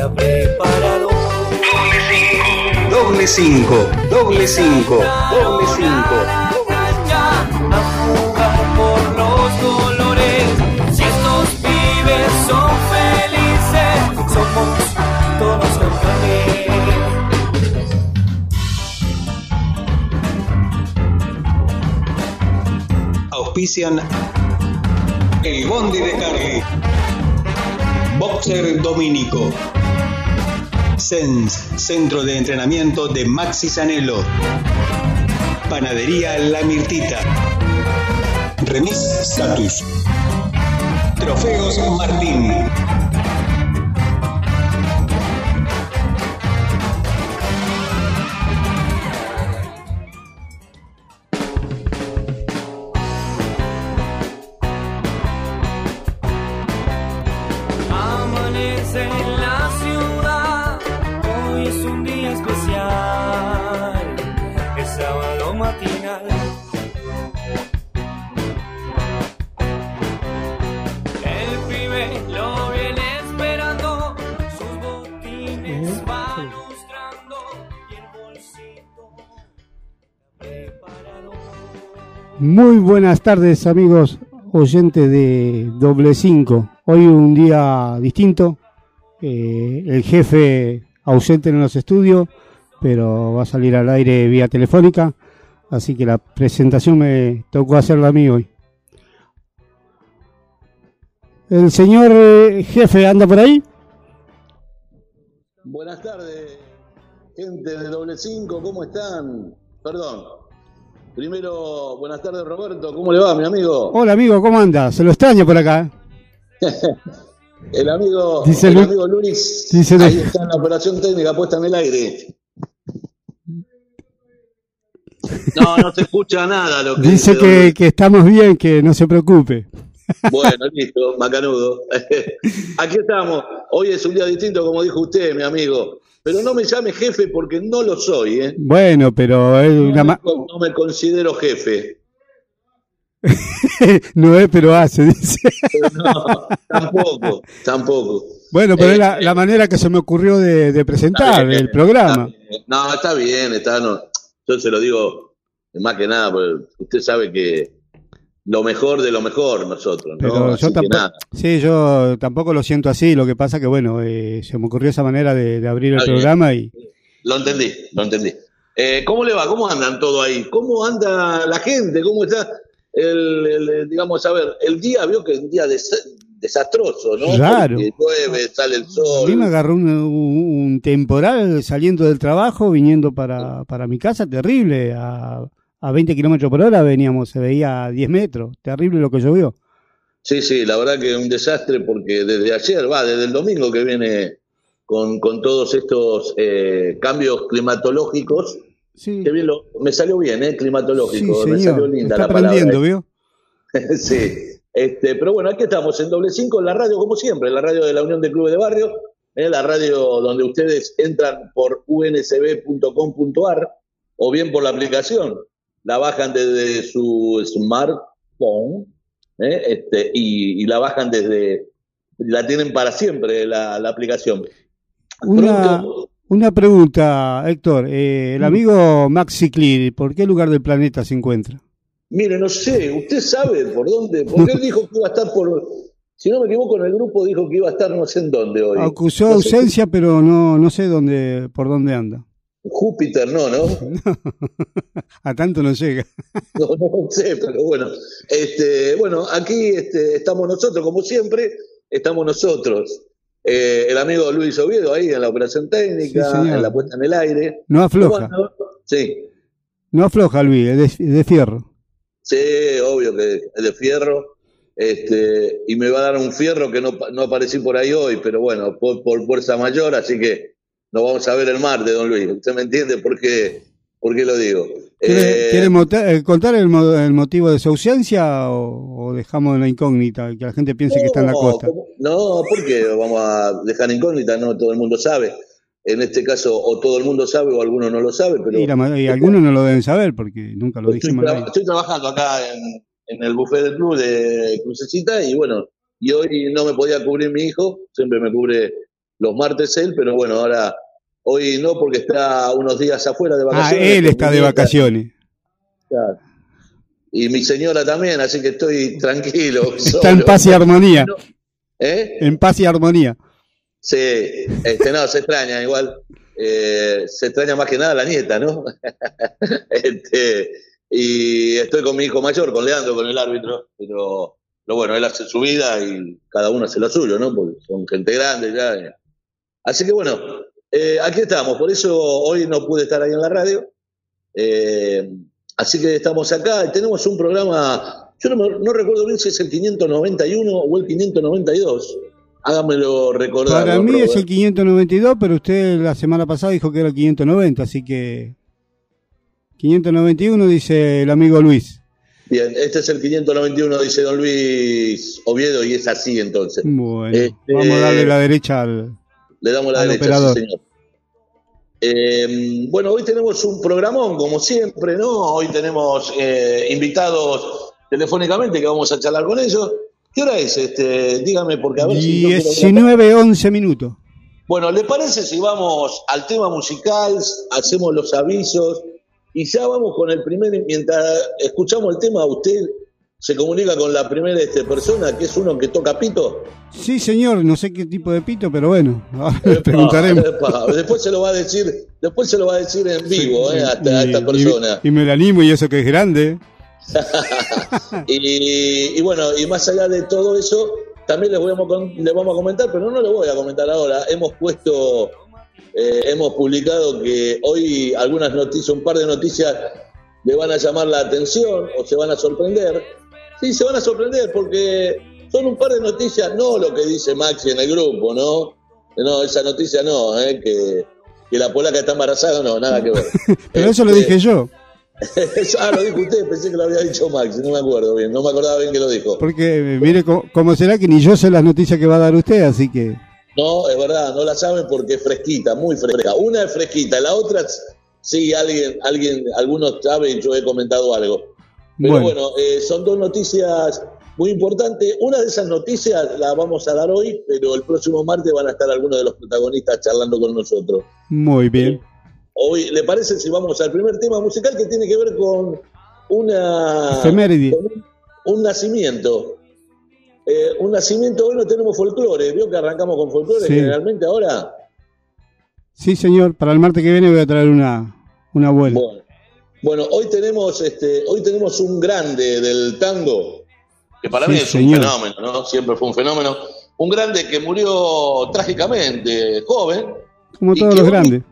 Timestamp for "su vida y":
325.24-326.16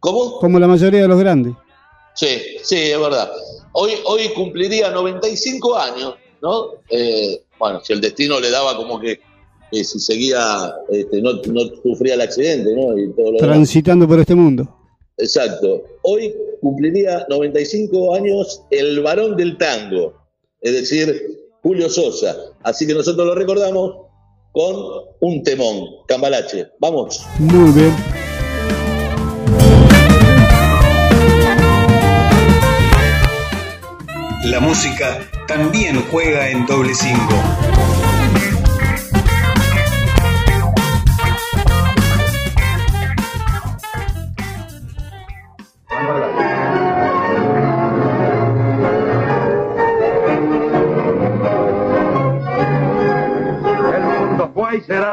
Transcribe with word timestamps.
¿Cómo? 0.00 0.38
como 0.38 0.58
la 0.58 0.66
mayoría 0.68 1.02
de 1.02 1.08
los 1.08 1.18
grandes. 1.18 1.54
Sí, 2.14 2.26
sí, 2.62 2.76
es 2.76 3.00
verdad. 3.00 3.30
Hoy, 3.72 3.92
hoy 4.04 4.28
cumpliría 4.34 4.90
95 4.90 5.76
años, 5.78 6.14
¿no? 6.42 6.66
Eh, 6.90 7.42
bueno, 7.58 7.80
si 7.82 7.92
el 7.94 8.00
destino 8.00 8.38
le 8.40 8.50
daba 8.50 8.76
como 8.76 8.98
que 9.00 9.20
eh, 9.72 9.84
si 9.84 9.98
seguía, 10.00 10.74
este, 10.90 11.22
no, 11.22 11.34
no 11.34 11.60
sufría 11.82 12.14
el 12.14 12.20
accidente, 12.20 12.74
¿no? 12.74 12.98
Y 12.98 13.12
todo 13.12 13.26
lo 13.26 13.32
demás. 13.32 13.40
Transitando 13.40 14.06
por 14.08 14.18
este 14.20 14.34
mundo. 14.34 14.76
Exacto. 15.20 15.84
Hoy 16.02 16.34
cumpliría 16.60 17.26
95 17.28 18.14
años 18.14 18.62
el 18.70 19.00
varón 19.00 19.36
del 19.36 19.56
tango, 19.58 20.14
es 20.60 20.72
decir, 20.72 21.40
Julio 21.62 21.88
Sosa. 21.88 22.36
Así 22.62 22.86
que 22.86 22.94
nosotros 22.94 23.26
lo 23.26 23.34
recordamos 23.34 23.96
con 24.52 25.04
un 25.20 25.42
temón, 25.42 25.86
Cambalache. 26.08 26.68
Vamos. 26.80 27.24
Muy 27.38 27.70
bien. 27.72 27.94
La 34.44 34.58
música 34.58 35.18
también 35.46 36.02
juega 36.10 36.48
en 36.48 36.66
doble 36.66 36.94
cinco. 36.94 37.69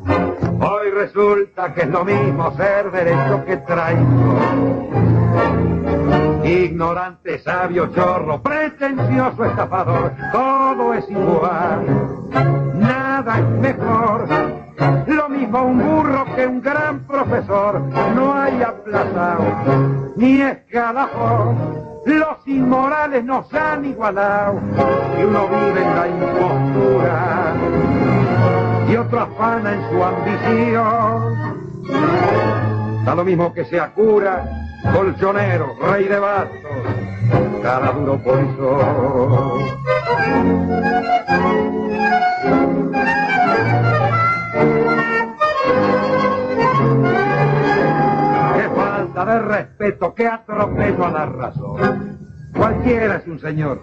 resulta 1.01 1.73
que 1.73 1.81
es 1.81 1.89
lo 1.89 2.05
mismo 2.05 2.55
ser 2.55 2.91
derecho 2.91 3.43
que 3.45 3.57
traición. 3.57 4.91
Ignorante, 6.43 7.39
sabio, 7.39 7.87
chorro, 7.87 8.41
pretencioso, 8.41 9.45
estafador, 9.45 10.11
todo 10.31 10.93
es 10.93 11.09
igual, 11.09 11.85
nada 12.75 13.39
es 13.39 13.49
mejor. 13.59 14.27
Lo 15.07 15.29
mismo 15.29 15.63
un 15.63 15.79
burro 15.79 16.25
que 16.35 16.45
un 16.45 16.61
gran 16.61 16.99
profesor, 17.07 17.81
no 18.15 18.33
hay 18.33 18.61
aplazado 18.61 19.45
ni 20.15 20.41
escalafón. 20.41 21.81
Los 22.05 22.47
inmorales 22.47 23.23
nos 23.23 23.51
han 23.53 23.85
igualado 23.85 24.59
y 25.19 25.23
uno 25.23 25.47
vive 25.47 25.83
en 25.83 25.95
la 25.95 26.07
impostura 26.07 27.40
y 28.91 28.95
otro 28.97 29.21
afana 29.21 29.73
en 29.73 29.89
su 29.89 30.03
ambición. 30.03 31.61
Da 33.05 33.15
lo 33.15 33.23
mismo 33.23 33.53
que 33.53 33.63
sea 33.65 33.93
cura, 33.93 34.43
colchonero, 34.93 35.75
rey 35.81 36.07
de 36.07 36.19
bastos, 36.19 36.59
cara 37.63 37.91
duro. 37.93 38.19
Qué 48.55 48.69
falta 48.75 49.25
de 49.25 49.39
respeto, 49.39 50.13
qué 50.13 50.27
atropello 50.27 51.05
a 51.05 51.11
la 51.11 51.25
razón. 51.25 52.17
Cualquiera 52.55 53.15
es 53.15 53.27
un 53.27 53.39
señor, 53.39 53.79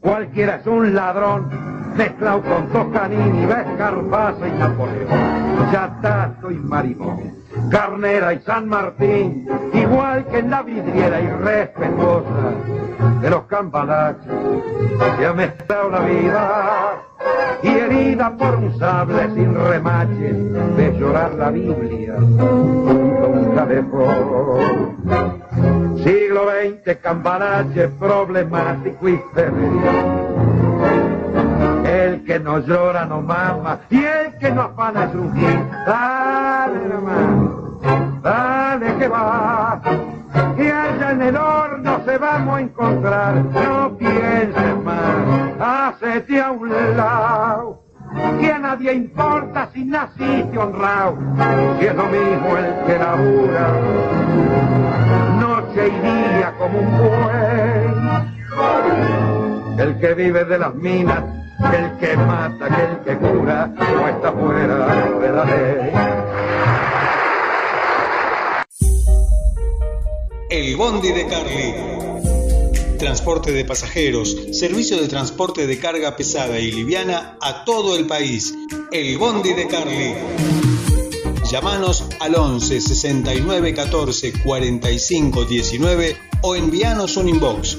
cualquiera 0.00 0.56
es 0.56 0.66
un 0.66 0.94
ladrón, 0.94 1.48
mezclado 1.96 2.42
con 2.42 2.68
Toscanini, 2.68 3.46
Vescarpaza 3.46 4.48
y 4.48 4.52
Napoleón, 4.52 5.70
Chatato 5.72 6.50
y 6.50 6.56
Marimón, 6.56 7.37
Carnera 7.70 8.32
y 8.34 8.40
San 8.40 8.68
Martín, 8.68 9.48
igual 9.72 10.26
que 10.26 10.38
en 10.38 10.50
la 10.50 10.62
vidriera 10.62 11.20
irrespetuosa 11.20 12.52
de 13.20 13.30
los 13.30 13.42
campanaches, 13.44 14.32
se 15.18 15.26
ha 15.26 15.32
mezclado 15.32 15.90
la 15.90 16.00
vida 16.00 17.02
y 17.62 17.68
herida 17.68 18.36
por 18.36 18.56
un 18.56 18.78
sable 18.78 19.30
sin 19.34 19.54
remache 19.54 20.32
de 20.32 20.98
llorar 20.98 21.34
la 21.34 21.50
Biblia 21.50 22.14
nunca 23.48 23.66
dejó. 23.66 24.58
Siglo 26.02 26.42
XX, 26.50 26.96
campanache 27.02 27.88
problemático 27.88 29.08
y 29.08 29.20
femenino. 29.34 30.47
Que 32.28 32.38
no 32.38 32.58
llora 32.58 33.06
no 33.06 33.22
mama 33.22 33.78
y 33.88 34.04
el 34.04 34.36
que 34.36 34.50
no 34.50 34.60
afana 34.60 35.04
es 35.04 35.14
un 35.14 35.34
gil. 35.34 35.60
Dale 35.86 36.84
hermano, 36.84 37.80
dale 38.22 38.94
que 38.96 39.08
va. 39.08 39.80
Que 40.54 40.70
allá 40.70 41.12
en 41.12 41.22
el 41.22 41.36
horno 41.38 42.00
se 42.04 42.18
vamos 42.18 42.54
a 42.54 42.60
encontrar. 42.60 43.34
No 43.34 43.96
pienses 43.96 44.84
más, 44.84 45.94
hacete 45.94 46.38
a 46.42 46.50
un 46.50 46.68
lado. 46.98 47.82
Que 48.38 48.52
a 48.52 48.58
nadie 48.58 48.92
importa 48.92 49.70
si 49.72 49.86
naciste 49.86 50.58
honrado. 50.58 51.16
Si 51.80 51.86
es 51.86 51.94
lo 51.94 52.04
mismo 52.08 52.58
el 52.58 52.84
que 52.84 52.98
labura 52.98 53.72
noche 55.40 55.88
y 55.88 55.98
día 56.02 56.52
como 56.58 56.78
un 56.78 56.98
buey. 56.98 57.98
El 59.78 59.96
que 60.00 60.12
vive 60.14 60.44
de 60.44 60.58
las 60.58 60.74
minas, 60.74 61.22
el 61.72 61.98
que 61.98 62.16
mata, 62.16 62.66
que 62.68 62.82
el 62.82 63.18
que 63.18 63.26
cura, 63.26 63.66
no 63.68 64.08
está 64.08 64.32
fuera 64.32 65.18
de 65.20 65.32
la 65.32 65.44
ley. 65.44 65.92
El 70.50 70.76
Bondi 70.76 71.12
de 71.12 71.26
Carly. 71.28 72.98
Transporte 72.98 73.52
de 73.52 73.64
pasajeros, 73.64 74.36
servicio 74.50 75.00
de 75.00 75.06
transporte 75.06 75.68
de 75.68 75.78
carga 75.78 76.16
pesada 76.16 76.58
y 76.58 76.72
liviana 76.72 77.36
a 77.40 77.64
todo 77.64 77.96
el 77.96 78.08
país. 78.08 78.52
El 78.90 79.16
Bondi 79.16 79.52
de 79.52 79.68
Carly. 79.68 80.14
Llámanos 81.48 82.04
al 82.18 82.34
11 82.34 82.80
69 82.80 83.74
14 83.74 84.32
45 84.42 85.44
19 85.44 86.16
o 86.42 86.56
envíanos 86.56 87.16
un 87.16 87.28
inbox. 87.28 87.78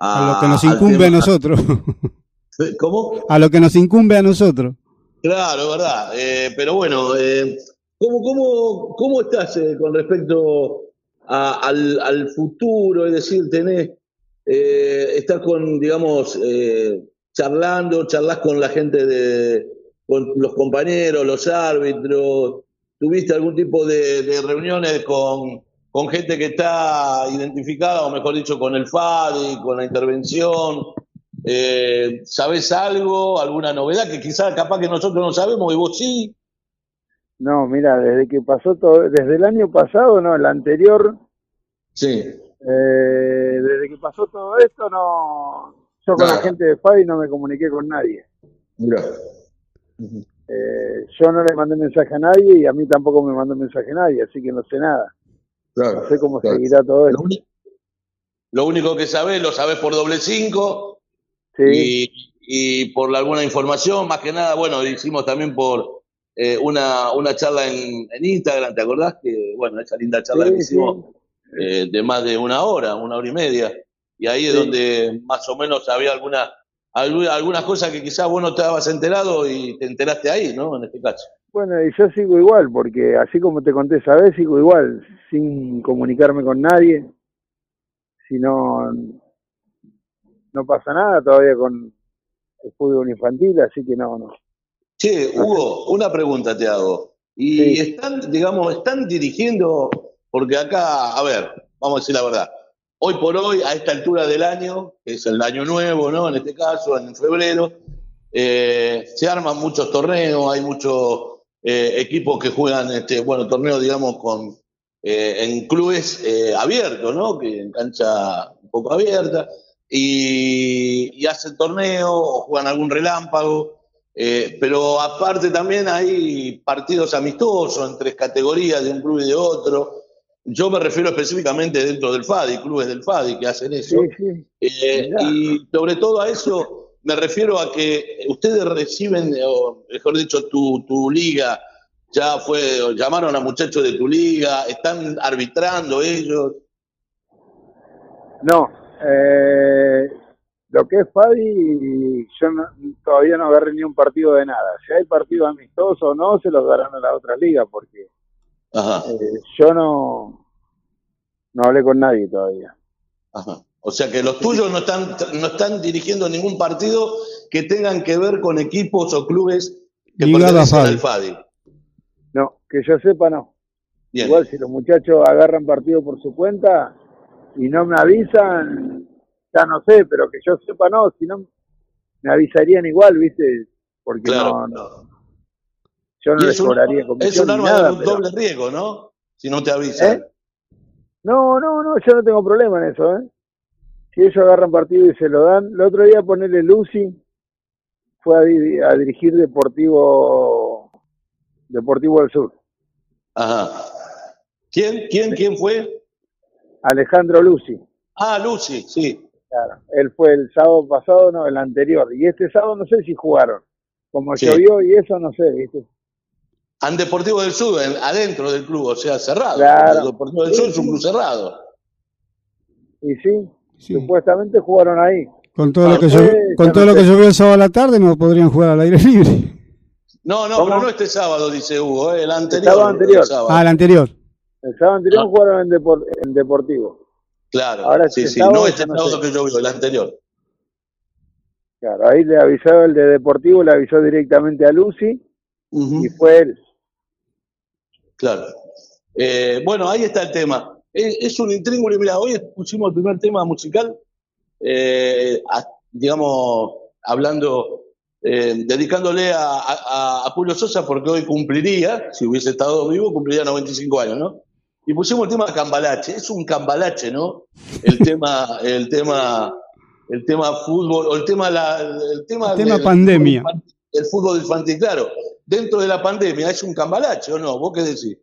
A 0.05 0.35
lo 0.35 0.41
que 0.41 0.49
nos 0.49 0.65
incumbe 0.65 1.07
a 1.07 1.11
nosotros. 1.11 1.61
¿Cómo? 2.79 3.25
A 3.29 3.39
lo 3.39 3.51
que 3.51 3.61
nos 3.61 3.75
incumbe 3.77 4.17
a 4.17 4.23
nosotros. 4.23 4.75
Claro, 5.23 5.71
verdad. 5.71 6.13
Eh, 6.17 6.51
pero 6.57 6.75
bueno, 6.75 7.15
eh, 7.17 7.57
¿cómo, 7.99 8.21
cómo, 8.23 8.97
cómo 8.97 9.21
estás 9.23 9.57
eh, 9.57 9.77
con 9.81 9.95
respecto 9.95 10.83
a- 11.29 11.61
al, 11.69 12.01
al 12.01 12.29
futuro? 12.31 13.07
Es 13.07 13.13
decir, 13.13 13.49
tenés, 13.51 13.91
eh, 14.45 15.07
estás 15.17 15.41
con, 15.41 15.79
digamos, 15.79 16.39
eh, 16.45 17.01
charlando, 17.33 18.07
charlas 18.07 18.39
con 18.39 18.59
la 18.61 18.69
gente 18.69 19.07
de, 19.07 19.67
con 20.07 20.33
los 20.37 20.55
compañeros, 20.55 21.25
los 21.25 21.47
árbitros. 21.47 22.63
¿Tuviste 23.03 23.35
algún 23.35 23.57
tipo 23.57 23.85
de, 23.85 24.23
de 24.23 24.41
reuniones 24.43 25.05
con, 25.05 25.61
con 25.91 26.07
gente 26.07 26.39
que 26.39 26.45
está 26.45 27.25
identificada, 27.33 28.07
o 28.07 28.11
mejor 28.11 28.33
dicho, 28.33 28.61
con 28.61 28.77
el 28.77 28.87
FADI, 28.87 29.61
con 29.61 29.79
la 29.79 29.85
intervención? 29.87 30.85
Eh, 31.45 32.21
¿Sabés 32.23 32.71
algo, 32.71 33.41
alguna 33.41 33.73
novedad 33.73 34.09
que 34.09 34.21
quizás 34.21 34.55
capaz 34.55 34.79
que 34.79 34.89
nosotros 34.89 35.21
no 35.21 35.33
sabemos 35.33 35.73
y 35.73 35.77
vos 35.77 35.99
sí? 35.99 36.37
No, 37.41 37.67
mira, 37.67 37.99
desde 37.99 38.29
que 38.29 38.41
pasó 38.41 38.77
todo, 38.77 39.11
desde 39.11 39.35
el 39.35 39.43
año 39.43 39.69
pasado, 39.69 40.21
no, 40.21 40.37
el 40.37 40.47
anterior, 40.47 41.19
Sí. 41.95 42.21
eh, 42.21 42.65
desde 42.65 43.89
que 43.89 43.97
pasó 44.01 44.29
todo 44.29 44.59
esto, 44.59 44.89
no, 44.89 45.75
yo 46.07 46.15
con 46.15 46.29
la 46.29 46.37
gente 46.37 46.65
de 46.67 46.77
FADI 46.77 47.05
no 47.05 47.19
me 47.19 47.29
comuniqué 47.29 47.69
con 47.69 47.89
nadie. 47.89 48.25
Mira. 48.77 49.03
Eh, 50.55 51.07
yo 51.19 51.33
no 51.33 51.43
le 51.45 51.55
mandé 51.55 51.77
mensaje 51.77 52.15
a 52.15 52.19
nadie 52.19 52.59
y 52.59 52.67
a 52.67 52.73
mí 52.75 52.87
tampoco 52.87 53.23
me 53.23 53.33
mandó 53.33 53.55
mensaje 53.57 53.91
a 53.93 53.95
nadie, 53.95 54.23
así 54.23 54.43
que 54.43 54.53
no 54.53 54.63
sé 54.65 54.79
nada. 54.79 55.15
Claro. 55.75 56.03
No 56.03 56.09
sé 56.09 56.19
cómo 56.19 56.41
claro. 56.41 56.57
seguirá 56.57 56.83
todo 56.83 57.09
esto. 57.09 57.23
lo 58.53 58.67
único 58.67 58.95
que 58.97 59.07
sabés, 59.07 59.41
lo 59.41 59.51
sabés 59.53 59.79
por 59.79 59.95
doble 59.95 60.19
cinco 60.19 60.99
Sí, 61.57 61.63
y, 61.65 62.35
y 62.41 62.85
por 62.93 63.15
alguna 63.15 63.45
información, 63.45 64.09
más 64.09 64.19
que 64.21 64.33
nada, 64.33 64.55
bueno, 64.55 64.83
hicimos 64.87 65.25
también 65.27 65.55
por 65.55 66.03
eh, 66.35 66.57
una, 66.59 67.13
una 67.13 67.37
charla 67.37 67.67
en, 67.67 68.09
en 68.11 68.25
Instagram, 68.25 68.75
¿te 68.75 68.81
acordás? 68.83 69.17
Que, 69.23 69.55
bueno, 69.57 69.81
esa 69.81 69.97
linda 69.99 70.23
charla 70.23 70.47
que 70.47 70.63
sí. 70.63 70.75
hicimos 70.75 71.15
eh, 71.61 71.89
de 71.91 72.03
más 72.03 72.25
de 72.25 72.37
una 72.39 72.63
hora, 72.63 72.95
una 72.95 73.17
hora 73.17 73.29
y 73.29 73.33
media. 73.33 73.73
Y 74.19 74.27
ahí 74.27 74.47
es 74.47 74.55
donde 74.55 75.21
más 75.25 75.47
o 75.49 75.57
menos 75.57 75.87
había 75.91 76.13
alguna, 76.13 76.45
algu- 76.45 76.53
algunas 76.95 77.63
cosas 77.65 77.91
que 77.91 78.03
quizás 78.03 78.29
vos 78.29 78.43
no 78.43 78.49
estabas 78.49 78.87
enterado 78.89 79.49
y 79.49 79.79
te 79.79 79.87
enteraste 79.87 80.31
ahí, 80.31 80.53
¿no? 80.55 80.77
En 80.77 80.85
este 80.85 81.01
caso. 81.01 81.27
Bueno, 81.53 81.83
y 81.85 81.91
yo 81.97 82.09
sigo 82.11 82.39
igual, 82.39 82.71
porque 82.71 83.17
así 83.17 83.39
como 83.41 83.63
te 83.63 83.73
conté 83.73 83.99
esa 83.99 84.15
vez, 84.17 84.35
sigo 84.37 84.59
igual, 84.59 85.07
sin 85.31 85.83
comunicarme 85.83 86.43
con 86.45 86.61
nadie. 86.61 87.05
Si 88.29 88.39
no, 88.39 88.91
no 90.53 90.67
pasa 90.67 90.93
nada 90.95 91.23
todavía 91.23 91.55
con 91.57 91.93
el 92.65 92.73
fútbol 92.79 93.11
infantil, 93.11 93.61
así 93.61 93.85
que 93.85 93.97
no, 93.97 94.19
no. 94.19 94.33
Che, 94.97 95.33
Hugo, 95.35 95.91
una 95.91 96.11
pregunta 96.11 96.57
te 96.57 96.69
hago. 96.69 97.13
Y 97.35 97.59
Sí. 97.77 97.81
están, 97.91 98.31
digamos, 98.31 98.75
están 98.75 99.09
dirigiendo, 99.09 99.91
porque 100.31 100.57
acá, 100.57 101.13
a 101.13 101.23
ver, 101.23 101.51
vamos 101.81 101.99
a 101.99 102.01
decir 102.01 102.15
la 102.15 102.23
verdad, 102.25 102.51
hoy 103.05 103.15
por 103.15 103.37
hoy, 103.37 103.63
a 103.63 103.73
esta 103.73 103.91
altura 103.91 104.29
del 104.29 104.45
año, 104.45 104.95
que 105.05 105.15
es 105.15 105.27
el 105.27 105.43
año 105.43 105.65
nuevo, 105.65 106.13
¿no? 106.13 106.29
En 106.29 106.37
este 106.37 106.55
caso, 106.55 106.97
en 106.97 107.17
febrero, 107.17 107.73
eh, 108.31 109.05
se 109.17 109.29
arman 109.29 109.59
muchos 109.59 109.91
torneos, 109.91 110.55
hay 110.55 110.61
muchos 110.61 111.41
eh, 111.65 111.95
equipos 111.97 112.39
que 112.39 112.51
juegan, 112.51 112.93
este, 112.93 113.21
bueno, 113.21 113.49
torneos, 113.49 113.81
digamos, 113.81 114.19
con 114.19 114.57
eh, 115.03 115.37
en 115.41 115.67
clubes 115.67 116.23
eh, 116.25 116.55
abiertos, 116.55 117.13
¿no? 117.13 117.39
Que 117.41 117.63
en 117.63 117.73
cancha 117.73 118.53
un 118.63 118.71
poco 118.71 118.93
abierta, 118.93 119.49
y, 119.89 121.27
hacen 121.27 121.57
torneos 121.57 122.09
o 122.09 122.41
juegan 122.43 122.69
algún 122.69 122.89
relámpago. 122.89 123.81
Pero 124.15 125.01
aparte 125.01 125.51
también 125.51 125.89
hay 125.89 126.59
partidos 126.59 127.15
amistosos 127.15 127.91
entre 127.91 128.15
categorías 128.15 128.85
de 128.85 128.91
un 128.91 129.01
club 129.01 129.21
y 129.21 129.29
de 129.29 129.35
otro. 129.35 130.02
Yo 130.45 130.71
me 130.71 130.81
refiero 130.81 131.11
específicamente 131.11 131.85
dentro 131.85 132.13
del 132.13 132.25
FADI, 132.25 132.59
clubes 132.59 132.89
del 132.89 133.03
FADI 133.03 133.39
que 133.39 133.47
hacen 133.47 133.73
eso. 133.73 134.01
Sí, 134.03 134.09
sí. 134.17 134.47
Eh, 134.61 135.11
y 135.23 135.67
sobre 135.73 135.97
todo 135.97 136.21
a 136.21 136.29
eso 136.29 136.97
me 137.05 137.17
refiero 137.17 137.59
a 137.59 137.73
que 137.73 138.25
ustedes 138.29 138.65
reciben, 138.65 139.33
o 139.45 139.85
mejor 139.91 140.17
dicho, 140.17 140.47
tu, 140.49 140.85
tu 140.87 141.11
liga, 141.11 141.61
ya 142.13 142.39
fue, 142.39 142.61
llamaron 142.97 143.35
a 143.35 143.41
muchachos 143.41 143.83
de 143.83 143.95
tu 143.95 144.07
liga, 144.07 144.65
están 144.65 145.17
arbitrando 145.21 146.01
ellos. 146.03 146.53
No, 148.43 148.69
eh, 149.05 150.11
lo 150.71 150.89
que 150.89 150.97
es 151.01 151.07
Fadi, 151.13 152.27
yo 152.41 152.51
no- 152.51 152.69
todavía 153.05 153.37
no 153.37 153.47
agarré 153.47 153.73
ni 153.75 153.83
un 153.83 153.95
partido 153.95 154.35
de 154.35 154.47
nada. 154.47 154.73
Si 154.87 154.93
hay 154.93 155.05
partido 155.05 155.47
amistoso 155.47 156.09
o 156.09 156.15
no, 156.15 156.39
se 156.41 156.51
los 156.51 156.67
darán 156.67 156.95
a 156.95 157.01
la 157.01 157.15
otra 157.15 157.37
liga, 157.37 157.67
porque 157.67 158.09
Ajá, 158.75 159.05
eh, 159.11 159.41
yo 159.59 159.75
no, 159.75 160.47
no 161.53 161.63
hablé 161.65 161.83
con 161.83 161.99
nadie 162.01 162.29
todavía. 162.29 162.75
ajá. 163.33 163.63
O 163.85 163.91
sea 163.91 164.09
que 164.13 164.23
los 164.23 164.39
tuyos 164.39 164.71
no 164.71 164.79
están, 164.79 165.17
no 165.41 165.47
están 165.49 165.83
dirigiendo 165.83 166.29
ningún 166.29 166.57
partido 166.57 167.15
que 167.51 167.65
tengan 167.65 168.05
que 168.05 168.17
ver 168.17 168.41
con 168.41 168.61
equipos 168.61 169.13
o 169.13 169.27
clubes 169.27 169.77
que 170.17 170.27
pertenecen 170.27 170.67
FADI. 170.69 170.89
al 170.89 170.99
FADI. 171.01 171.37
No, 172.35 172.61
que 172.71 172.81
yo 172.87 172.97
sepa, 173.01 173.29
no. 173.29 173.55
Bien. 174.13 174.29
Igual 174.29 174.47
si 174.47 174.57
los 174.57 174.71
muchachos 174.71 175.27
agarran 175.27 175.67
partido 175.67 176.01
por 176.01 176.23
su 176.23 176.33
cuenta 176.33 176.95
y 177.57 177.69
no 177.69 177.85
me 177.85 177.97
avisan, 177.99 179.09
ya 179.53 179.67
no 179.67 179.83
sé, 179.85 180.05
pero 180.07 180.31
que 180.31 180.39
yo 180.47 180.57
sepa, 180.65 180.89
no. 180.89 181.11
Si 181.19 181.27
no, 181.27 181.45
me 182.23 182.33
avisarían 182.33 182.87
igual, 182.87 183.19
¿viste? 183.19 183.67
Porque 184.05 184.23
Claro. 184.23 184.69
no, 184.69 184.69
no, 184.69 185.09
yo 186.25 186.35
no 186.35 186.41
les 186.41 186.51
es 186.55 186.61
un, 186.61 186.67
cobraría 186.69 187.01
es 187.01 187.07
comisión 187.07 187.51
un 187.51 187.57
ni 187.57 187.67
arma 187.69 187.71
nada. 187.79 187.91
de 187.93 187.99
pero- 187.99 188.11
doble 188.11 188.31
riesgo, 188.35 188.71
¿no? 188.71 189.13
Si 189.37 189.51
no 189.51 189.63
te 189.63 189.71
avisan. 189.73 190.13
¿Eh? 190.21 190.25
No, 191.25 191.59
no, 191.61 191.83
no, 191.83 191.95
yo 192.07 192.15
no 192.15 192.23
tengo 192.23 192.43
problema 192.45 192.79
en 192.85 192.93
eso, 192.93 193.17
¿eh? 193.19 193.29
Si 194.15 194.21
ellos 194.23 194.37
agarran 194.39 194.71
partido 194.71 195.07
y 195.11 195.15
se 195.17 195.29
lo 195.29 195.45
dan. 195.45 195.67
El 195.67 195.81
otro 195.81 196.05
día 196.05 196.23
ponerle 196.23 196.63
Lucy 196.63 197.15
fue 198.21 198.37
a, 198.39 198.41
di- 198.43 198.81
a 198.81 198.95
dirigir 198.95 199.35
Deportivo 199.35 200.91
Deportivo 201.69 202.21
del 202.21 202.31
Sur. 202.31 202.53
Ajá. 203.35 203.71
¿Quién, 204.71 205.07
quién, 205.11 205.33
quién 205.35 205.57
fue? 205.57 206.03
Alejandro 206.83 207.41
Lucy, 207.43 207.81
Ah, 208.17 208.39
Lucy, 208.43 208.83
sí. 208.83 209.29
claro. 209.49 209.81
Él 209.93 210.11
fue 210.13 210.35
el 210.35 210.51
sábado 210.53 210.87
pasado, 210.89 211.31
no, 211.33 211.47
el 211.47 211.57
anterior. 211.57 212.13
Y 212.15 212.27
este 212.27 212.51
sábado 212.51 212.77
no 212.77 212.85
sé 212.87 213.03
si 213.05 213.15
jugaron. 213.15 213.63
Como 214.11 214.37
Sí. 214.37 214.47
llovió 214.47 214.83
y 214.83 214.95
eso, 214.95 215.19
no 215.19 215.33
sé, 215.33 215.51
¿viste? 215.53 215.85
An 216.83 216.97
Deportivo 216.97 217.41
del 217.43 217.53
Sur, 217.53 217.81
en- 217.83 217.97
adentro 218.03 218.51
del 218.53 218.65
club, 218.65 218.87
o 218.87 218.97
sea, 218.97 219.19
cerrado. 219.19 219.57
Claro. 219.57 220.01
El 220.01 220.07
Deportivo 220.07 220.45
del 220.45 220.55
Sur 220.55 220.69
es 220.69 220.79
un 220.79 220.89
club 220.89 221.01
cerrado. 221.01 221.59
Y 223.01 223.15
sí, 223.17 223.49
Sí. 223.79 223.95
supuestamente 223.95 224.59
jugaron 224.61 224.99
ahí. 225.01 225.27
Con 225.55 225.73
todo, 225.73 225.89
lo 225.89 225.99
que 225.99 226.09
llovió, 226.09 226.33
con 226.57 226.73
todo 226.73 226.87
lo 226.87 226.95
que 226.95 227.03
llovió 227.05 227.27
el 227.27 227.35
sábado 227.35 227.55
a 227.55 227.59
la 227.59 227.69
tarde 227.69 227.99
no 228.01 228.17
podrían 228.17 228.49
jugar 228.51 228.71
al 228.71 228.81
aire 228.81 228.99
libre. 228.99 229.59
No, 230.25 230.49
no, 230.49 230.57
¿Cómo? 230.57 230.69
pero 230.71 230.83
no 230.83 230.89
este 230.89 231.07
sábado, 231.07 231.51
dice 231.51 231.81
Hugo, 231.81 232.15
eh, 232.15 232.23
el 232.25 232.31
anterior. 232.31 232.73
sábado 232.73 232.89
anterior. 232.89 233.21
el 233.23 233.27
sábado. 233.27 233.49
Ah, 233.51 233.61
el 233.63 233.67
anterior. 233.69 234.09
El 234.63 234.79
sábado 234.79 234.97
anterior 234.99 235.23
Ah. 235.25 235.29
jugaron 235.29 235.61
en, 235.63 235.69
Depor- 235.69 236.07
en 236.25 236.33
Deportivo. 236.35 236.99
Claro, 237.51 237.85
Ahora 237.85 238.09
sí, 238.09 238.21
este 238.23 238.35
sí, 238.35 238.39
sábado 238.41 238.61
no 238.63 238.67
este 238.69 238.87
no 238.87 238.97
sábado 238.97 239.17
sé. 239.17 239.21
que 239.29 239.35
yo 239.35 239.45
vivo, 239.45 239.59
el 239.59 239.67
anterior. 239.67 240.19
Claro, 241.81 242.09
ahí 242.09 242.25
le 242.25 242.39
avisó 242.39 242.85
el 242.85 242.95
de 242.95 243.03
Deportivo, 243.09 243.63
le 243.65 243.73
avisó 243.73 244.01
directamente 244.01 244.65
a 244.65 244.73
Lucy 244.73 245.21
y 245.71 246.09
fue 246.17 246.39
él. 246.39 246.59
Claro. 248.23 248.47
Eh, 249.17 249.61
bueno, 249.65 249.89
ahí 249.91 250.05
está 250.05 250.23
el 250.23 250.31
tema. 250.31 250.79
Es, 250.93 251.17
es 251.21 251.41
un 251.41 251.51
intríngulo. 251.51 251.99
Mira, 251.99 252.19
hoy 252.21 252.41
pusimos 252.55 252.89
el 252.91 252.95
primer 252.95 253.19
tema 253.19 253.45
musical, 253.45 253.97
eh, 254.61 255.43
a- 255.51 255.67
digamos, 255.91 256.71
hablando, 257.03 257.81
eh, 258.23 258.63
dedicándole 258.65 259.33
a, 259.33 259.43
a, 259.43 260.27
a 260.27 260.31
Julio 260.31 260.55
Sosa 260.55 260.87
porque 260.87 261.11
hoy 261.11 261.25
cumpliría, 261.25 262.11
si 262.13 262.27
hubiese 262.27 262.51
estado 262.51 262.89
vivo, 262.89 263.13
cumpliría 263.13 263.43
95 263.45 264.01
años, 264.01 264.19
¿no? 264.19 264.41
Y 264.87 264.95
pusimos 264.95 265.25
el 265.25 265.31
tema 265.31 265.47
Cambalache. 265.53 266.13
Es 266.17 266.31
un 266.31 266.45
cambalache, 266.45 267.11
¿no? 267.11 267.45
El 267.83 267.99
tema, 268.07 268.61
el 268.63 268.89
tema, 268.89 269.53
el 270.11 270.25
tema 270.25 270.57
fútbol, 270.65 271.07
o 271.09 271.17
el 271.17 271.25
tema, 271.25 271.51
la, 271.51 271.81
el 271.81 272.25
tema, 272.29 272.53
El 272.53 272.59
tema 272.59 272.75
del- 272.77 272.85
pandemia. 272.85 273.43
El 273.93 274.05
fútbol 274.07 274.39
infantil, 274.39 274.79
claro. 274.79 275.09
Dentro 275.53 275.81
de 275.81 275.87
la 275.87 276.03
pandemia, 276.03 276.49
¿es 276.49 276.63
un 276.63 276.73
cambalache 276.73 277.31
o 277.31 277.39
no? 277.39 277.59
¿Vos 277.59 277.73
qué 277.75 277.83
decís? 277.83 278.17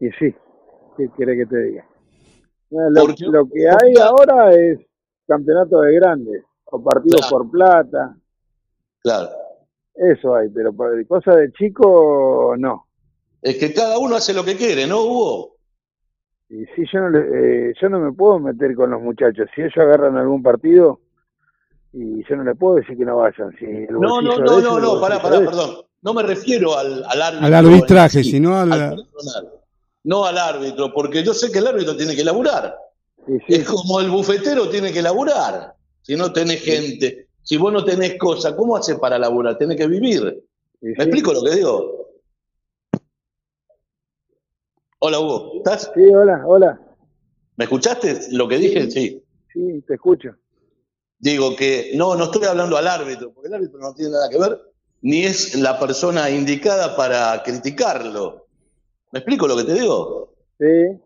Y 0.00 0.10
sí, 0.18 0.34
¿qué 0.96 1.08
quiere 1.16 1.36
que 1.36 1.46
te 1.46 1.56
diga? 1.56 1.88
Lo, 2.70 3.46
que 3.46 3.68
hay 3.68 3.94
ahora 4.02 4.52
es 4.54 4.80
campeonato 5.28 5.82
de 5.82 5.94
grandes 5.94 6.42
o 6.64 6.82
partidos 6.82 7.20
Claro. 7.20 7.30
por 7.30 7.50
plata, 7.52 8.16
Claro. 9.04 9.28
eso 9.94 10.34
hay, 10.34 10.48
pero 10.48 10.74
cosas 11.06 11.36
de 11.36 11.52
chico 11.52 12.56
no. 12.58 12.88
Es 13.40 13.56
que 13.58 13.72
cada 13.72 13.98
uno 13.98 14.16
hace 14.16 14.34
lo 14.34 14.44
que 14.44 14.56
quiere, 14.56 14.84
¿no, 14.84 15.02
Hugo? 15.02 15.58
Y 16.48 16.64
sí, 16.74 16.86
yo 16.92 17.08
no, 17.08 17.16
eh, 17.16 17.72
yo 17.80 17.88
no 17.88 18.00
me 18.00 18.12
puedo 18.12 18.40
meter 18.40 18.74
con 18.74 18.90
los 18.90 19.00
muchachos. 19.00 19.48
Si 19.54 19.60
ellos 19.60 19.76
agarran 19.76 20.16
algún 20.16 20.42
partido, 20.42 20.98
y 21.92 22.22
yo 22.28 22.36
no 22.36 22.44
le 22.44 22.54
puedo 22.54 22.76
decir 22.76 22.96
que 22.96 23.04
no 23.04 23.16
vayan. 23.16 23.54
Si 23.58 23.64
No, 23.90 24.20
no, 24.20 24.38
no, 24.38 24.60
no, 24.60 24.78
no, 24.80 25.00
pará, 25.00 25.20
pará, 25.20 25.38
perdón. 25.40 25.82
No 26.02 26.14
me 26.14 26.22
refiero 26.22 26.76
al, 26.78 27.04
al 27.04 27.22
árbitro. 27.22 27.46
Al 27.46 27.54
arbitraje, 27.54 28.22
sí, 28.22 28.30
sino 28.32 28.56
al- 28.56 28.68
personal. 28.70 29.52
No 30.04 30.24
al 30.24 30.38
árbitro, 30.38 30.92
porque 30.94 31.22
yo 31.24 31.34
sé 31.34 31.50
que 31.50 31.58
el 31.58 31.66
árbitro 31.66 31.96
tiene 31.96 32.14
que 32.14 32.24
laburar. 32.24 32.76
Sí, 33.26 33.36
Es 33.48 33.68
como 33.68 34.00
el 34.00 34.10
bufetero 34.10 34.68
tiene 34.68 34.92
que 34.92 35.02
laburar. 35.02 35.74
Si 36.02 36.14
no 36.16 36.32
tenés 36.32 36.62
gente, 36.62 37.28
si 37.42 37.56
vos 37.56 37.72
no 37.72 37.84
tenés 37.84 38.16
cosas, 38.16 38.54
¿cómo 38.54 38.76
haces 38.76 38.96
para 38.98 39.18
laburar? 39.18 39.58
Tenés 39.58 39.76
que 39.76 39.86
vivir. 39.86 40.22
¿Me 40.80 40.94
sí. 40.94 41.02
explico 41.02 41.32
lo 41.32 41.42
que 41.42 41.56
digo? 41.56 42.06
Hola, 45.00 45.20
Hugo. 45.20 45.52
¿Estás? 45.56 45.90
Sí, 45.94 46.00
hola, 46.14 46.42
hola. 46.46 46.80
¿Me 47.56 47.64
escuchaste 47.64 48.18
lo 48.32 48.48
que 48.48 48.56
dije? 48.58 48.90
Sí. 48.90 49.22
Sí, 49.52 49.82
te 49.86 49.94
escucho. 49.94 50.30
Digo 51.18 51.56
que 51.56 51.92
no, 51.94 52.14
no 52.14 52.24
estoy 52.24 52.44
hablando 52.44 52.76
al 52.76 52.86
árbitro, 52.86 53.32
porque 53.32 53.48
el 53.48 53.54
árbitro 53.54 53.78
no 53.80 53.94
tiene 53.94 54.12
nada 54.12 54.28
que 54.28 54.38
ver, 54.38 54.60
ni 55.02 55.24
es 55.24 55.54
la 55.56 55.78
persona 55.78 56.30
indicada 56.30 56.96
para 56.96 57.42
criticarlo. 57.42 58.46
¿Me 59.12 59.20
explico 59.20 59.48
lo 59.48 59.56
que 59.56 59.64
te 59.64 59.74
digo? 59.74 60.32
Sí, 60.58 61.00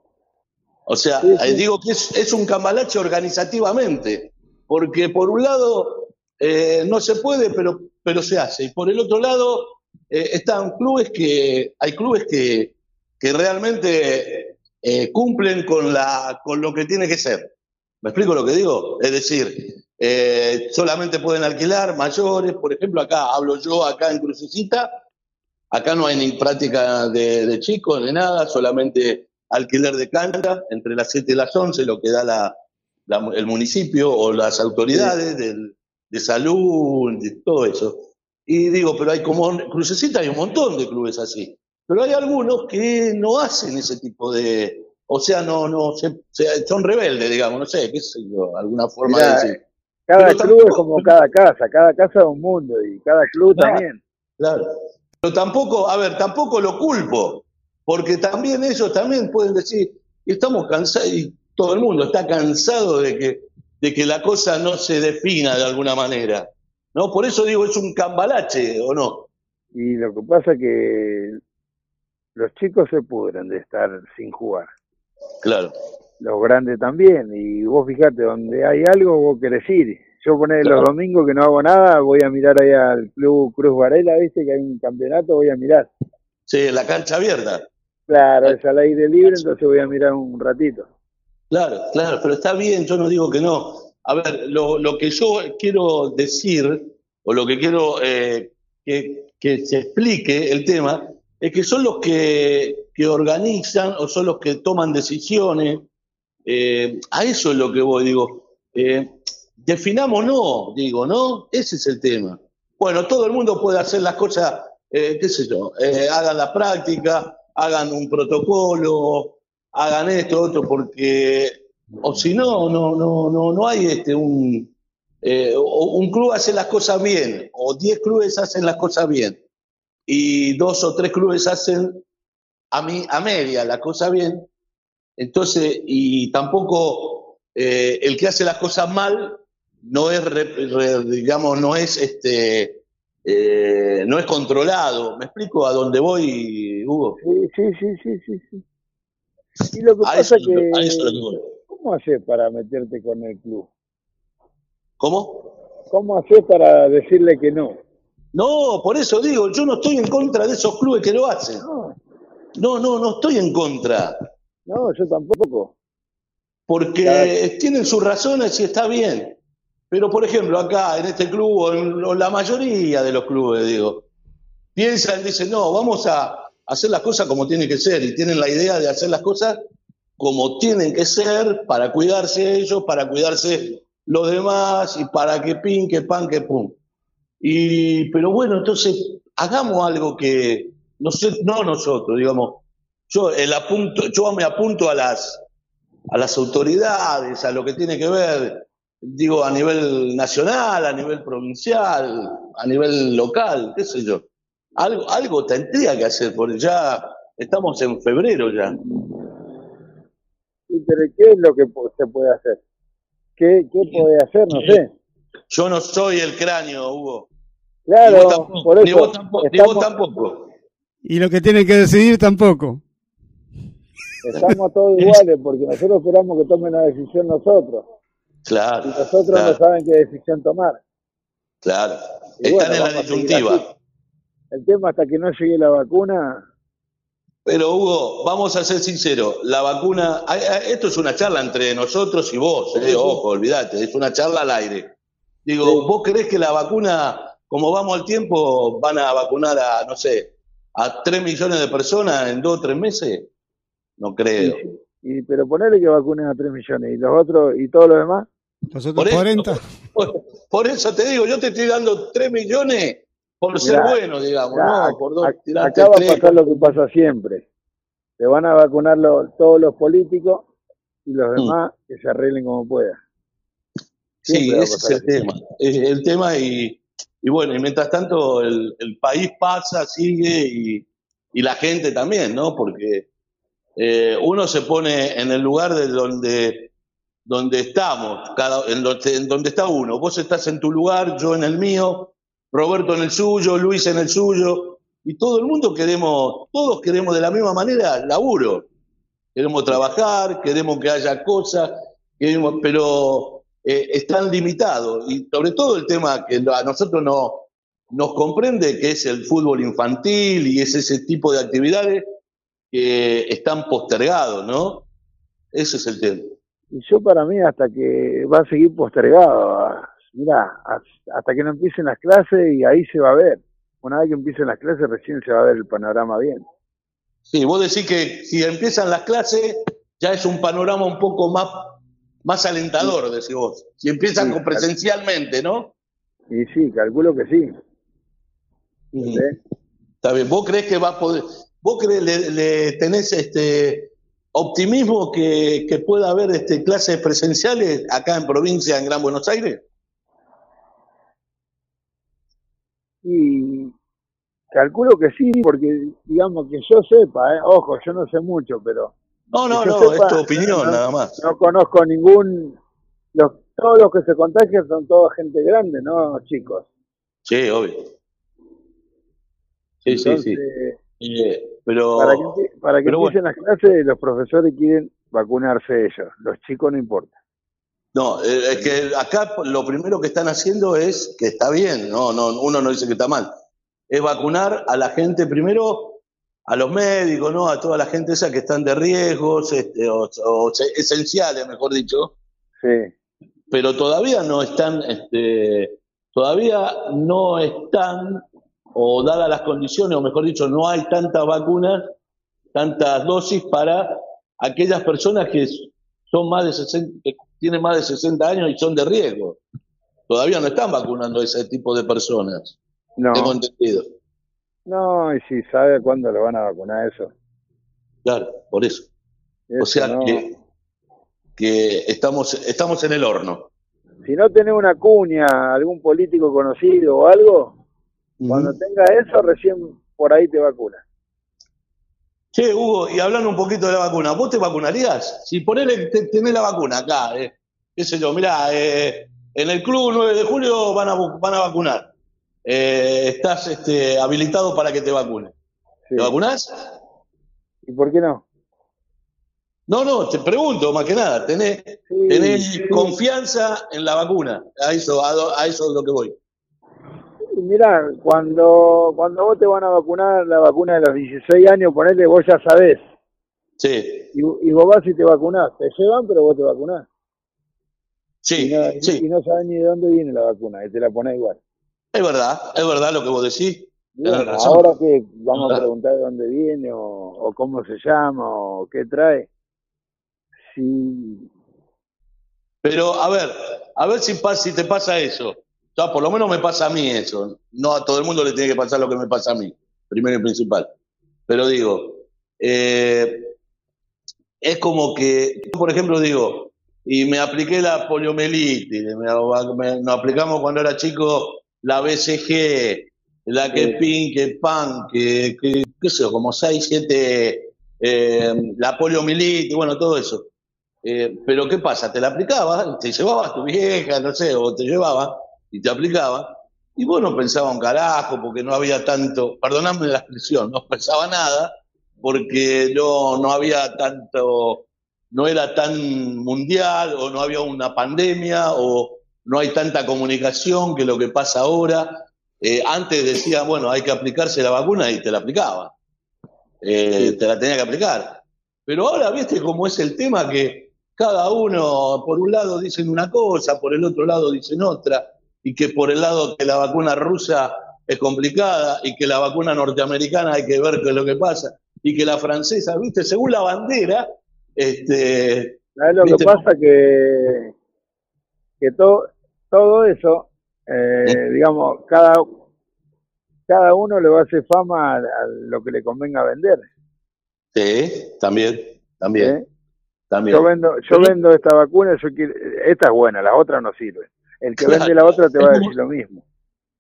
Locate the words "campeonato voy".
84.78-85.48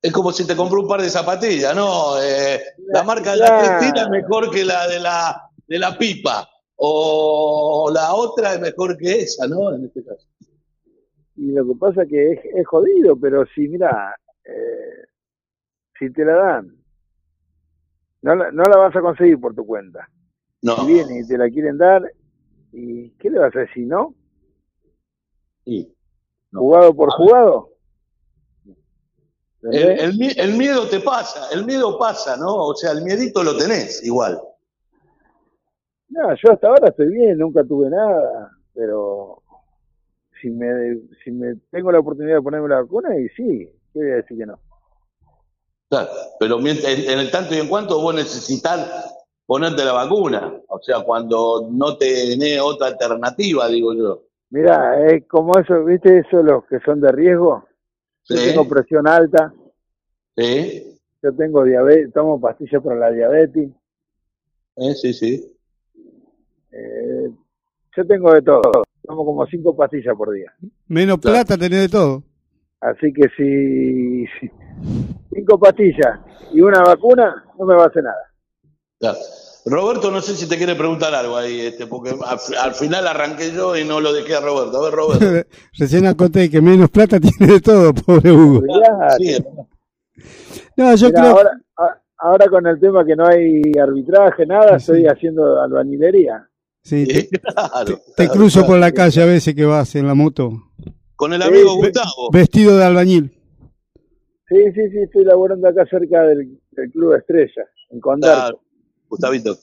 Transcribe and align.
Es 0.02 0.12
como 0.12 0.32
si 0.32 0.44
te 0.46 0.56
compró 0.56 0.82
un 0.82 0.88
par 0.88 1.00
de 1.00 1.08
zapatillas, 1.08 1.74
¿no? 1.76 2.20
Eh, 2.20 2.60
la 2.88 3.04
marca 3.04 3.32
de 3.32 3.36
la. 3.38 3.78
Cristina 3.78 4.02
es 4.02 4.08
mejor 4.10 4.50
que 4.50 4.64
la 4.64 4.88
de 4.88 4.98
la, 4.98 5.48
de 5.68 5.78
la 5.78 5.96
pipa. 5.96 6.48
O 6.76 7.88
la 7.94 8.12
otra 8.12 8.54
es 8.54 8.60
mejor 8.60 8.96
que 8.98 9.20
esa, 9.20 9.46
¿no? 9.46 9.72
En 9.72 9.84
este 9.84 10.04
caso. 10.04 10.26
Y 11.36 11.52
lo 11.52 11.64
que 11.64 11.74
pasa 11.78 12.04
que 12.04 12.32
es, 12.32 12.40
es 12.56 12.66
jodido, 12.66 13.16
pero 13.16 13.44
si, 13.54 13.68
mira, 13.68 14.16
eh, 14.44 15.06
si 15.98 16.10
te 16.12 16.24
la 16.24 16.34
dan, 16.34 16.76
no 18.22 18.34
la, 18.34 18.50
no 18.50 18.64
la 18.64 18.76
vas 18.76 18.96
a 18.96 19.00
conseguir 19.00 19.40
por 19.40 19.54
tu 19.54 19.64
cuenta. 19.64 20.08
No. 20.62 20.76
Si 20.76 20.86
vienen 20.94 21.24
y 21.24 21.26
te 21.28 21.38
la 21.38 21.48
quieren 21.48 21.78
dar, 21.78 22.12
¿y 22.72 23.10
qué 23.10 23.30
le 23.30 23.38
vas 23.38 23.54
a 23.54 23.60
decir, 23.60 23.86
no? 23.86 24.14
Sí. 25.64 25.91
No. 26.52 26.60
¿Jugado 26.60 26.94
por 26.94 27.10
jugado? 27.10 27.68
El, 29.62 30.56
miedo 30.56 30.88
te 30.88 31.00
pasa, 31.00 31.48
el 31.52 31.64
miedo 31.64 31.98
pasa, 31.98 32.36
¿no? 32.36 32.66
O 32.66 32.74
sea, 32.74 32.90
el 32.92 33.02
miedito 33.02 33.42
lo 33.44 33.56
tenés 33.56 34.04
igual. 34.04 34.40
No, 36.08 36.34
yo 36.34 36.52
hasta 36.52 36.68
ahora 36.68 36.88
estoy 36.88 37.08
bien, 37.08 37.38
nunca 37.38 37.64
tuve 37.64 37.88
nada, 37.88 38.50
pero 38.74 39.42
si 40.40 40.50
me, 40.50 40.98
si 41.24 41.30
me 41.30 41.54
tengo 41.70 41.92
la 41.92 42.00
oportunidad 42.00 42.36
de 42.36 42.42
ponerme 42.42 42.68
la 42.68 42.82
vacuna, 42.82 43.16
y 43.18 43.28
sí, 43.30 43.72
¿qué 43.92 43.98
voy 43.98 44.10
a 44.10 44.16
decir 44.16 44.36
que 44.36 44.46
no? 44.46 44.58
Claro, 45.88 46.10
pero 46.40 46.58
mient- 46.58 46.84
en, 46.84 47.10
en 47.10 47.18
el 47.20 47.30
tanto 47.30 47.54
y 47.54 47.58
en 47.58 47.68
cuanto 47.68 48.00
vos 48.00 48.14
necesitas 48.14 49.14
ponerte 49.46 49.84
la 49.84 49.92
vacuna. 49.92 50.60
O 50.68 50.80
sea, 50.82 51.00
cuando 51.04 51.68
no 51.70 51.96
tenés 51.96 52.60
otra 52.60 52.88
alternativa, 52.88 53.68
digo 53.68 53.94
yo. 53.94 54.22
Mira, 54.52 55.06
es 55.08 55.24
como 55.28 55.58
eso, 55.58 55.82
¿viste? 55.82 56.18
Eso 56.18 56.42
los 56.42 56.64
que 56.66 56.78
son 56.80 57.00
de 57.00 57.10
riesgo. 57.10 57.66
Yo 58.28 58.36
Sí. 58.36 58.48
tengo 58.50 58.68
presión 58.68 59.08
alta, 59.08 59.52
Sí, 60.36 61.00
yo 61.22 61.34
tengo 61.34 61.64
diabetes, 61.64 62.12
tomo 62.12 62.38
pastillas 62.40 62.82
para 62.82 62.96
la 62.96 63.10
diabetes, 63.10 63.70
eh, 64.76 64.94
sí, 64.94 65.12
sí. 65.14 65.56
eh, 66.70 67.30
yo 67.96 68.06
tengo 68.06 68.32
de 68.32 68.42
todo, 68.42 68.82
tomo 69.06 69.24
como 69.24 69.46
cinco 69.46 69.74
pastillas 69.76 70.14
por 70.16 70.32
día. 70.32 70.52
Menos 70.88 71.18
Claro. 71.18 71.36
plata 71.44 71.56
tenés 71.58 71.80
de 71.82 71.88
todo. 71.88 72.22
Así 72.80 73.12
que 73.12 73.28
si, 73.36 74.26
si 74.40 74.50
cinco 75.34 75.58
pastillas 75.58 76.20
y 76.52 76.60
una 76.60 76.82
vacuna, 76.82 77.44
no 77.58 77.64
me 77.66 77.74
va 77.74 77.84
a 77.84 77.88
hacer 77.88 78.02
nada. 78.04 78.32
Claro. 78.98 79.18
Roberto, 79.64 80.10
no 80.10 80.20
sé 80.20 80.34
si 80.34 80.48
te 80.48 80.56
quiere 80.56 80.74
preguntar 80.74 81.14
algo 81.14 81.36
ahí, 81.36 81.60
este, 81.60 81.86
porque 81.86 82.10
al, 82.10 82.38
al 82.60 82.74
final 82.74 83.06
arranqué 83.06 83.52
yo 83.52 83.76
y 83.76 83.84
no 83.84 84.00
lo 84.00 84.12
dejé 84.12 84.34
a 84.34 84.40
Roberto. 84.40 84.78
A 84.78 84.84
ver, 84.84 84.92
Roberto. 84.94 85.48
Recién 85.78 86.12
conté 86.14 86.50
que 86.50 86.60
menos 86.60 86.90
plata 86.90 87.20
tiene 87.20 87.52
de 87.54 87.60
todo, 87.60 87.94
pobre 87.94 88.32
Hugo. 88.32 88.62
Sí. 89.18 89.36
No, 90.76 90.94
yo 90.96 91.12
creo. 91.12 91.36
ahora, 92.18 92.46
con 92.48 92.66
el 92.66 92.80
tema 92.80 93.04
que 93.04 93.14
no 93.14 93.26
hay 93.26 93.62
arbitraje, 93.80 94.46
nada, 94.46 94.78
Sí. 94.78 94.92
estoy 94.92 95.06
haciendo 95.06 95.60
albañilería. 95.60 96.48
Sí, 96.82 97.06
te, 97.06 97.28
claro, 97.40 98.00
te 98.16 98.24
claro, 98.24 98.32
cruzo 98.32 98.58
claro. 98.60 98.72
por 98.72 98.78
la 98.80 98.90
calle 98.92 99.22
a 99.22 99.26
veces 99.26 99.54
que 99.54 99.64
vas 99.64 99.94
en 99.94 100.06
la 100.08 100.14
moto. 100.14 100.50
Con 101.14 101.32
el 101.32 101.42
amigo 101.42 101.70
Sí, 101.74 101.76
Gustavo. 101.78 102.30
Vestido 102.32 102.76
de 102.76 102.84
albañil. 102.84 103.30
Sí, 104.48 104.56
sí, 104.74 104.90
sí, 104.90 104.98
estoy 105.04 105.24
laborando 105.24 105.68
acá 105.68 105.86
cerca 105.88 106.22
del, 106.24 106.58
del 106.72 106.90
Club 106.90 107.14
Estrella, 107.14 107.62
en 107.90 108.00
Condar. 108.00 108.56
Gustavito. 109.12 109.58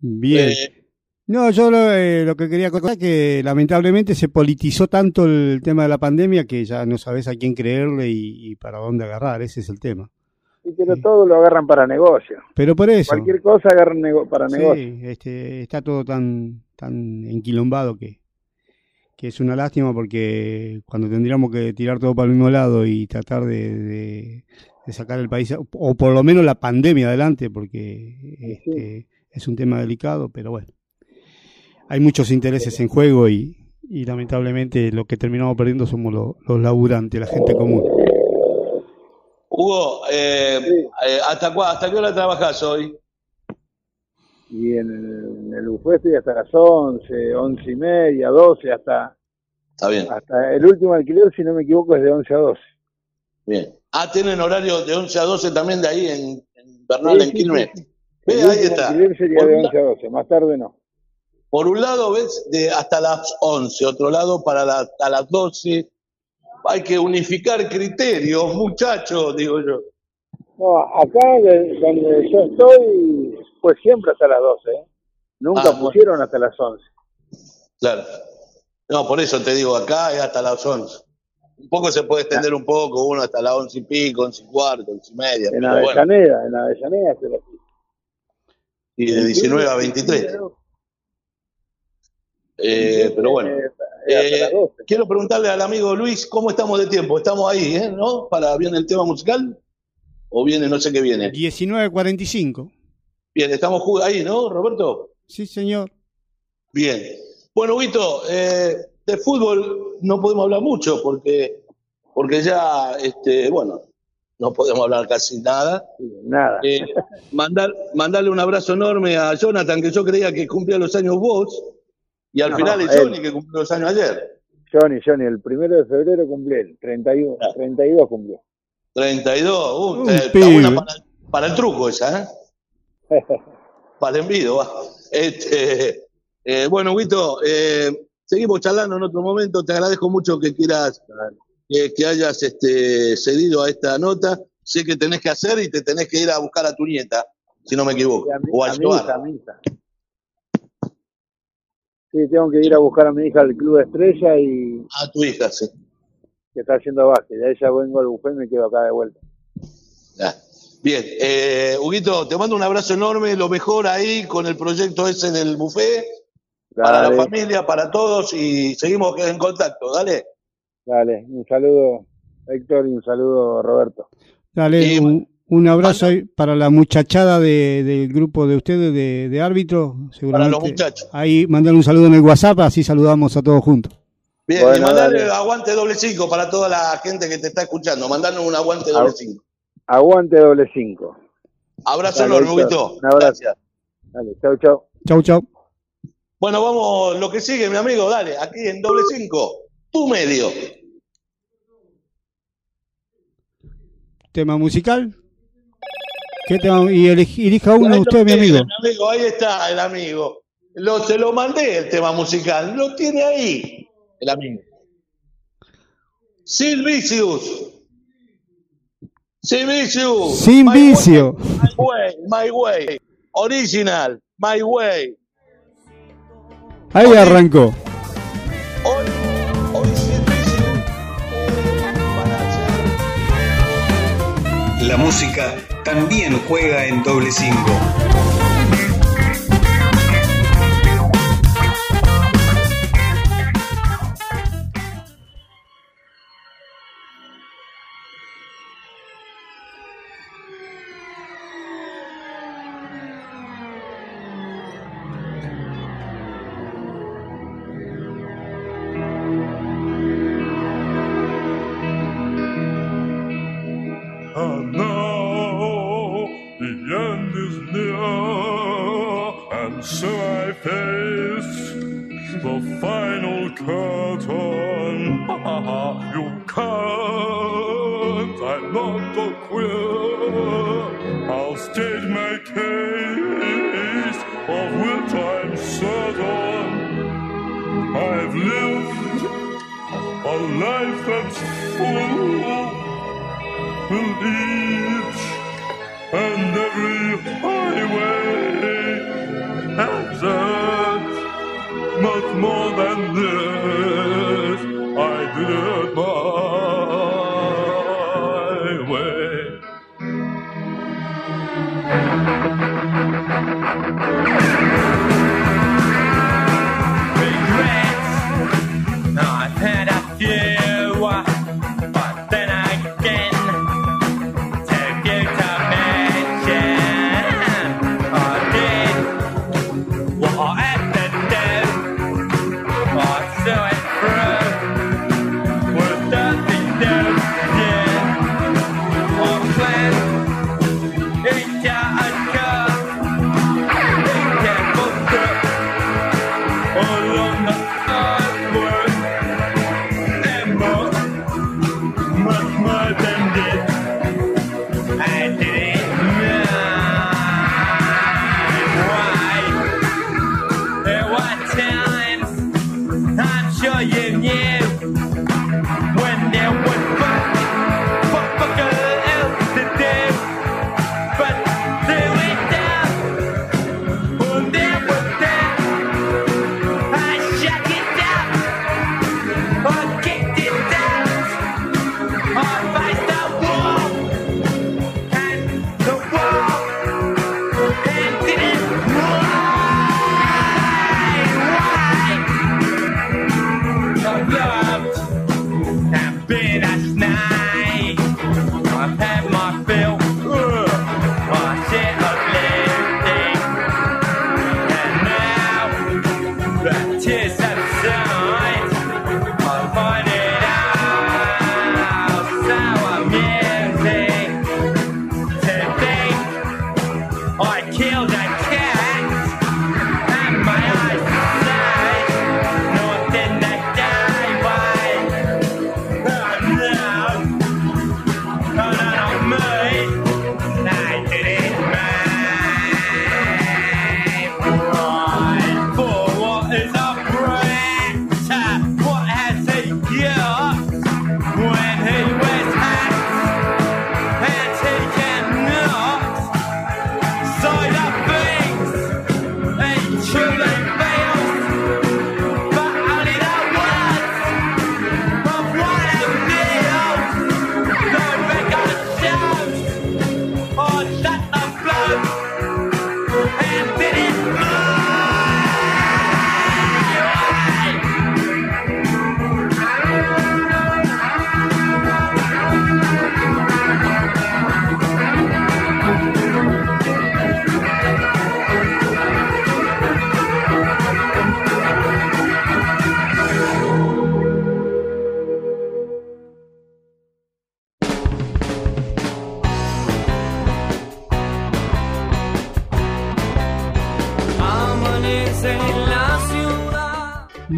Bien. 0.00 0.48
Eh, 0.50 0.84
No, 1.28 1.48
yo 1.50 1.70
lo, 1.70 1.92
eh, 1.92 2.24
lo 2.24 2.34
que 2.36 2.48
quería 2.48 2.70
contar 2.72 2.92
es 2.92 2.98
que 2.98 3.40
lamentablemente 3.44 4.14
se 4.16 4.28
politizó 4.28 4.88
tanto 4.88 5.24
el 5.26 5.60
tema 5.62 5.84
de 5.84 5.88
la 5.88 5.98
pandemia 5.98 6.44
que 6.44 6.64
ya 6.64 6.84
no 6.86 6.98
sabes 6.98 7.28
a 7.28 7.34
quién 7.36 7.54
creerle 7.54 8.08
y, 8.08 8.50
y 8.50 8.56
para 8.56 8.78
dónde 8.78 9.04
agarrar, 9.04 9.42
ese 9.42 9.60
es 9.60 9.68
el 9.68 9.78
tema. 9.78 10.10
Sí, 10.64 10.70
pero 10.76 10.96
todo 10.96 11.24
lo 11.26 11.36
agarran 11.36 11.66
para 11.68 11.86
negocio. 11.86 12.38
Pero 12.54 12.74
por 12.74 12.90
eso, 12.90 13.10
Cualquier 13.10 13.40
cosa 13.42 13.68
agarran 13.68 14.00
nego- 14.00 14.28
para 14.28 14.48
sí, 14.48 14.56
negocio. 14.58 15.08
este, 15.10 15.62
está 15.62 15.82
todo 15.82 16.04
tan, 16.04 16.62
tan 16.74 17.24
enquilombado 17.24 17.96
que, 17.96 18.18
que 19.16 19.28
es 19.28 19.38
una 19.40 19.54
lástima 19.54 19.92
porque 19.94 20.80
cuando 20.84 21.08
tendríamos 21.08 21.50
que 21.52 21.72
tirar 21.72 22.00
todo 22.00 22.14
para 22.16 22.26
el 22.26 22.32
mismo 22.34 22.50
lado 22.50 22.84
y 22.86 23.06
tratar 23.06 23.44
de, 23.44 23.72
de- 23.76 24.44
de 24.86 24.92
sacar 24.92 25.18
el 25.18 25.28
país, 25.28 25.52
o 25.72 25.94
por 25.94 26.12
lo 26.12 26.22
menos 26.22 26.44
la 26.44 26.54
pandemia 26.54 27.08
adelante, 27.08 27.50
porque 27.50 28.36
este, 28.40 29.08
es 29.30 29.48
un 29.48 29.56
tema 29.56 29.80
delicado, 29.80 30.28
pero 30.28 30.50
bueno, 30.50 30.68
hay 31.88 32.00
muchos 32.00 32.30
intereses 32.30 32.78
en 32.80 32.88
juego 32.88 33.28
y, 33.28 33.56
y 33.82 34.04
lamentablemente 34.04 34.90
lo 34.92 35.04
que 35.04 35.16
terminamos 35.16 35.56
perdiendo 35.56 35.86
somos 35.86 36.12
lo- 36.12 36.36
los 36.46 36.60
laburantes, 36.60 37.20
la 37.20 37.26
gente 37.26 37.54
común. 37.54 37.82
Hugo, 39.48 40.02
eh, 40.10 40.58
eh, 41.06 41.18
¿hasta, 41.28 41.48
¿hasta 41.48 41.90
qué 41.90 41.96
hora 41.96 42.12
trabajás 42.14 42.62
hoy? 42.62 42.96
Y 44.50 44.72
en 44.76 44.90
el, 44.90 45.46
en 45.46 45.54
el 45.54 45.68
buffet 45.68 45.96
estoy 45.96 46.14
hasta 46.14 46.34
las 46.34 46.48
11, 46.52 47.34
11 47.34 47.70
y 47.70 47.76
media, 47.76 48.28
12, 48.28 48.70
hasta, 48.72 49.16
Está 49.70 49.88
bien, 49.88 50.06
hasta 50.10 50.54
el 50.54 50.64
último 50.64 50.92
alquiler, 50.94 51.32
si 51.34 51.42
no 51.42 51.52
me 51.54 51.62
equivoco, 51.62 51.96
es 51.96 52.02
de 52.02 52.10
11 52.12 52.34
a 52.34 52.36
12. 52.38 52.60
Bien. 53.46 53.78
Ah, 53.92 54.10
tienen 54.12 54.40
horario 54.40 54.84
de 54.84 54.94
11 54.94 55.18
a 55.18 55.22
12 55.24 55.50
también 55.52 55.80
de 55.80 55.88
ahí 55.88 56.06
en, 56.08 56.46
en 56.54 56.86
Bernal, 56.86 57.20
Sí, 57.20 57.28
en 57.28 57.34
Quilmes. 57.34 57.70
sí, 57.74 57.82
sí. 57.82 57.88
Ve, 58.26 58.40
El 58.42 58.50
ahí 58.50 58.58
está. 58.64 58.88
sería 58.88 59.38
Por 59.38 59.48
de 59.48 59.54
un, 59.56 59.64
11 59.66 59.78
a 59.78 59.82
12, 59.82 60.10
más 60.10 60.28
tarde 60.28 60.58
no. 60.58 60.76
por 61.48 61.68
un 61.68 61.80
lado, 61.80 62.10
ves, 62.12 62.46
de 62.50 62.70
hasta 62.70 63.00
las 63.00 63.34
11, 63.40 63.86
otro 63.86 64.10
lado 64.10 64.42
para 64.44 64.64
la- 64.64 64.80
hasta 64.80 65.08
las 65.08 65.28
12. 65.30 65.88
Hay 66.68 66.82
que 66.82 66.98
unificar 66.98 67.68
criterios, 67.68 68.52
muchachos, 68.54 69.36
digo 69.36 69.60
yo. 69.60 69.80
No, 70.58 70.78
acá 71.00 71.20
de- 71.42 71.78
donde 71.80 72.30
yo 72.30 72.40
estoy, 72.40 73.38
pues 73.62 73.76
siempre 73.82 74.10
hasta 74.12 74.26
las 74.26 74.40
12. 74.40 74.70
¿eh? 74.72 74.84
Nunca 75.40 75.60
Ah, 75.66 75.70
bueno. 75.70 75.84
pusieron 75.86 76.20
hasta 76.20 76.38
las 76.38 76.58
11. 76.58 76.82
Claro. 77.78 78.02
No, 78.88 79.06
por 79.06 79.20
eso 79.20 79.40
te 79.40 79.54
digo, 79.54 79.76
acá 79.76 80.12
es 80.12 80.20
hasta 80.20 80.42
las 80.42 80.64
11. 80.66 80.98
Un 81.58 81.68
poco 81.70 81.90
se 81.90 82.02
puede 82.02 82.22
extender 82.22 82.52
un 82.52 82.64
poco, 82.64 83.06
uno 83.06 83.22
hasta 83.22 83.40
las 83.40 83.54
11 83.54 83.78
y 83.78 83.82
pico, 83.82 84.22
11 84.22 84.42
y 84.42 84.46
cuarto, 84.46 84.90
11 84.92 85.12
y 85.12 85.16
media. 85.16 85.48
En 85.48 85.60
pero 85.60 85.68
bueno, 85.72 85.88
Avellaneda, 86.00 86.46
en 86.46 86.54
Avellaneda 86.54 87.16
se 87.20 87.28
lo 87.28 87.42
y 88.98 89.10
de 89.12 89.24
19 89.26 89.68
a 89.68 89.74
23. 89.76 90.36
Eh, 92.58 93.12
pero 93.14 93.30
bueno, 93.30 93.50
Eh, 93.50 93.70
Es 94.06 94.16
hasta 94.16 94.36
las 94.44 94.52
12. 94.52 94.74
quiero 94.86 95.06
preguntarle 95.08 95.48
al 95.48 95.60
amigo 95.60 95.94
Luis 95.94 96.26
cómo 96.26 96.50
estamos 96.50 96.78
de 96.78 96.86
tiempo. 96.86 97.18
Estamos 97.18 97.50
ahí, 97.50 97.76
¿eh? 97.76 97.90
¿No? 97.90 98.28
¿Para 98.28 98.56
viene 98.56 98.78
el 98.78 98.86
tema 98.86 99.04
musical? 99.04 99.58
¿O 100.30 100.44
viene 100.44 100.68
no 100.68 100.80
sé 100.80 100.92
qué 100.92 101.00
viene? 101.00 101.30
19.45. 101.32 102.70
Bien, 103.34 103.50
estamos 103.50 103.82
ahí, 104.02 104.24
¿no, 104.24 104.48
Roberto? 104.48 105.10
Sí, 105.26 105.46
señor. 105.46 105.90
Bien. 106.72 107.02
Bueno, 107.54 107.74
Huguito, 107.76 108.22
eh, 108.30 108.76
de 109.06 109.16
fútbol 109.18 109.96
no 110.00 110.20
podemos 110.20 110.44
hablar 110.44 110.60
mucho 110.60 111.00
porque, 111.02 111.62
porque 112.14 112.42
ya, 112.42 112.92
este, 113.02 113.48
bueno, 113.50 113.82
no 114.38 114.52
podemos 114.52 114.82
hablar 114.84 115.08
casi 115.08 115.40
nada. 115.40 115.84
Nada. 116.24 116.60
Eh, 116.62 116.80
mandar, 117.32 117.72
mandarle 117.94 118.30
un 118.30 118.40
abrazo 118.40 118.74
enorme 118.74 119.16
a 119.16 119.34
Jonathan, 119.34 119.80
que 119.80 119.90
yo 119.90 120.04
creía 120.04 120.32
que 120.32 120.46
cumplía 120.46 120.78
los 120.78 120.94
años 120.96 121.16
vos, 121.16 121.62
y 122.32 122.42
al 122.42 122.50
No, 122.50 122.56
final 122.56 122.80
es 122.82 122.90
él. 122.94 123.02
Johnny 123.04 123.22
que 123.22 123.32
cumplió 123.32 123.60
los 123.60 123.72
años 123.72 123.90
ayer. 123.90 124.40
Johnny, 124.72 125.00
Johnny, 125.04 125.24
el 125.24 125.40
primero 125.40 125.76
de 125.76 125.84
febrero 125.86 126.26
cumplió 126.26 126.58
él. 126.60 126.76
31, 126.80 127.38
Ah. 127.40 127.52
32 127.54 128.08
cumplió. 128.08 128.40
32. 128.92 129.78
Uh, 129.78 130.00
Un 130.02 130.10
eh, 130.10 130.30
buena 130.34 130.74
para, 130.74 130.92
para 131.30 131.46
el 131.46 131.54
truco 131.54 131.88
esa, 131.88 132.22
¿eh? 133.10 133.20
Para 133.98 134.18
el 134.18 134.24
envido, 134.24 134.56
va. 134.56 134.70
Este, 135.10 136.04
eh, 136.44 136.66
bueno, 136.68 136.92
Huguito, 136.92 137.38
eh, 137.46 138.05
seguimos 138.26 138.60
charlando 138.60 138.96
en 138.96 139.04
otro 139.04 139.22
momento. 139.22 139.64
Te 139.64 139.72
agradezco 139.72 140.10
mucho 140.10 140.38
que 140.38 140.54
quieras, 140.54 141.00
que 141.68 142.06
hayas 142.06 142.42
este, 142.42 143.16
cedido 143.16 143.62
a 143.62 143.70
esta 143.70 143.98
nota. 143.98 144.38
Sé 144.62 144.84
que 144.84 144.96
tenés 144.96 145.20
que 145.20 145.30
hacer 145.30 145.58
y 145.60 145.70
te 145.70 145.80
tenés 145.80 146.08
que 146.08 146.20
ir 146.20 146.30
a 146.30 146.38
buscar 146.38 146.66
a 146.66 146.74
tu 146.74 146.84
nieta, 146.84 147.24
si 147.64 147.76
no 147.76 147.84
me 147.84 147.92
equivoco. 147.92 148.32
A, 148.32 148.38
mi, 148.40 148.50
o 148.52 148.64
a 148.64 148.70
a 148.70 148.76
mi 148.76 148.86
hija, 148.86 149.14
a 149.14 149.18
mi 149.18 149.30
hija. 149.36 149.60
Sí, 152.10 152.28
tengo 152.30 152.50
que 152.50 152.60
ir 152.60 152.74
a 152.74 152.78
buscar 152.78 153.06
a 153.06 153.12
mi 153.12 153.26
hija 153.26 153.40
al 153.40 153.54
Club 153.56 153.78
Estrella 153.78 154.38
y 154.38 154.84
A 155.00 155.10
tu 155.10 155.22
hija, 155.24 155.50
sí. 155.50 155.66
que 156.52 156.60
está 156.60 156.74
haciendo 156.74 157.06
básquet. 157.06 157.42
Ahí 157.44 157.54
ya 157.60 157.70
vengo 157.70 158.00
al 158.00 158.06
buffet 158.08 158.32
y 158.32 158.36
me 158.36 158.48
quedo 158.48 158.66
acá 158.66 158.82
de 158.82 158.90
vuelta. 158.90 159.20
Ya. 160.16 160.34
Bien, 160.82 161.04
eh, 161.20 161.76
Huguito, 161.80 162.28
te 162.28 162.36
mando 162.36 162.54
un 162.54 162.62
abrazo 162.62 162.94
enorme, 162.94 163.34
lo 163.36 163.48
mejor 163.48 163.86
ahí 163.86 164.24
con 164.26 164.46
el 164.46 164.56
proyecto 164.56 165.08
ese 165.08 165.32
del 165.32 165.56
buffet, 165.56 166.04
para 166.76 167.02
Dale, 167.02 167.16
la 167.16 167.22
familia, 167.24 167.66
para 167.66 167.90
todos 167.90 168.32
y 168.34 168.74
seguimos 168.74 169.18
en 169.18 169.38
contacto, 169.38 169.92
dale. 169.94 170.24
dale. 170.84 171.24
Un 171.28 171.44
saludo, 171.48 172.06
Héctor, 172.46 172.86
y 172.88 172.92
un 172.92 173.02
saludo, 173.02 173.62
Roberto. 173.62 174.08
Dale 174.52 174.82
Y- 174.94 174.98
un, 174.98 175.28
un 175.48 175.68
abrazo 175.68 176.06
ahí 176.06 176.22
para 176.24 176.54
la 176.54 176.70
muchachada 176.70 177.38
de- 177.40 177.82
del 177.84 178.12
grupo 178.12 178.46
de 178.46 178.56
ustedes 178.56 178.92
de, 178.92 179.28
de 179.28 179.40
árbitros. 179.40 179.94
Para 179.96 180.12
Seguramente. 180.18 180.50
los 180.52 180.62
muchachos. 180.62 181.08
Ahí 181.12 181.46
mandar 181.46 181.74
un 181.74 181.82
saludo 181.82 182.06
en 182.06 182.14
el 182.14 182.20
WhatsApp, 182.20 182.60
así 182.60 182.82
saludamos 182.82 183.36
a 183.36 183.42
todos 183.42 183.62
juntos. 183.64 183.98
Bien, 184.46 184.62
Bueno, 184.62 184.76
y 184.78 184.80
mandarle 184.80 185.20
dale. 185.22 185.32
aguante 185.32 185.72
doble 185.72 185.94
cinco 185.96 186.28
para 186.28 186.48
toda 186.48 186.68
la 186.68 187.00
gente 187.02 187.28
que 187.28 187.38
te 187.38 187.48
está 187.48 187.62
escuchando. 187.62 188.08
Mandarle 188.08 188.38
un 188.40 188.54
aguante 188.54 188.92
doble 188.92 189.10
cinco. 189.12 189.42
Aguante 189.88 190.36
doble 190.38 190.70
cinco. 190.72 191.16
Abrazo 191.84 192.24
enorme. 192.26 192.50
Un 192.52 192.60
abrazo. 192.60 192.98
Gracias. 193.02 193.56
Dale, 194.12 194.30
chau, 194.40 194.56
chau. 194.56 194.84
Chau, 195.06 195.22
chau. 195.22 195.48
Bueno, 196.38 196.62
vamos, 196.62 197.18
lo 197.18 197.30
que 197.30 197.40
sigue, 197.40 197.70
mi 197.70 197.76
amigo, 197.76 198.10
dale, 198.10 198.36
aquí 198.36 198.60
en 198.60 198.82
doble 198.82 199.02
cinco, 199.08 199.62
tu 199.90 200.06
medio. 200.08 200.50
Tema 204.32 204.58
musical. 204.58 205.14
¿Qué 206.46 206.58
tema? 206.58 206.92
Y 206.92 207.06
elij- 207.06 207.46
elija 207.46 207.74
uno 207.74 208.00
usted, 208.00 208.24
mi 208.24 208.32
amigo. 208.32 208.58
mi 208.64 208.88
amigo, 208.88 209.10
ahí 209.10 209.20
está 209.20 209.70
el 209.70 209.78
amigo. 209.80 210.42
Lo, 210.74 210.98
se 211.00 211.16
lo 211.18 211.32
mandé 211.32 211.78
el 211.78 211.88
tema 211.88 212.12
musical, 212.12 212.76
lo 212.76 212.94
tiene 212.94 213.22
ahí 213.24 213.88
el 214.20 214.28
amigo. 214.28 214.60
Sin 219.40 219.64
My 219.64 219.80
vicio. 219.80 221.32
Way, 221.32 221.32
my 221.54 221.70
way, 221.78 222.14
my 222.28 222.50
way. 222.50 222.98
Original, 223.32 224.20
my 224.38 224.62
way. 224.62 225.16
Ahí 226.96 227.14
arrancó. 227.14 227.74
Hoy, 228.82 229.04
hoy 229.74 229.88
hacer 229.90 230.22
La 234.80 234.96
música 234.96 235.56
también 235.84 236.40
juega 236.48 236.86
en 236.86 237.02
doble 237.02 237.30
cinco. 237.32 237.70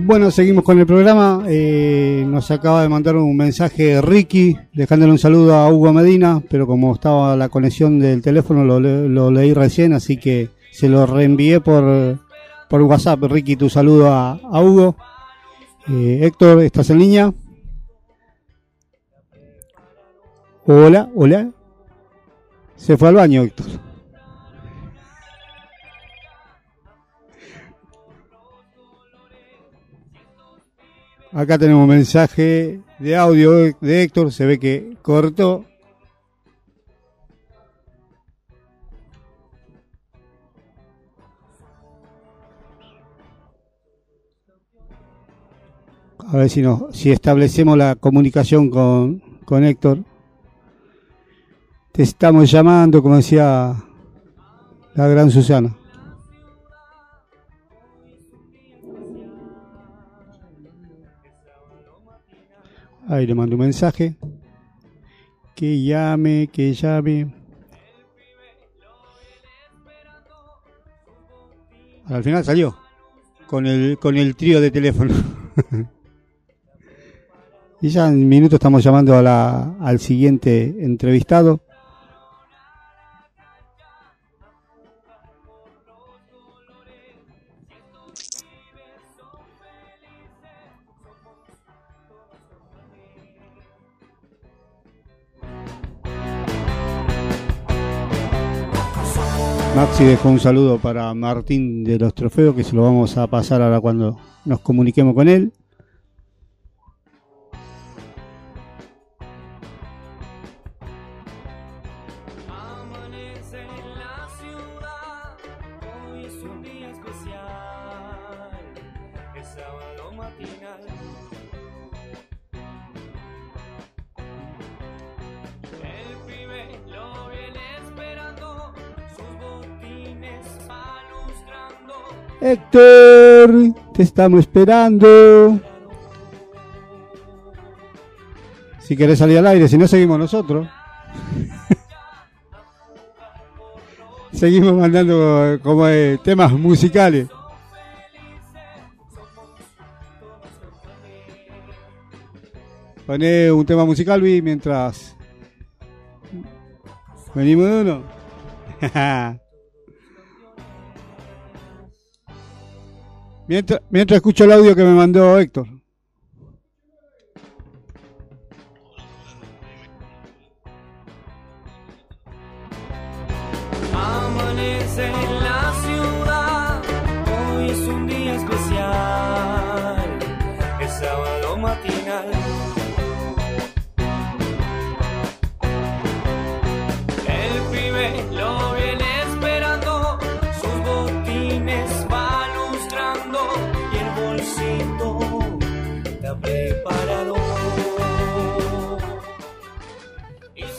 Bueno, 0.08 0.30
seguimos 0.30 0.64
con 0.64 0.78
el 0.78 0.86
programa. 0.86 1.44
Eh, 1.48 2.24
nos 2.26 2.50
acaba 2.50 2.80
de 2.80 2.88
mandar 2.88 3.16
un 3.16 3.36
mensaje 3.36 4.00
Ricky, 4.00 4.56
dejándole 4.72 5.12
un 5.12 5.18
saludo 5.18 5.54
a 5.54 5.70
Hugo 5.70 5.92
Medina, 5.92 6.42
pero 6.48 6.66
como 6.66 6.94
estaba 6.94 7.36
la 7.36 7.50
conexión 7.50 7.98
del 7.98 8.22
teléfono, 8.22 8.64
lo, 8.64 8.80
le- 8.80 9.06
lo 9.06 9.30
leí 9.30 9.52
recién, 9.52 9.92
así 9.92 10.16
que 10.16 10.48
se 10.72 10.88
lo 10.88 11.04
reenvié 11.04 11.60
por, 11.60 12.18
por 12.70 12.80
WhatsApp. 12.84 13.22
Ricky, 13.24 13.56
tu 13.56 13.68
saludo 13.68 14.10
a, 14.10 14.32
a 14.50 14.62
Hugo. 14.62 14.96
Eh, 15.90 16.20
Héctor, 16.22 16.62
¿estás 16.62 16.88
en 16.88 17.00
línea? 17.00 17.34
Hola, 20.64 21.10
hola. 21.14 21.50
Se 22.76 22.96
fue 22.96 23.08
al 23.08 23.14
baño, 23.16 23.42
Héctor. 23.42 23.66
Acá 31.32 31.58
tenemos 31.58 31.82
un 31.82 31.90
mensaje 31.90 32.80
de 32.98 33.16
audio 33.16 33.52
de 33.52 34.02
Héctor, 34.02 34.32
se 34.32 34.46
ve 34.46 34.58
que 34.58 34.96
cortó. 35.02 35.66
A 46.18 46.36
ver 46.36 46.48
si 46.48 46.62
nos, 46.62 46.96
si 46.96 47.10
establecemos 47.10 47.76
la 47.76 47.94
comunicación 47.94 48.70
con, 48.70 49.22
con 49.44 49.64
Héctor. 49.64 50.04
Te 51.92 52.02
estamos 52.04 52.50
llamando, 52.50 53.02
como 53.02 53.16
decía 53.16 53.76
la 54.94 55.08
gran 55.08 55.30
Susana. 55.30 55.76
Ahí 63.08 63.26
le 63.26 63.34
mando 63.34 63.56
un 63.56 63.62
mensaje. 63.62 64.16
Que 65.54 65.82
llame, 65.82 66.48
que 66.52 66.74
llame. 66.74 67.34
Al 72.04 72.22
final 72.22 72.44
salió. 72.44 72.76
Con 73.46 73.66
el, 73.66 73.98
con 73.98 74.16
el 74.18 74.36
trío 74.36 74.60
de 74.60 74.70
teléfono. 74.70 75.14
y 77.80 77.88
ya 77.88 78.08
en 78.08 78.28
minutos 78.28 78.54
estamos 78.54 78.84
llamando 78.84 79.14
a 79.14 79.74
al 79.80 79.98
siguiente 80.00 80.76
entrevistado. 80.80 81.60
Maxi 99.78 100.02
dejó 100.02 100.30
un 100.30 100.40
saludo 100.40 100.78
para 100.78 101.14
Martín 101.14 101.84
de 101.84 102.00
los 102.00 102.12
Trofeos, 102.12 102.56
que 102.56 102.64
se 102.64 102.74
lo 102.74 102.82
vamos 102.82 103.16
a 103.16 103.28
pasar 103.28 103.62
ahora 103.62 103.80
cuando 103.80 104.18
nos 104.44 104.58
comuniquemos 104.58 105.14
con 105.14 105.28
él. 105.28 105.52
Héctor, 132.40 133.74
te 133.94 134.02
estamos 134.02 134.40
esperando. 134.40 135.60
Si 138.78 138.96
querés 138.96 139.18
salir 139.18 139.38
al 139.38 139.46
aire, 139.48 139.68
si 139.68 139.76
no 139.76 139.88
seguimos 139.88 140.18
nosotros. 140.18 140.68
seguimos 144.32 144.74
mandando 144.74 145.54
eh, 145.54 145.58
como 145.58 145.88
eh, 145.88 146.18
temas 146.22 146.52
musicales. 146.52 147.28
Poné 153.04 153.50
un 153.50 153.66
tema 153.66 153.84
musical, 153.84 154.20
Vi, 154.20 154.42
mientras 154.42 155.16
venimos 157.34 157.66
de 157.66 157.80
uno. 157.80 158.02
mientras, 163.48 163.80
mientras 163.90 164.16
escucho 164.16 164.44
el 164.44 164.52
audio 164.52 164.76
que 164.76 164.84
me 164.84 164.94
mandó 164.94 165.38
Héctor. 165.38 165.77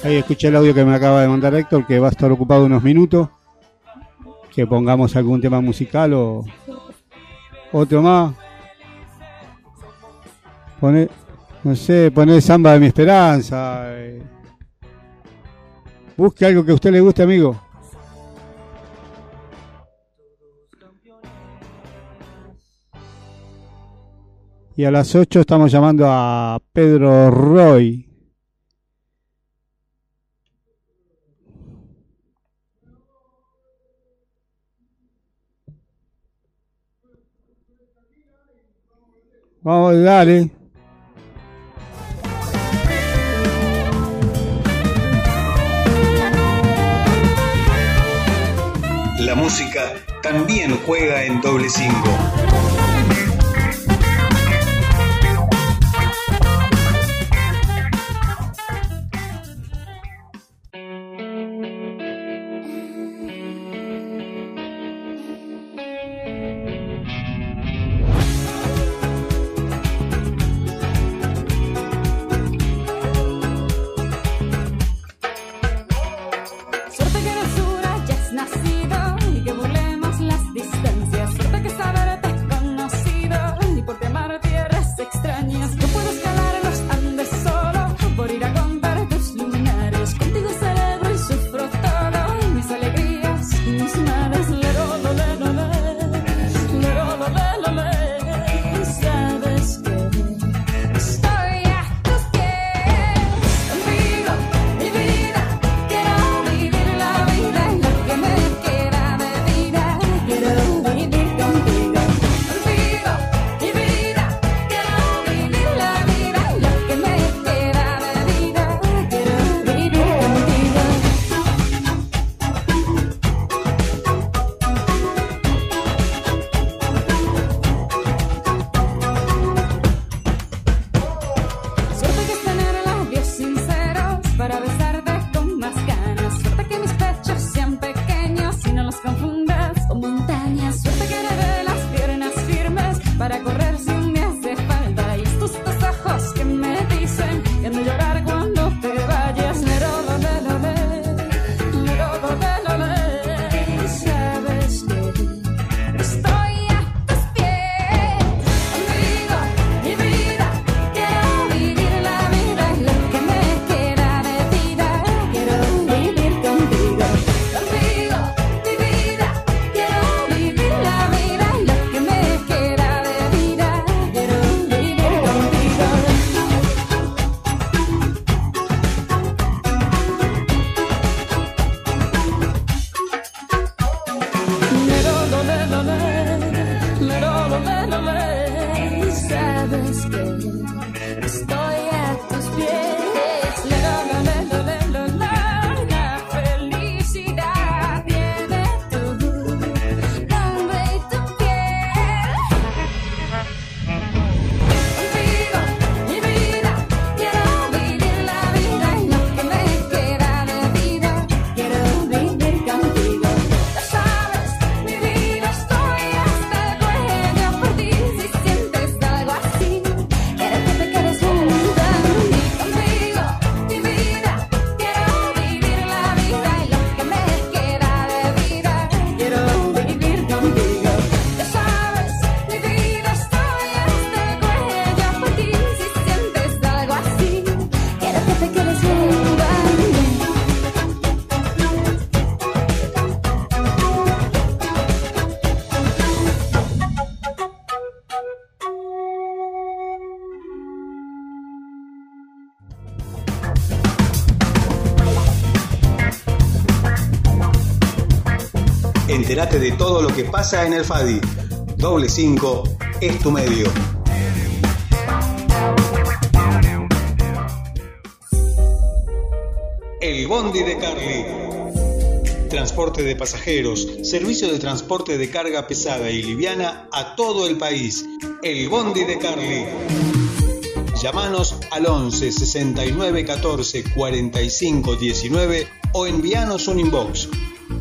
Ahí 0.09 0.15
escuché 0.15 0.47
el 0.47 0.55
audio 0.55 0.73
que 0.73 0.83
me 0.83 0.95
acaba 0.95 1.21
de 1.21 1.27
mandar 1.27 1.53
Héctor, 1.53 1.85
que 1.85 1.99
va 1.99 2.07
a 2.07 2.09
estar 2.09 2.31
ocupado 2.31 2.65
unos 2.65 2.81
minutos. 2.81 3.29
Que 4.51 4.65
pongamos 4.65 5.15
algún 5.15 5.39
tema 5.39 5.61
musical 5.61 6.13
o 6.15 6.43
otro 7.71 8.01
más. 8.01 8.33
Poner, 10.79 11.11
no 11.63 11.75
sé, 11.75 12.09
poner 12.09 12.41
samba 12.41 12.73
de 12.73 12.79
mi 12.79 12.87
esperanza. 12.87 13.83
Eh. 13.85 14.23
Busque 16.17 16.47
algo 16.47 16.65
que 16.65 16.71
a 16.71 16.73
usted 16.73 16.91
le 16.91 17.01
guste, 17.01 17.21
amigo. 17.21 17.61
Y 24.75 24.85
a 24.85 24.89
las 24.89 25.13
8 25.13 25.41
estamos 25.41 25.71
llamando 25.71 26.07
a 26.09 26.57
Pedro 26.73 27.29
Roy. 27.29 28.08
Vamos, 39.61 40.01
dale. 40.01 40.49
La 49.19 49.35
música 49.35 49.93
también 50.23 50.79
juega 50.85 51.23
en 51.25 51.41
doble 51.41 51.69
cinco. 51.69 52.48
Entérate 259.39 259.71
de 259.71 259.77
todo 259.77 260.01
lo 260.01 260.13
que 260.13 260.25
pasa 260.25 260.65
en 260.65 260.73
el 260.73 260.83
FADI. 260.83 261.21
Doble 261.77 262.09
5 262.09 262.63
es 262.99 263.19
tu 263.19 263.31
medio. 263.31 263.71
El 270.01 270.27
Bondi 270.27 270.61
de 270.63 270.77
Carly. 270.77 271.25
Transporte 272.49 273.03
de 273.03 273.15
pasajeros, 273.15 273.87
servicio 274.03 274.51
de 274.51 274.59
transporte 274.59 275.17
de 275.17 275.29
carga 275.29 275.67
pesada 275.67 276.11
y 276.11 276.21
liviana 276.21 276.89
a 276.91 277.15
todo 277.15 277.47
el 277.47 277.57
país. 277.57 278.05
El 278.43 278.67
Bondi 278.67 279.05
de 279.05 279.19
Carly. 279.19 279.65
Llámanos 281.01 281.55
al 281.71 281.85
11 281.85 282.33
69 282.33 283.23
14 283.23 283.85
45 283.95 284.97
19 284.97 285.67
o 285.93 286.07
envíanos 286.07 286.67
un 286.67 286.81
inbox 286.81 287.29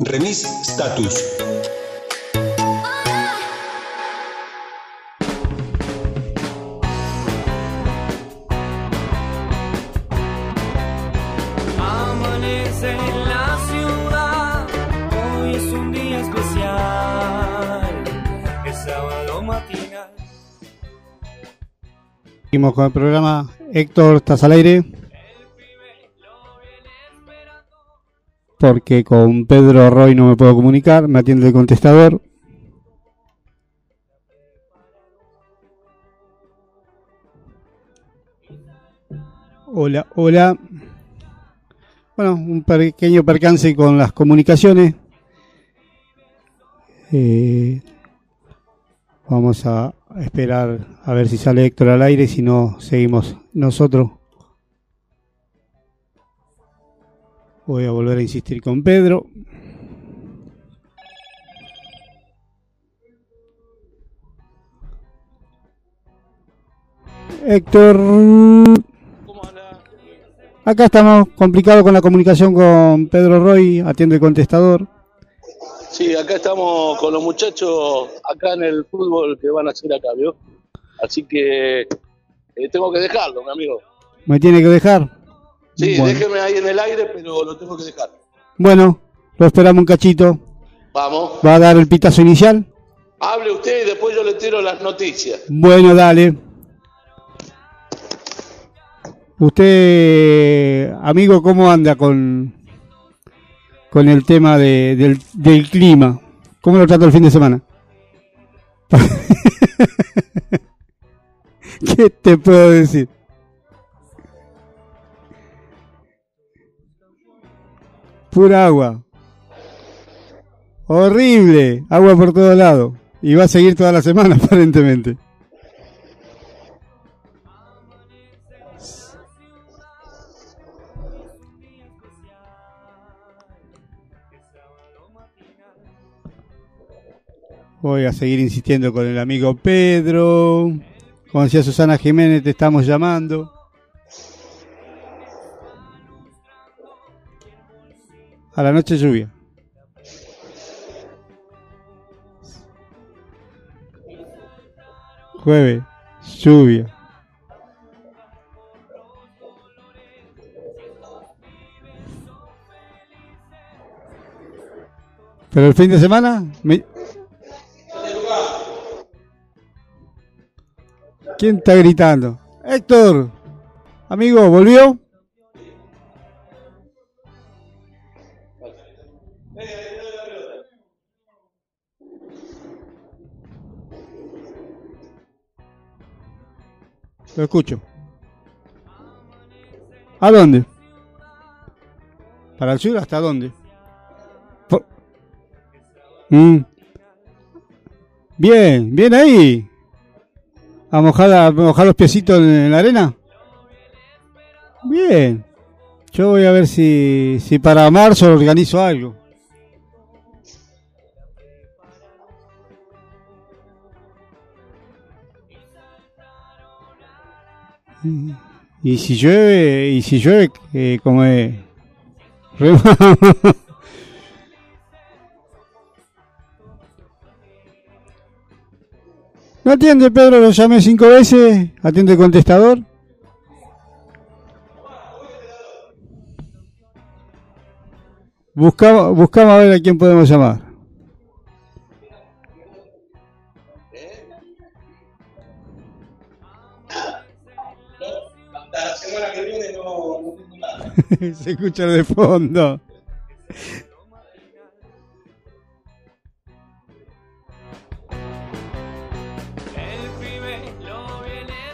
Remis 0.00 0.44
Status. 0.62 1.83
Seguimos 22.54 22.74
con 22.74 22.84
el 22.84 22.92
programa. 22.92 23.50
Héctor, 23.72 24.14
¿estás 24.14 24.44
al 24.44 24.52
aire? 24.52 24.84
Porque 28.60 29.02
con 29.02 29.44
Pedro 29.44 29.90
Roy 29.90 30.14
no 30.14 30.28
me 30.28 30.36
puedo 30.36 30.54
comunicar, 30.54 31.08
me 31.08 31.18
atiende 31.18 31.48
el 31.48 31.52
contestador. 31.52 32.22
Hola, 39.66 40.06
hola. 40.14 40.56
Bueno, 42.16 42.34
un 42.34 42.62
pequeño 42.62 43.24
percance 43.24 43.74
con 43.74 43.98
las 43.98 44.12
comunicaciones. 44.12 44.94
Eh, 47.10 47.82
vamos 49.28 49.66
a 49.66 49.92
esperar 50.20 50.86
a 51.04 51.12
ver 51.12 51.28
si 51.28 51.36
sale 51.36 51.66
Héctor 51.66 51.88
al 51.88 52.02
aire, 52.02 52.26
si 52.26 52.42
no, 52.42 52.80
seguimos 52.80 53.36
nosotros. 53.52 54.10
Voy 57.66 57.84
a 57.84 57.90
volver 57.90 58.18
a 58.18 58.22
insistir 58.22 58.60
con 58.60 58.82
Pedro. 58.82 59.26
Héctor. 67.46 68.00
Acá 70.64 70.86
estamos 70.86 71.28
complicado 71.36 71.82
con 71.82 71.92
la 71.92 72.00
comunicación 72.00 72.54
con 72.54 73.08
Pedro 73.08 73.42
Roy, 73.42 73.80
atiende 73.80 74.16
el 74.16 74.20
contestador. 74.20 74.93
Sí, 75.94 76.12
acá 76.16 76.34
estamos 76.34 76.98
con 76.98 77.12
los 77.12 77.22
muchachos 77.22 78.08
acá 78.28 78.54
en 78.54 78.64
el 78.64 78.84
fútbol 78.84 79.38
que 79.40 79.48
van 79.48 79.68
a 79.68 79.70
hacer 79.70 79.92
acá, 79.92 80.08
¿vio? 80.16 80.34
Así 81.00 81.22
que 81.22 81.82
eh, 81.82 82.68
tengo 82.72 82.90
que 82.92 82.98
dejarlo, 82.98 83.44
mi 83.44 83.50
amigo. 83.52 83.80
¿Me 84.26 84.40
tiene 84.40 84.60
que 84.60 84.66
dejar? 84.70 85.08
Sí, 85.76 85.96
Bueno. 85.96 86.06
déjeme 86.18 86.40
ahí 86.40 86.54
en 86.56 86.66
el 86.66 86.80
aire, 86.80 87.06
pero 87.14 87.44
lo 87.44 87.56
tengo 87.56 87.76
que 87.76 87.84
dejar. 87.84 88.10
Bueno, 88.58 88.98
lo 89.38 89.46
esperamos 89.46 89.82
un 89.82 89.86
cachito. 89.86 90.36
Vamos. 90.92 91.34
¿Va 91.46 91.54
a 91.54 91.58
dar 91.60 91.76
el 91.76 91.86
pitazo 91.86 92.22
inicial? 92.22 92.66
Hable 93.20 93.52
usted 93.52 93.84
y 93.84 93.90
después 93.90 94.16
yo 94.16 94.24
le 94.24 94.34
tiro 94.34 94.60
las 94.60 94.82
noticias. 94.82 95.42
Bueno, 95.48 95.94
dale. 95.94 96.36
Usted, 99.38 100.92
amigo, 101.02 101.40
¿cómo 101.40 101.70
anda 101.70 101.94
con, 101.94 102.52
con 103.94 104.08
el 104.08 104.24
tema 104.24 104.58
de- 104.58 104.96
del, 104.98 105.20
del 105.34 105.70
clima? 105.70 106.20
¿Cómo 106.60 106.78
lo 106.78 106.86
trató 106.88 107.04
el 107.04 107.12
fin 107.12 107.22
de 107.22 107.30
semana? 107.30 107.62
¿Qué 111.96 112.10
te 112.10 112.36
puedo 112.38 112.72
decir? 112.72 113.08
Pura 118.30 118.66
agua. 118.66 119.02
Horrible. 120.86 121.84
Agua 121.88 122.16
por 122.16 122.32
todos 122.32 122.56
lados. 122.56 122.94
Y 123.22 123.34
va 123.34 123.44
a 123.44 123.48
seguir 123.48 123.74
toda 123.74 123.92
la 123.92 124.02
semana, 124.02 124.36
aparentemente. 124.42 125.16
Voy 137.84 138.06
a 138.06 138.14
seguir 138.14 138.40
insistiendo 138.40 138.94
con 138.94 139.04
el 139.04 139.18
amigo 139.18 139.54
Pedro. 139.54 140.72
Como 141.30 141.44
decía 141.44 141.62
Susana 141.62 141.98
Jiménez, 141.98 142.42
te 142.42 142.48
estamos 142.48 142.86
llamando. 142.86 143.52
A 148.54 148.62
la 148.62 148.72
noche 148.72 148.96
lluvia. 148.96 149.30
Jueves, 155.40 155.82
lluvia. 156.40 156.86
Pero 165.50 165.66
el 165.66 165.74
fin 165.74 165.90
de 165.90 165.98
semana, 165.98 166.46
¿quién 171.38 171.56
está 171.56 171.74
gritando? 171.74 172.38
Héctor, 172.64 173.30
amigo, 174.08 174.48
¿volvió? 174.48 174.98
Lo 187.36 187.42
escucho. 187.42 187.80
¿A 190.20 190.30
dónde? 190.30 190.64
¿Para 192.58 192.74
el 192.74 192.78
sur 192.78 192.96
hasta 192.96 193.18
dónde? 193.18 193.52
Mm. 196.30 196.58
Bien, 198.38 198.94
bien 198.96 199.14
ahí. 199.14 199.68
¿A 200.94 201.00
mojar, 201.00 201.32
a 201.32 201.50
mojar 201.50 201.86
los 201.86 201.96
piecitos 201.96 202.38
en, 202.38 202.70
la 202.70 202.78
arena? 202.78 203.12
Bien. 204.84 205.44
Yo 206.12 206.28
voy 206.28 206.44
a 206.44 206.52
ver 206.52 206.68
si, 206.68 207.38
si 207.40 207.58
para 207.58 207.90
marzo 207.90 208.32
organizo 208.32 208.80
algo. 208.80 209.16
Y 218.84 218.96
si 218.96 219.16
llueve, 219.16 219.88
y 219.88 220.00
si 220.00 220.20
llueve, 220.20 220.52
eh, 220.74 221.00
como 221.02 221.24
es. 221.24 221.56
No 229.64 229.72
atiende 229.72 230.10
Pedro, 230.10 230.40
lo 230.40 230.50
llamé 230.50 230.82
cinco 230.82 231.08
veces, 231.08 231.70
atiende 231.82 232.12
el 232.12 232.18
contestador. 232.18 232.80
Buscamos, 238.52 239.16
buscamos 239.16 239.52
a 239.54 239.56
ver 239.58 239.72
a 239.72 239.80
quién 239.80 239.96
podemos 239.96 240.28
llamar. 240.28 240.60
Hasta 248.52 248.84
la 248.84 248.96
semana 248.96 249.32
que 249.32 249.44
viene 249.44 249.72
no, 249.72 250.20
no 250.22 250.34
tengo 250.34 250.56
nada. 250.58 250.94
Se 251.34 251.50
escucha 251.52 251.86
de 251.86 252.04
fondo. 252.04 252.80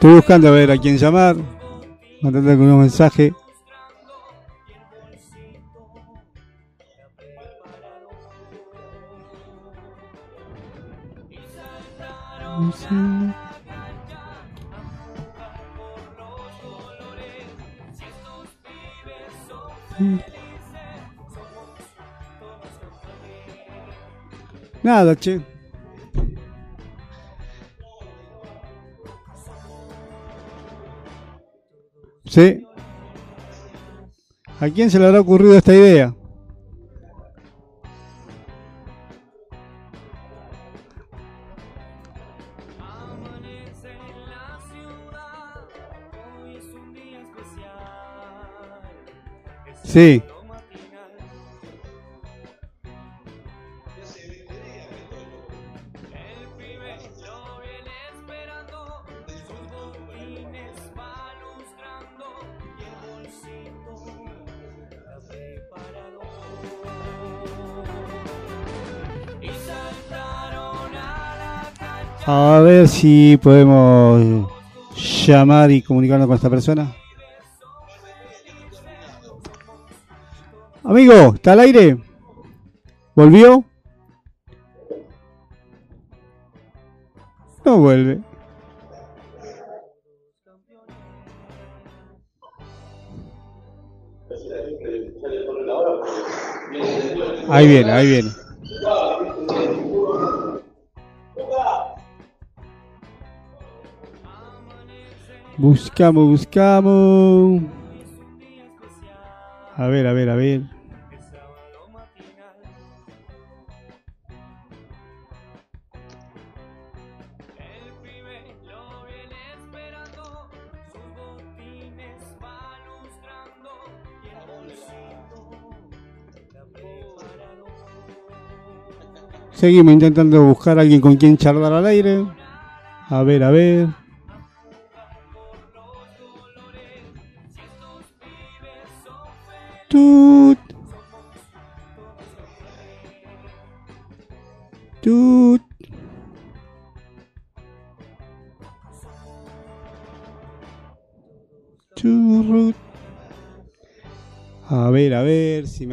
Estoy 0.00 0.14
buscando 0.14 0.48
a 0.48 0.52
ver 0.52 0.70
a 0.70 0.78
quién 0.78 0.96
llamar. 0.96 1.36
Mandando 2.22 2.50
algún 2.52 2.80
mensaje. 2.80 3.34
Nada, 24.82 25.14
che. 25.14 25.49
Sí. 32.30 32.64
¿A 34.60 34.68
quién 34.68 34.88
se 34.88 35.00
le 35.00 35.06
habrá 35.06 35.20
ocurrido 35.20 35.56
esta 35.56 35.74
idea? 35.74 36.14
Sí. 49.82 50.22
Si 73.00 73.38
podemos 73.42 74.46
llamar 75.26 75.70
y 75.70 75.80
comunicarnos 75.80 76.26
con 76.26 76.36
esta 76.36 76.50
persona. 76.50 76.94
Amigo, 80.84 81.32
¿está 81.34 81.52
al 81.52 81.60
aire? 81.60 81.96
¿Volvió? 83.14 83.64
No 87.64 87.78
vuelve. 87.78 88.20
Ahí 97.48 97.66
viene, 97.66 97.92
ahí 97.92 98.06
viene. 98.06 98.39
Buscamos, 105.60 106.26
buscamos. 106.26 107.60
A 109.76 109.86
ver, 109.88 110.06
a 110.06 110.14
ver, 110.14 110.30
a 110.30 110.34
ver. 110.34 110.62
Seguimos 129.52 129.92
intentando 129.92 130.42
buscar 130.42 130.78
a 130.78 130.80
alguien 130.80 131.02
con 131.02 131.16
quien 131.18 131.36
charlar 131.36 131.74
al 131.74 131.84
aire. 131.84 132.24
A 133.10 133.22
ver, 133.22 133.44
a 133.44 133.50
ver. 133.50 133.99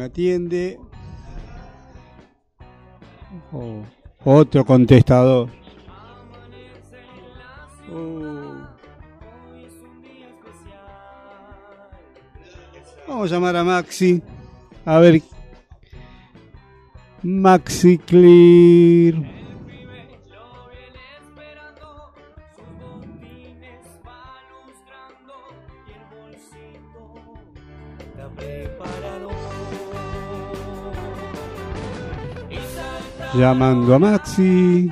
Atiende. 0.08 0.78
Oh, 3.52 3.82
otro 4.24 4.64
contestador. 4.64 5.48
Oh. 7.92 8.56
Vamos 13.06 13.32
a 13.32 13.34
llamar 13.34 13.56
a 13.56 13.64
Maxi. 13.64 14.22
A 14.84 14.98
ver. 14.98 15.22
Maxi 17.22 17.98
Clear. 17.98 19.37
Llamando 33.38 33.94
a 33.94 33.98
Maxi. 34.00 34.90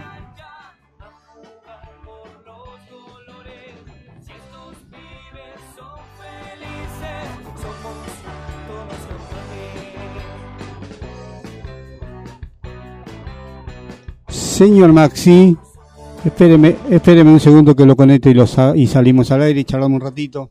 Señor 14.29 14.93
Maxi, 14.93 15.57
espéreme, 16.25 16.77
espéreme 16.91 17.31
un 17.31 17.41
segundo 17.41 17.75
que 17.75 17.87
lo 17.87 17.97
conecte 17.97 18.31
y, 18.31 18.35
lo 18.35 18.47
sa- 18.47 18.77
y 18.77 18.87
salimos 18.87 19.31
al 19.31 19.43
aire 19.43 19.61
y 19.61 19.65
charlamos 19.65 19.97
un 19.97 20.07
ratito. 20.07 20.51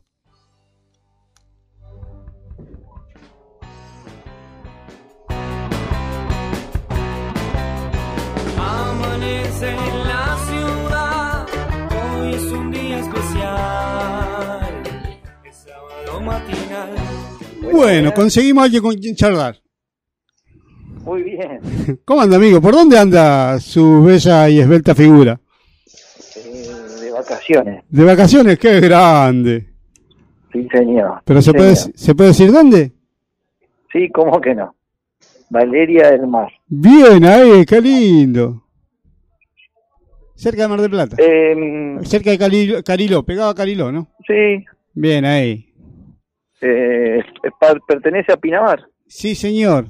Conseguimos 18.16 18.62
a 18.62 18.64
alguien 18.64 18.82
con 18.82 18.94
quien 18.96 19.14
charlar. 19.14 19.56
Muy 21.04 21.22
bien. 21.22 21.60
¿Cómo 22.04 22.22
anda, 22.22 22.36
amigo? 22.36 22.60
¿Por 22.60 22.74
dónde 22.74 22.98
anda 22.98 23.60
su 23.60 24.02
bella 24.02 24.48
y 24.48 24.58
esbelta 24.58 24.94
figura? 24.94 25.38
Eh, 26.36 26.68
de 27.02 27.10
vacaciones. 27.12 27.84
¿De 27.88 28.04
vacaciones? 28.04 28.58
¡Qué 28.58 28.80
grande! 28.80 29.68
Sí, 30.52 30.66
señor. 30.72 31.20
¿Pero 31.24 31.40
Sí, 31.40 31.46
se 31.50 31.54
puede, 31.54 31.76
se 31.76 32.14
puede 32.14 32.30
decir 32.30 32.50
dónde? 32.50 32.92
Sí, 33.92 34.10
¿cómo 34.10 34.40
que 34.40 34.54
no? 34.54 34.74
Valeria 35.50 36.10
del 36.10 36.26
Mar. 36.26 36.48
Bien, 36.66 37.24
ahí, 37.24 37.64
qué 37.64 37.80
lindo. 37.80 38.64
Cerca 40.34 40.62
de 40.62 40.68
Mar 40.68 40.80
del 40.80 40.90
Plata. 40.90 41.16
Eh, 41.18 41.98
Cerca 42.02 42.30
de 42.30 42.82
Cariló, 42.82 43.24
pegado 43.24 43.50
a 43.50 43.54
Cariló, 43.54 43.92
¿no? 43.92 44.08
sí, 44.26 44.64
Bien, 44.92 45.24
ahí. 45.24 45.65
Eh, 46.60 47.20
pertenece 47.86 48.32
a 48.32 48.36
Pinamar. 48.36 48.86
Sí, 49.06 49.34
señor. 49.34 49.86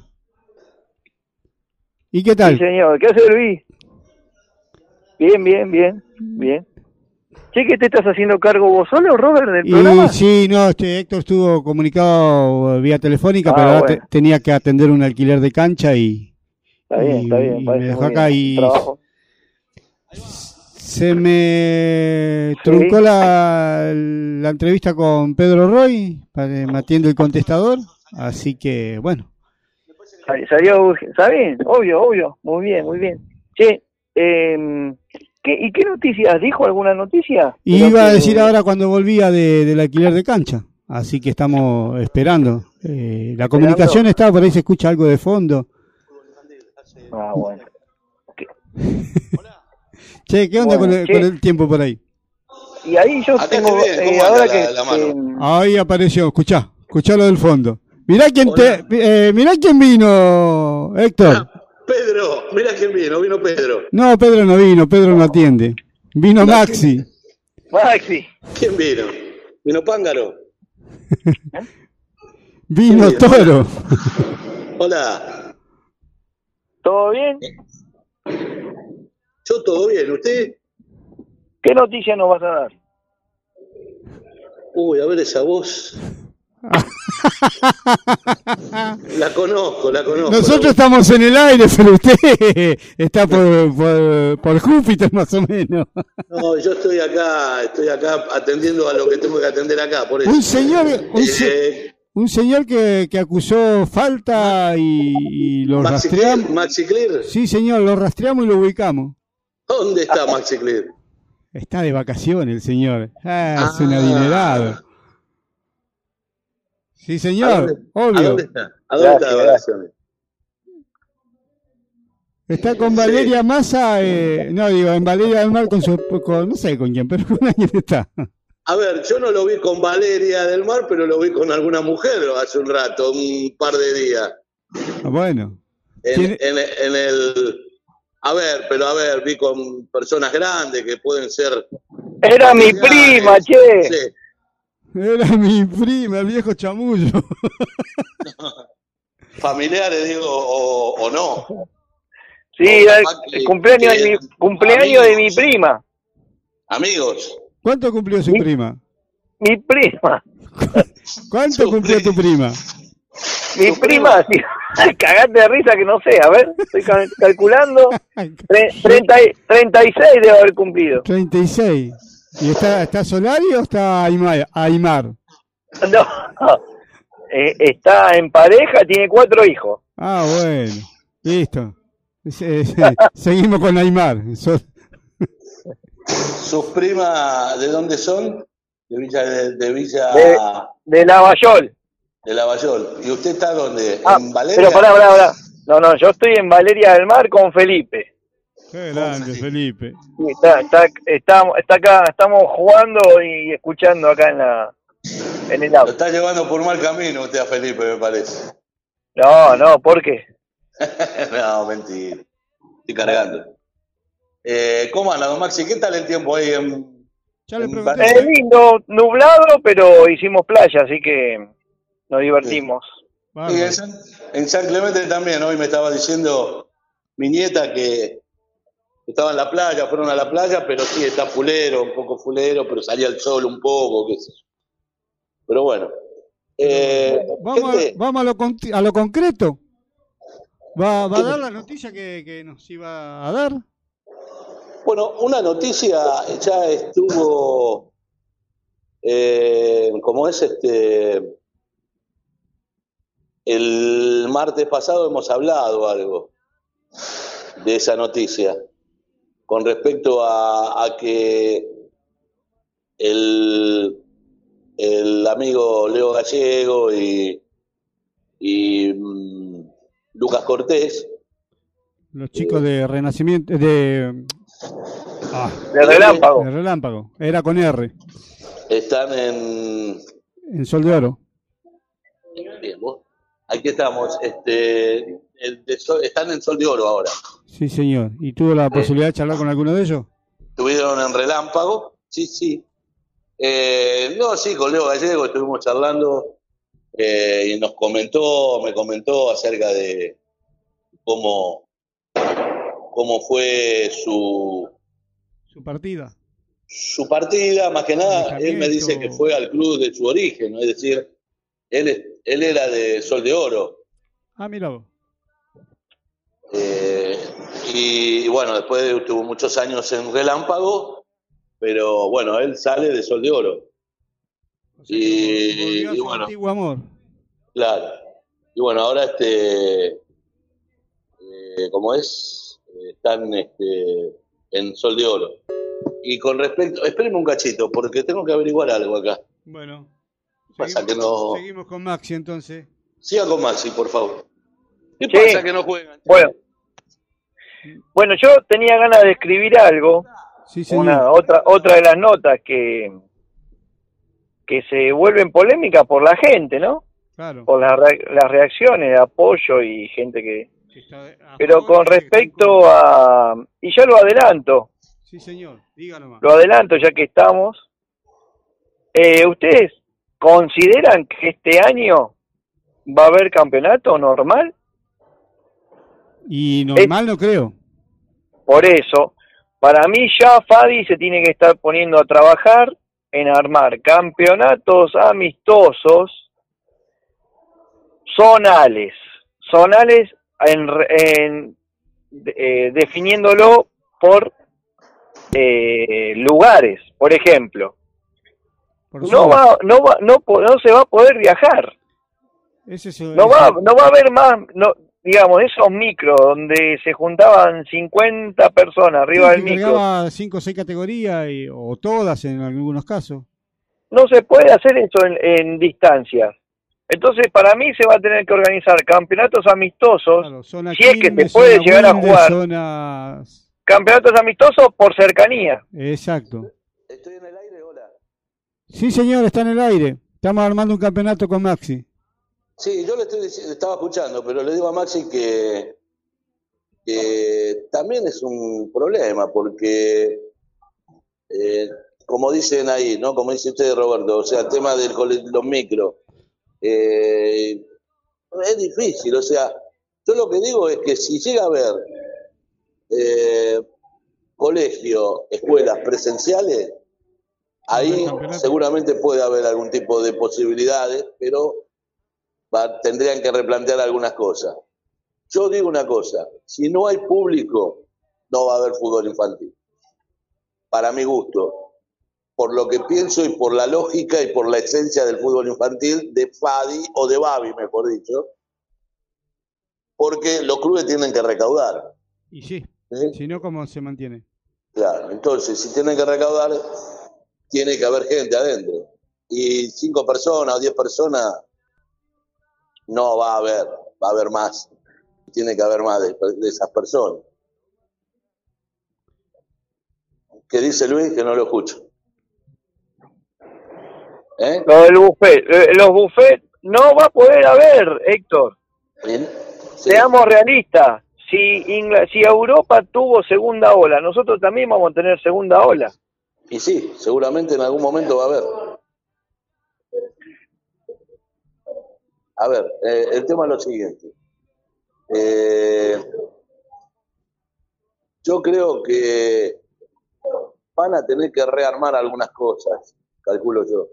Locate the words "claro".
327.54-327.92, 357.16-357.44, 420.26-420.42, 484.74-485.10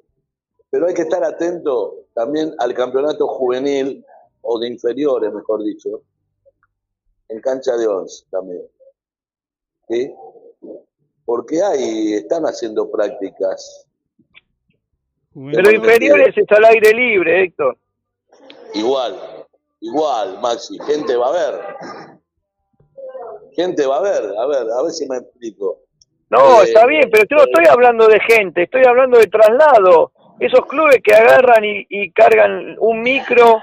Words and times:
Pero 0.69 0.87
hay 0.87 0.93
que 0.93 1.03
estar 1.03 1.23
atento 1.23 2.07
también 2.13 2.53
al 2.57 2.73
campeonato 2.73 3.27
juvenil 3.27 4.05
o 4.41 4.59
de 4.59 4.67
inferiores, 4.67 5.31
mejor 5.33 5.63
dicho, 5.63 6.01
en 7.29 7.39
cancha 7.39 7.77
de 7.77 7.87
once 7.87 8.25
también. 8.29 8.67
¿Sí? 9.87 10.13
Porque 11.25 11.61
hay, 11.63 12.13
están 12.13 12.43
haciendo 12.43 12.89
prácticas. 12.91 13.87
Pero 15.33 15.71
inferiores 15.71 16.37
es 16.37 16.51
al 16.51 16.65
aire 16.65 16.93
libre, 16.93 17.43
Héctor. 17.43 17.77
Igual, 18.73 19.15
igual, 19.81 20.39
Maxi, 20.41 20.77
gente 20.85 21.15
va 21.15 21.29
a 21.29 21.31
ver. 21.31 21.61
Gente 23.55 23.85
va 23.85 23.97
a 23.97 24.01
ver, 24.01 24.23
a 24.37 24.45
ver, 24.47 24.71
a 24.71 24.83
ver 24.83 24.91
si 24.91 25.07
me 25.07 25.17
explico. 25.17 25.79
No, 26.29 26.61
Eh, 26.61 26.65
está 26.65 26.85
bien, 26.85 27.09
pero 27.11 27.23
yo 27.29 27.37
no 27.37 27.43
estoy 27.43 27.65
hablando 27.69 28.07
de 28.07 28.19
gente, 28.19 28.63
estoy 28.63 28.83
hablando 28.85 29.17
de 29.17 29.27
traslado. 29.27 30.11
Esos 30.39 30.65
clubes 30.65 30.97
que 31.03 31.13
agarran 31.13 31.63
y, 31.63 31.85
y 31.89 32.11
cargan 32.11 32.75
un 32.79 33.01
micro 33.01 33.61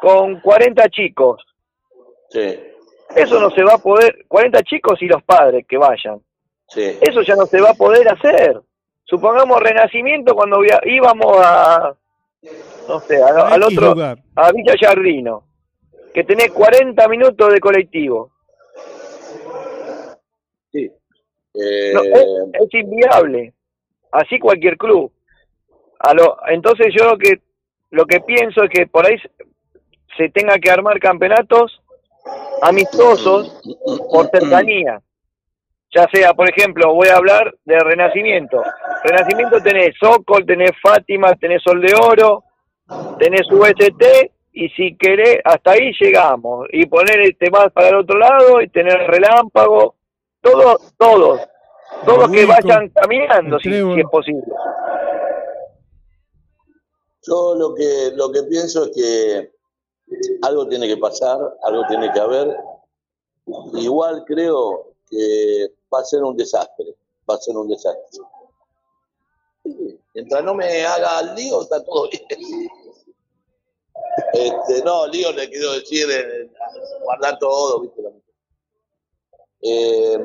con 0.00 0.40
40 0.40 0.88
chicos. 0.88 1.42
Sí, 2.30 2.58
Eso 3.14 3.40
no 3.40 3.50
se 3.50 3.62
va 3.62 3.74
a 3.74 3.78
poder, 3.78 4.24
40 4.28 4.62
chicos 4.62 5.00
y 5.02 5.06
los 5.06 5.22
padres 5.22 5.64
que 5.68 5.76
vayan. 5.76 6.20
Sí. 6.68 6.98
Eso 7.00 7.22
ya 7.22 7.34
no 7.36 7.46
se 7.46 7.60
va 7.60 7.70
a 7.70 7.74
poder 7.74 8.08
hacer. 8.08 8.60
Supongamos 9.04 9.60
Renacimiento 9.60 10.34
cuando 10.34 10.58
íbamos 10.84 11.36
a, 11.38 11.94
no 12.88 13.00
sé, 13.00 13.22
a- 13.22 13.26
A 13.28 13.48
al 13.54 13.62
otro, 13.62 13.90
lugar. 13.94 14.18
a 14.34 14.50
Villa 14.52 14.74
Yardino, 14.80 15.44
que 16.12 16.24
tenés 16.24 16.50
40 16.52 17.06
minutos 17.08 17.52
de 17.52 17.60
colectivo. 17.60 18.30
sí. 20.72 20.90
Eh, 21.54 21.92
No, 21.94 22.02
es, 22.02 22.26
es 22.60 22.74
inviable. 22.74 23.54
Así 24.12 24.38
cualquier 24.38 24.76
club. 24.76 25.12
A 26.00 26.12
lo, 26.14 26.36
entonces 26.48 26.88
yo 26.96 27.04
lo 27.10 27.16
que 27.18 27.40
lo 27.90 28.04
que 28.04 28.20
pienso 28.20 28.62
es 28.64 28.70
que 28.70 28.86
por 28.86 29.06
ahí 29.06 29.16
se 30.16 30.28
tenga 30.30 30.58
que 30.58 30.70
armar 30.70 30.98
campeonatos 30.98 31.80
amistosos 32.62 33.58
por 34.10 34.28
cercanía. 34.34 35.00
Ya 35.94 36.06
sea, 36.12 36.34
por 36.34 36.48
ejemplo, 36.50 36.94
voy 36.94 37.08
a 37.08 37.16
hablar 37.16 37.54
de 37.64 37.78
Renacimiento. 37.78 38.62
Renacimiento 39.04 39.60
tenés 39.60 39.94
Sokol, 39.98 40.44
tenés 40.44 40.72
Fátima, 40.82 41.34
tenés 41.36 41.62
Sol 41.62 41.80
de 41.80 41.94
Oro, 41.94 42.44
tenés 43.18 43.50
UST 43.50 44.30
y 44.52 44.68
si 44.70 44.96
querés, 44.96 45.38
hasta 45.44 45.72
ahí 45.72 45.92
llegamos. 46.00 46.66
Y 46.72 46.86
poner 46.86 47.20
este 47.20 47.50
más 47.50 47.70
para 47.72 47.90
el 47.90 47.96
otro 47.96 48.18
lado 48.18 48.60
y 48.60 48.68
tener 48.68 48.98
Relámpago, 49.06 49.94
todos, 50.40 50.94
todos, 50.98 51.40
todos 52.04 52.30
que 52.30 52.46
vayan 52.46 52.88
caminando 52.90 53.58
si, 53.58 53.70
si 53.70 54.00
es 54.00 54.06
posible. 54.10 54.52
Yo 57.22 57.54
lo 57.56 57.74
que, 57.74 58.12
lo 58.14 58.30
que 58.30 58.44
pienso 58.44 58.84
es 58.84 58.90
que 58.94 59.52
algo 60.42 60.68
tiene 60.68 60.86
que 60.86 60.96
pasar, 60.96 61.38
algo 61.64 61.82
tiene 61.88 62.12
que 62.12 62.20
haber. 62.20 62.56
Igual 63.74 64.24
creo 64.26 64.94
que 65.10 65.66
va 65.96 66.00
a 66.00 66.04
ser 66.04 66.22
un 66.22 66.36
desastre, 66.36 66.94
va 67.28 67.34
a 67.34 67.38
ser 67.38 67.56
un 67.56 67.68
desastre. 67.68 68.22
Sí, 69.62 70.00
Mientras 70.14 70.44
no 70.44 70.54
me 70.54 70.84
haga 70.84 71.20
el 71.20 71.34
lío, 71.34 71.62
está 71.62 71.82
todo 71.82 72.08
bien. 72.08 72.22
Este, 74.32 74.82
no, 74.82 75.06
lío 75.06 75.32
le 75.32 75.48
quiero 75.48 75.72
decir, 75.72 76.06
eh, 76.10 76.50
guardar 77.02 77.38
todo, 77.38 77.80
¿viste? 77.80 78.02
Eh, 79.62 80.18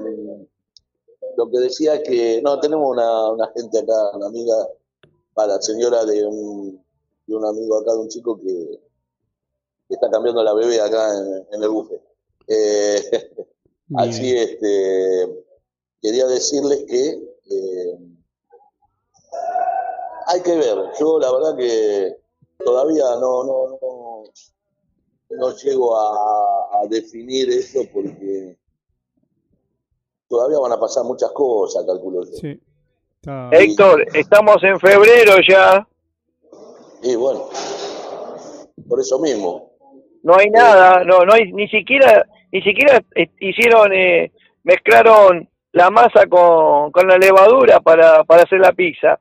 lo 1.38 1.49
que 1.49 1.57
decía 1.60 2.02
que, 2.03 2.41
no, 2.41 2.60
tenemos 2.60 2.89
una, 2.89 3.31
una 3.31 3.52
gente 3.56 3.80
acá, 3.80 4.11
una 4.15 4.27
amiga, 4.27 4.56
para 5.34 5.56
la 5.56 5.61
señora 5.61 6.06
de 6.06 6.26
un, 6.26 6.84
de 7.26 7.35
un 7.35 7.45
amigo 7.45 7.77
acá, 7.77 7.93
de 7.93 7.99
un 7.99 8.10
chico 8.10 8.38
que, 8.38 8.80
que 9.88 9.93
está 9.93 10.10
cambiando 10.10 10.43
la 10.43 10.53
bebé 10.53 10.80
acá 10.81 11.18
en, 11.18 11.48
en 11.52 11.64
el 11.64 11.69
buffet. 11.69 12.02
Eh, 12.48 13.34
así, 13.95 14.35
este, 14.35 15.45
quería 16.01 16.25
decirles 16.27 16.83
que 16.87 17.09
eh, 17.09 17.97
hay 20.27 20.41
que 20.41 20.55
ver. 20.55 20.77
Yo 20.99 21.19
la 21.19 21.31
verdad 21.31 21.57
que 21.57 22.15
todavía 22.63 23.03
no, 23.19 23.43
no, 23.43 23.77
no, 23.81 24.23
no 25.29 25.55
llego 25.57 25.97
a, 25.97 26.79
a 26.81 26.87
definir 26.87 27.49
eso 27.49 27.81
porque 27.93 28.57
todavía 30.27 30.59
van 30.59 30.71
a 30.73 30.79
pasar 30.79 31.03
muchas 31.03 31.31
cosas, 31.31 31.85
calculo 31.85 32.23
yo. 32.25 32.33
Sí. 32.33 32.59
Está- 33.21 33.49
Héctor, 33.51 34.05
estamos 34.15 34.63
en 34.63 34.79
febrero 34.79 35.33
ya, 35.47 35.87
Y 37.03 37.15
bueno, 37.15 37.49
por 38.87 38.99
eso 38.99 39.19
mismo. 39.19 39.71
no 40.23 40.35
hay 40.37 40.49
nada, 40.49 41.03
no, 41.03 41.23
no 41.25 41.33
hay 41.33 41.51
ni 41.51 41.67
siquiera, 41.67 42.25
ni 42.51 42.61
siquiera 42.63 43.03
eh, 43.15 43.29
hicieron, 43.39 43.91
eh, 43.93 44.31
mezclaron 44.63 45.47
la 45.73 45.89
masa 45.89 46.27
con, 46.30 46.91
con 46.91 47.07
la 47.07 47.18
levadura 47.18 47.80
para, 47.80 48.23
para 48.23 48.43
hacer 48.43 48.60
la 48.60 48.73
pizza. 48.73 49.19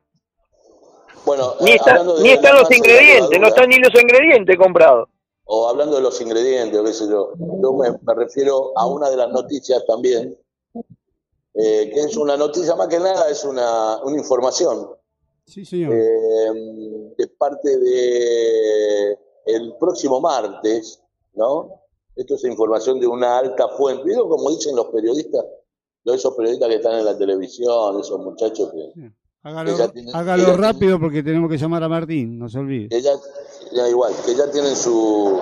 Bueno, 1.25 1.53
Ni, 1.61 1.71
eh, 1.71 1.75
está- 1.75 2.03
ni 2.21 2.29
están 2.31 2.55
los 2.55 2.71
ingredientes, 2.71 3.39
no 3.39 3.47
están 3.47 3.69
ni 3.69 3.77
los 3.77 3.93
ingredientes 4.01 4.57
comprados. 4.57 5.07
O 5.45 5.67
hablando 5.69 5.95
de 5.97 6.01
los 6.01 6.19
ingredientes, 6.21 6.79
o 6.79 6.83
qué 6.83 6.93
sé 6.93 7.07
yo, 7.09 7.33
yo 7.61 7.73
me, 7.73 7.91
me 7.91 8.13
refiero 8.15 8.71
a 8.75 8.85
una 8.87 9.09
de 9.09 9.17
las 9.17 9.29
noticias 9.29 9.85
también, 9.85 10.37
eh, 11.53 11.91
que 11.93 11.99
es 12.01 12.15
una 12.17 12.37
noticia 12.37 12.75
más 12.75 12.87
que 12.87 12.99
nada, 12.99 13.29
es 13.29 13.43
una, 13.43 13.97
una 14.03 14.17
información. 14.17 14.89
Sí, 15.45 15.65
señor. 15.65 15.93
eh, 15.93 17.13
de 17.17 17.27
parte 17.37 17.77
de 17.77 19.17
el 19.47 19.75
próximo 19.79 20.21
martes, 20.21 21.01
¿no? 21.33 21.81
Esto 22.15 22.35
es 22.35 22.43
información 22.45 22.99
de 22.99 23.07
una 23.07 23.37
alta 23.39 23.67
fuente. 23.69 24.03
¿Vieron 24.05 24.29
como 24.29 24.49
dicen 24.51 24.75
los 24.75 24.87
periodistas? 24.87 25.43
Los- 26.03 26.15
Esos 26.17 26.35
periodistas 26.35 26.69
que 26.69 26.75
están 26.75 26.99
en 26.99 27.05
la 27.05 27.17
televisión, 27.17 27.99
esos 27.99 28.19
muchachos 28.19 28.71
que, 28.71 29.11
Hágalo, 29.43 29.75
hágalo 30.13 30.55
rápido 30.57 30.99
porque 30.99 31.23
tenemos 31.23 31.49
que 31.49 31.57
llamar 31.57 31.81
a 31.83 31.89
Martín, 31.89 32.37
no 32.37 32.47
se 32.47 32.59
olvide. 32.59 32.89
que 32.89 33.01
ya, 33.01 33.11
ya 33.73 33.89
igual, 33.89 34.13
que 34.25 34.35
ya 34.35 34.51
tienen 34.51 34.75
su, 34.75 35.41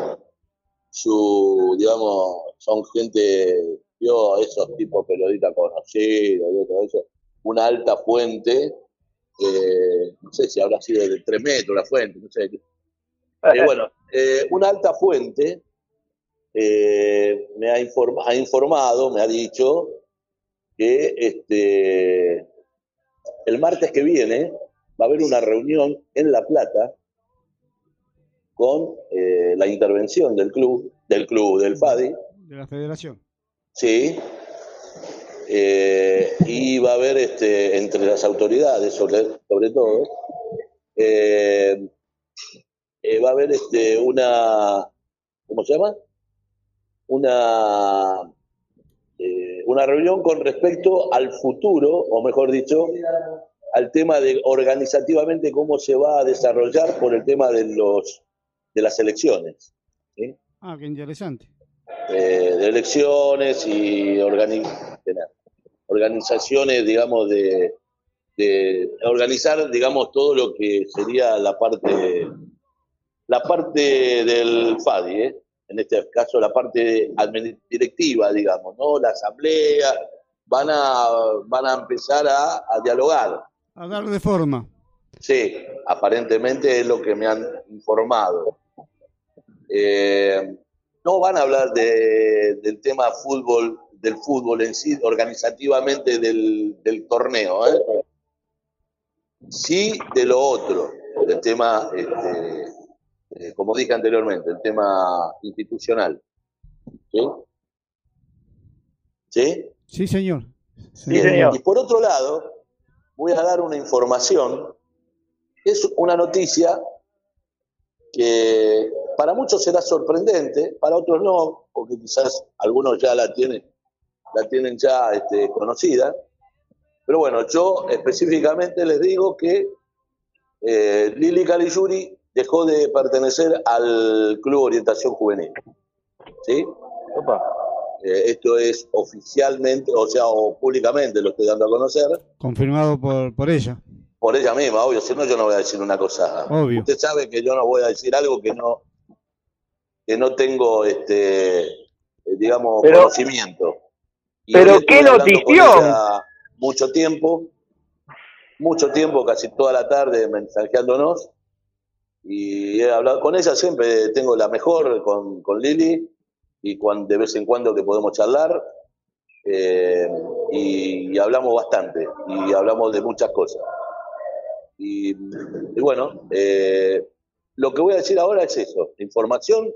su, 0.90 1.76
digamos, 1.78 2.38
son 2.58 2.82
gente, 2.94 3.80
yo, 4.00 4.38
esos 4.42 4.76
tipos 4.78 5.06
periodistas 5.06 5.54
conocidos, 5.54 6.48
y 6.50 6.68
todo 6.68 6.82
eso, 6.84 7.06
una 7.44 7.66
alta 7.66 7.98
fuente 7.98 8.74
eh, 9.42 10.16
no 10.22 10.32
sé 10.34 10.50
si 10.50 10.60
habrá 10.62 10.82
sido 10.82 11.08
de 11.08 11.22
3 11.26 11.42
metros 11.42 11.76
la 11.76 11.86
fuente, 11.86 12.20
no 12.20 12.28
sé. 12.32 12.46
Eh, 12.46 13.66
bueno, 13.66 13.90
eh, 14.12 14.46
una 14.52 14.70
alta 14.70 14.94
fuente 14.94 15.62
eh, 16.54 17.50
me 17.58 17.70
ha, 17.70 17.80
informa- 17.80 18.24
ha 18.26 18.36
informado, 18.36 19.10
me 19.12 19.22
ha 19.22 19.28
dicho 19.28 19.88
que 20.80 21.14
este, 21.18 22.48
el 23.46 23.60
martes 23.60 23.92
que 23.92 24.02
viene 24.02 24.54
va 25.00 25.06
a 25.06 25.10
haber 25.10 25.22
una 25.22 25.42
reunión 25.42 26.02
en 26.14 26.32
La 26.32 26.42
Plata 26.48 26.96
con 28.54 28.96
eh, 29.12 29.56
la 29.58 29.68
intervención 29.68 30.38
del 30.38 30.54
club, 30.54 30.90
del 31.10 31.28
club, 31.28 31.62
del 31.62 31.76
FADI, 31.76 32.14
De 32.48 32.56
la 32.56 32.66
federación. 32.66 33.22
Sí. 33.74 34.18
Eh, 35.50 36.32
y 36.46 36.80
va 36.80 36.92
a 36.92 36.96
haber 36.96 37.18
este, 37.18 37.78
entre 37.78 38.06
las 38.06 38.24
autoridades, 38.24 38.94
sobre, 38.94 39.26
sobre 39.50 39.72
todo, 39.72 40.08
eh, 40.96 41.90
va 43.22 43.30
a 43.30 43.32
haber 43.34 43.52
este, 43.52 43.98
una, 43.98 44.90
¿cómo 45.46 45.66
se 45.66 45.74
llama? 45.74 45.94
Una, 47.08 48.32
una 49.72 49.86
reunión 49.86 50.24
con 50.24 50.40
respecto 50.42 51.14
al 51.14 51.32
futuro, 51.32 51.90
o 51.90 52.24
mejor 52.24 52.50
dicho, 52.52 52.88
al 53.74 53.92
tema 53.92 54.20
de 54.20 54.42
organizativamente 54.44 55.52
cómo 55.52 55.78
se 55.78 55.96
va 55.96 56.20
a 56.22 56.24
desarrollar 56.24 56.98
por 57.00 57.14
el 57.14 57.24
tema 57.24 57.50
de 57.52 57.76
los 57.76 58.24
de 58.74 58.82
las 58.82 58.98
elecciones. 59.00 59.74
¿sí? 60.16 60.36
Ah, 60.62 60.76
qué 60.80 60.86
interesante. 60.88 61.46
eh, 62.10 62.56
de 62.60 62.66
elecciones 62.68 63.66
y 63.68 64.18
organi- 64.18 64.66
organizaciones, 65.88 66.86
digamos, 66.86 67.30
de, 67.30 67.74
de 68.38 68.90
organizar, 69.04 69.70
digamos, 69.70 70.12
todo 70.12 70.34
lo 70.36 70.54
que 70.54 70.86
sería 70.88 71.38
la 71.38 71.58
parte, 71.58 72.28
la 73.28 73.42
parte 73.42 74.24
del 74.26 74.78
FADI, 74.84 75.22
¿eh? 75.22 75.39
En 75.70 75.80
este 75.80 76.10
caso 76.10 76.40
la 76.40 76.52
parte 76.52 77.12
directiva, 77.70 78.32
digamos, 78.34 78.76
¿no? 78.78 79.00
La 79.00 79.10
asamblea, 79.10 79.94
van 80.46 80.68
a, 80.72 81.08
van 81.46 81.66
a 81.68 81.74
empezar 81.76 82.28
a, 82.28 82.58
a 82.58 82.82
dialogar. 82.84 83.44
A 83.76 83.88
darle 83.88 84.20
forma. 84.20 84.66
Sí, 85.20 85.56
aparentemente 85.86 86.80
es 86.80 86.86
lo 86.88 87.02
que 87.02 87.14
me 87.16 87.28
han 87.28 87.46
informado. 87.70 88.58
Eh, 89.70 90.56
no 91.06 91.20
van 91.20 91.38
a 91.38 91.42
hablar 91.42 91.72
de- 91.74 92.56
del 92.64 92.82
tema 92.82 93.12
fútbol, 93.24 93.80
del 93.94 94.16
fútbol 94.18 94.62
en 94.62 94.74
sí, 94.74 94.98
organizativamente 95.04 96.18
del, 96.20 96.76
del 96.84 97.08
torneo, 97.08 97.68
¿eh? 97.68 98.04
sí 99.50 99.98
de 100.16 100.26
lo 100.26 100.40
otro, 100.40 100.92
del 101.28 101.40
tema, 101.42 101.90
este, 101.96 102.69
eh, 103.40 103.54
como 103.54 103.74
dije 103.74 103.94
anteriormente, 103.94 104.50
el 104.50 104.62
tema 104.62 105.34
institucional. 105.44 106.22
¿Sí? 107.10 107.30
¿Sí? 109.30 109.66
Sí, 109.88 110.08
señor. 110.08 110.44
Sí, 110.94 111.20
señor. 111.22 111.56
Y 111.56 111.60
por 111.60 111.78
otro 111.78 112.02
lado, 112.02 112.66
voy 113.16 113.32
a 113.32 113.42
dar 113.42 113.62
una 113.62 113.78
información, 113.78 114.76
es 115.64 115.90
una 115.96 116.18
noticia 116.18 116.82
que 118.12 118.92
para 119.16 119.34
muchos 119.34 119.64
será 119.64 119.82
sorprendente, 119.82 120.76
para 120.80 120.98
otros 120.98 121.22
no, 121.22 121.68
porque 121.72 121.98
quizás 121.98 122.44
algunos 122.58 123.02
ya 123.02 123.16
la 123.16 123.34
tienen, 123.34 123.64
la 124.36 124.50
tienen 124.50 124.78
ya 124.78 125.12
este, 125.12 125.50
conocida. 125.50 126.14
Pero 127.06 127.20
bueno, 127.20 127.48
yo 127.48 127.88
específicamente 127.90 128.86
les 128.86 129.00
digo 129.00 129.38
que 129.38 129.70
eh, 130.62 131.14
Lili 131.16 131.46
Caligiuri 131.46 132.19
dejó 132.34 132.66
de 132.66 132.90
pertenecer 132.90 133.62
al 133.66 134.40
Club 134.42 134.64
Orientación 134.64 135.14
Juvenil. 135.14 135.52
¿Sí? 136.44 136.66
Opa. 137.16 137.42
Eh, 138.04 138.24
esto 138.28 138.58
es 138.58 138.88
oficialmente, 138.92 139.92
o 139.96 140.08
sea, 140.08 140.26
o 140.28 140.58
públicamente 140.58 141.22
lo 141.22 141.32
estoy 141.32 141.48
dando 141.48 141.66
a 141.66 141.70
conocer, 141.70 142.06
Confirmado 142.38 142.98
por, 143.00 143.36
por 143.36 143.50
ella. 143.50 143.78
por 144.20 144.38
ella 144.38 144.54
misma, 144.54 144.84
obvio, 144.86 145.02
si 145.02 145.14
no 145.14 145.26
yo 145.26 145.36
no 145.36 145.44
voy 145.46 145.56
a 145.56 145.58
decir 145.58 145.82
una 145.82 145.98
cosa. 145.98 146.46
Obvio. 146.50 146.80
Usted 146.80 146.98
sabe 146.98 147.30
que 147.30 147.44
yo 147.44 147.56
no 147.56 147.66
voy 147.68 147.82
a 147.84 147.88
decir 147.88 148.16
algo 148.16 148.42
que 148.42 148.54
no 148.54 148.82
que 150.08 150.18
no 150.18 150.34
tengo 150.34 150.86
este 150.86 151.68
digamos 152.26 152.80
Pero- 152.82 153.00
conocimiento. 153.00 153.76
Y 154.46 154.54
pero 154.54 154.80
qué 154.88 155.02
notición. 155.04 155.94
Mucho 156.58 156.92
tiempo, 156.92 157.44
mucho 158.60 158.92
tiempo, 158.92 159.24
casi 159.26 159.50
toda 159.50 159.74
la 159.74 159.88
tarde 159.90 160.28
mensajeándonos. 160.28 161.30
Y 162.24 162.82
he 162.82 162.92
hablado 162.92 163.20
con 163.22 163.36
ella, 163.36 163.56
siempre 163.56 164.10
tengo 164.10 164.36
la 164.36 164.48
mejor 164.50 165.02
con, 165.04 165.42
con 165.42 165.60
Lili, 165.60 166.10
y 166.62 166.78
cuando, 166.78 167.08
de 167.08 167.18
vez 167.18 167.36
en 167.36 167.46
cuando 167.46 167.74
que 167.74 167.84
podemos 167.84 168.12
charlar. 168.12 168.62
eh, 169.46 170.08
y, 170.52 171.16
y 171.16 171.18
hablamos 171.18 171.54
bastante, 171.56 172.08
y 172.28 172.54
hablamos 172.54 172.92
de 172.94 173.02
muchas 173.02 173.32
cosas. 173.32 173.62
Y, 174.78 175.10
y 175.12 175.82
bueno, 175.82 176.28
eh, 176.32 177.06
lo 177.56 177.74
que 177.74 177.82
voy 177.82 177.94
a 177.94 177.98
decir 177.98 178.20
ahora 178.20 178.44
es 178.44 178.56
eso, 178.58 178.92
información. 178.98 179.72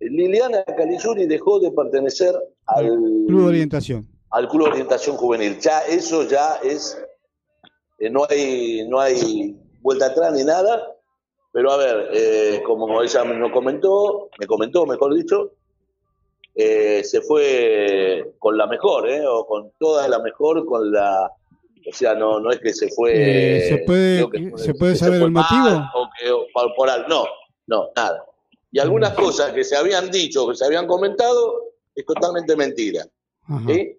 Liliana 0.00 0.64
Caligiuri 0.64 1.26
dejó 1.26 1.58
de 1.60 1.70
pertenecer 1.72 2.34
al 2.66 2.86
Club 3.26 3.40
de 3.40 3.46
Orientación. 3.46 4.06
al 4.30 4.48
Club 4.48 4.68
Orientación 4.68 5.16
Juvenil. 5.16 5.58
Ya 5.58 5.80
eso 5.80 6.22
ya 6.24 6.56
es, 6.62 6.96
eh, 7.98 8.08
no 8.10 8.24
hay 8.28 8.86
no 8.88 9.00
hay 9.00 9.56
vuelta 9.80 10.06
atrás 10.06 10.32
ni 10.34 10.44
nada, 10.44 10.94
pero 11.52 11.72
a 11.72 11.76
ver, 11.76 12.08
eh, 12.12 12.62
como 12.64 13.02
ella 13.02 13.24
me 13.24 13.50
comentó, 13.50 14.28
me 14.38 14.46
comentó, 14.46 14.86
mejor 14.86 15.14
dicho, 15.14 15.52
eh, 16.54 17.02
se 17.04 17.20
fue 17.20 18.34
con 18.38 18.56
la 18.56 18.66
mejor, 18.66 19.08
¿eh? 19.08 19.24
o 19.26 19.46
con 19.46 19.72
toda 19.78 20.08
la 20.08 20.18
mejor, 20.18 20.66
con 20.66 20.90
la, 20.92 21.30
o 21.88 21.92
sea, 21.92 22.14
no 22.14 22.40
no 22.40 22.50
es 22.50 22.58
que 22.58 22.72
se 22.72 22.88
fue. 22.90 23.12
Eh, 23.14 23.68
¿se 23.68 23.78
puede- 23.78 24.30
que 24.30 24.52
se 24.58 24.74
puede 24.74 24.92
que 24.92 24.98
saber 24.98 25.18
fue 25.20 25.26
el 25.28 25.32
mal, 25.32 25.44
motivo? 25.50 25.84
o 25.94 26.08
que 26.18 26.30
o 26.30 26.46
por, 26.52 26.74
por 26.74 27.08
no, 27.08 27.24
no, 27.66 27.90
nada. 27.94 28.24
Y 28.70 28.80
algunas 28.80 29.14
cosas 29.14 29.52
que 29.52 29.64
se 29.64 29.76
habían 29.76 30.10
dicho, 30.10 30.46
que 30.48 30.54
se 30.54 30.64
habían 30.66 30.86
comentado, 30.86 31.62
es 31.94 32.04
totalmente 32.04 32.54
mentira. 32.54 33.06
¿sí? 33.66 33.96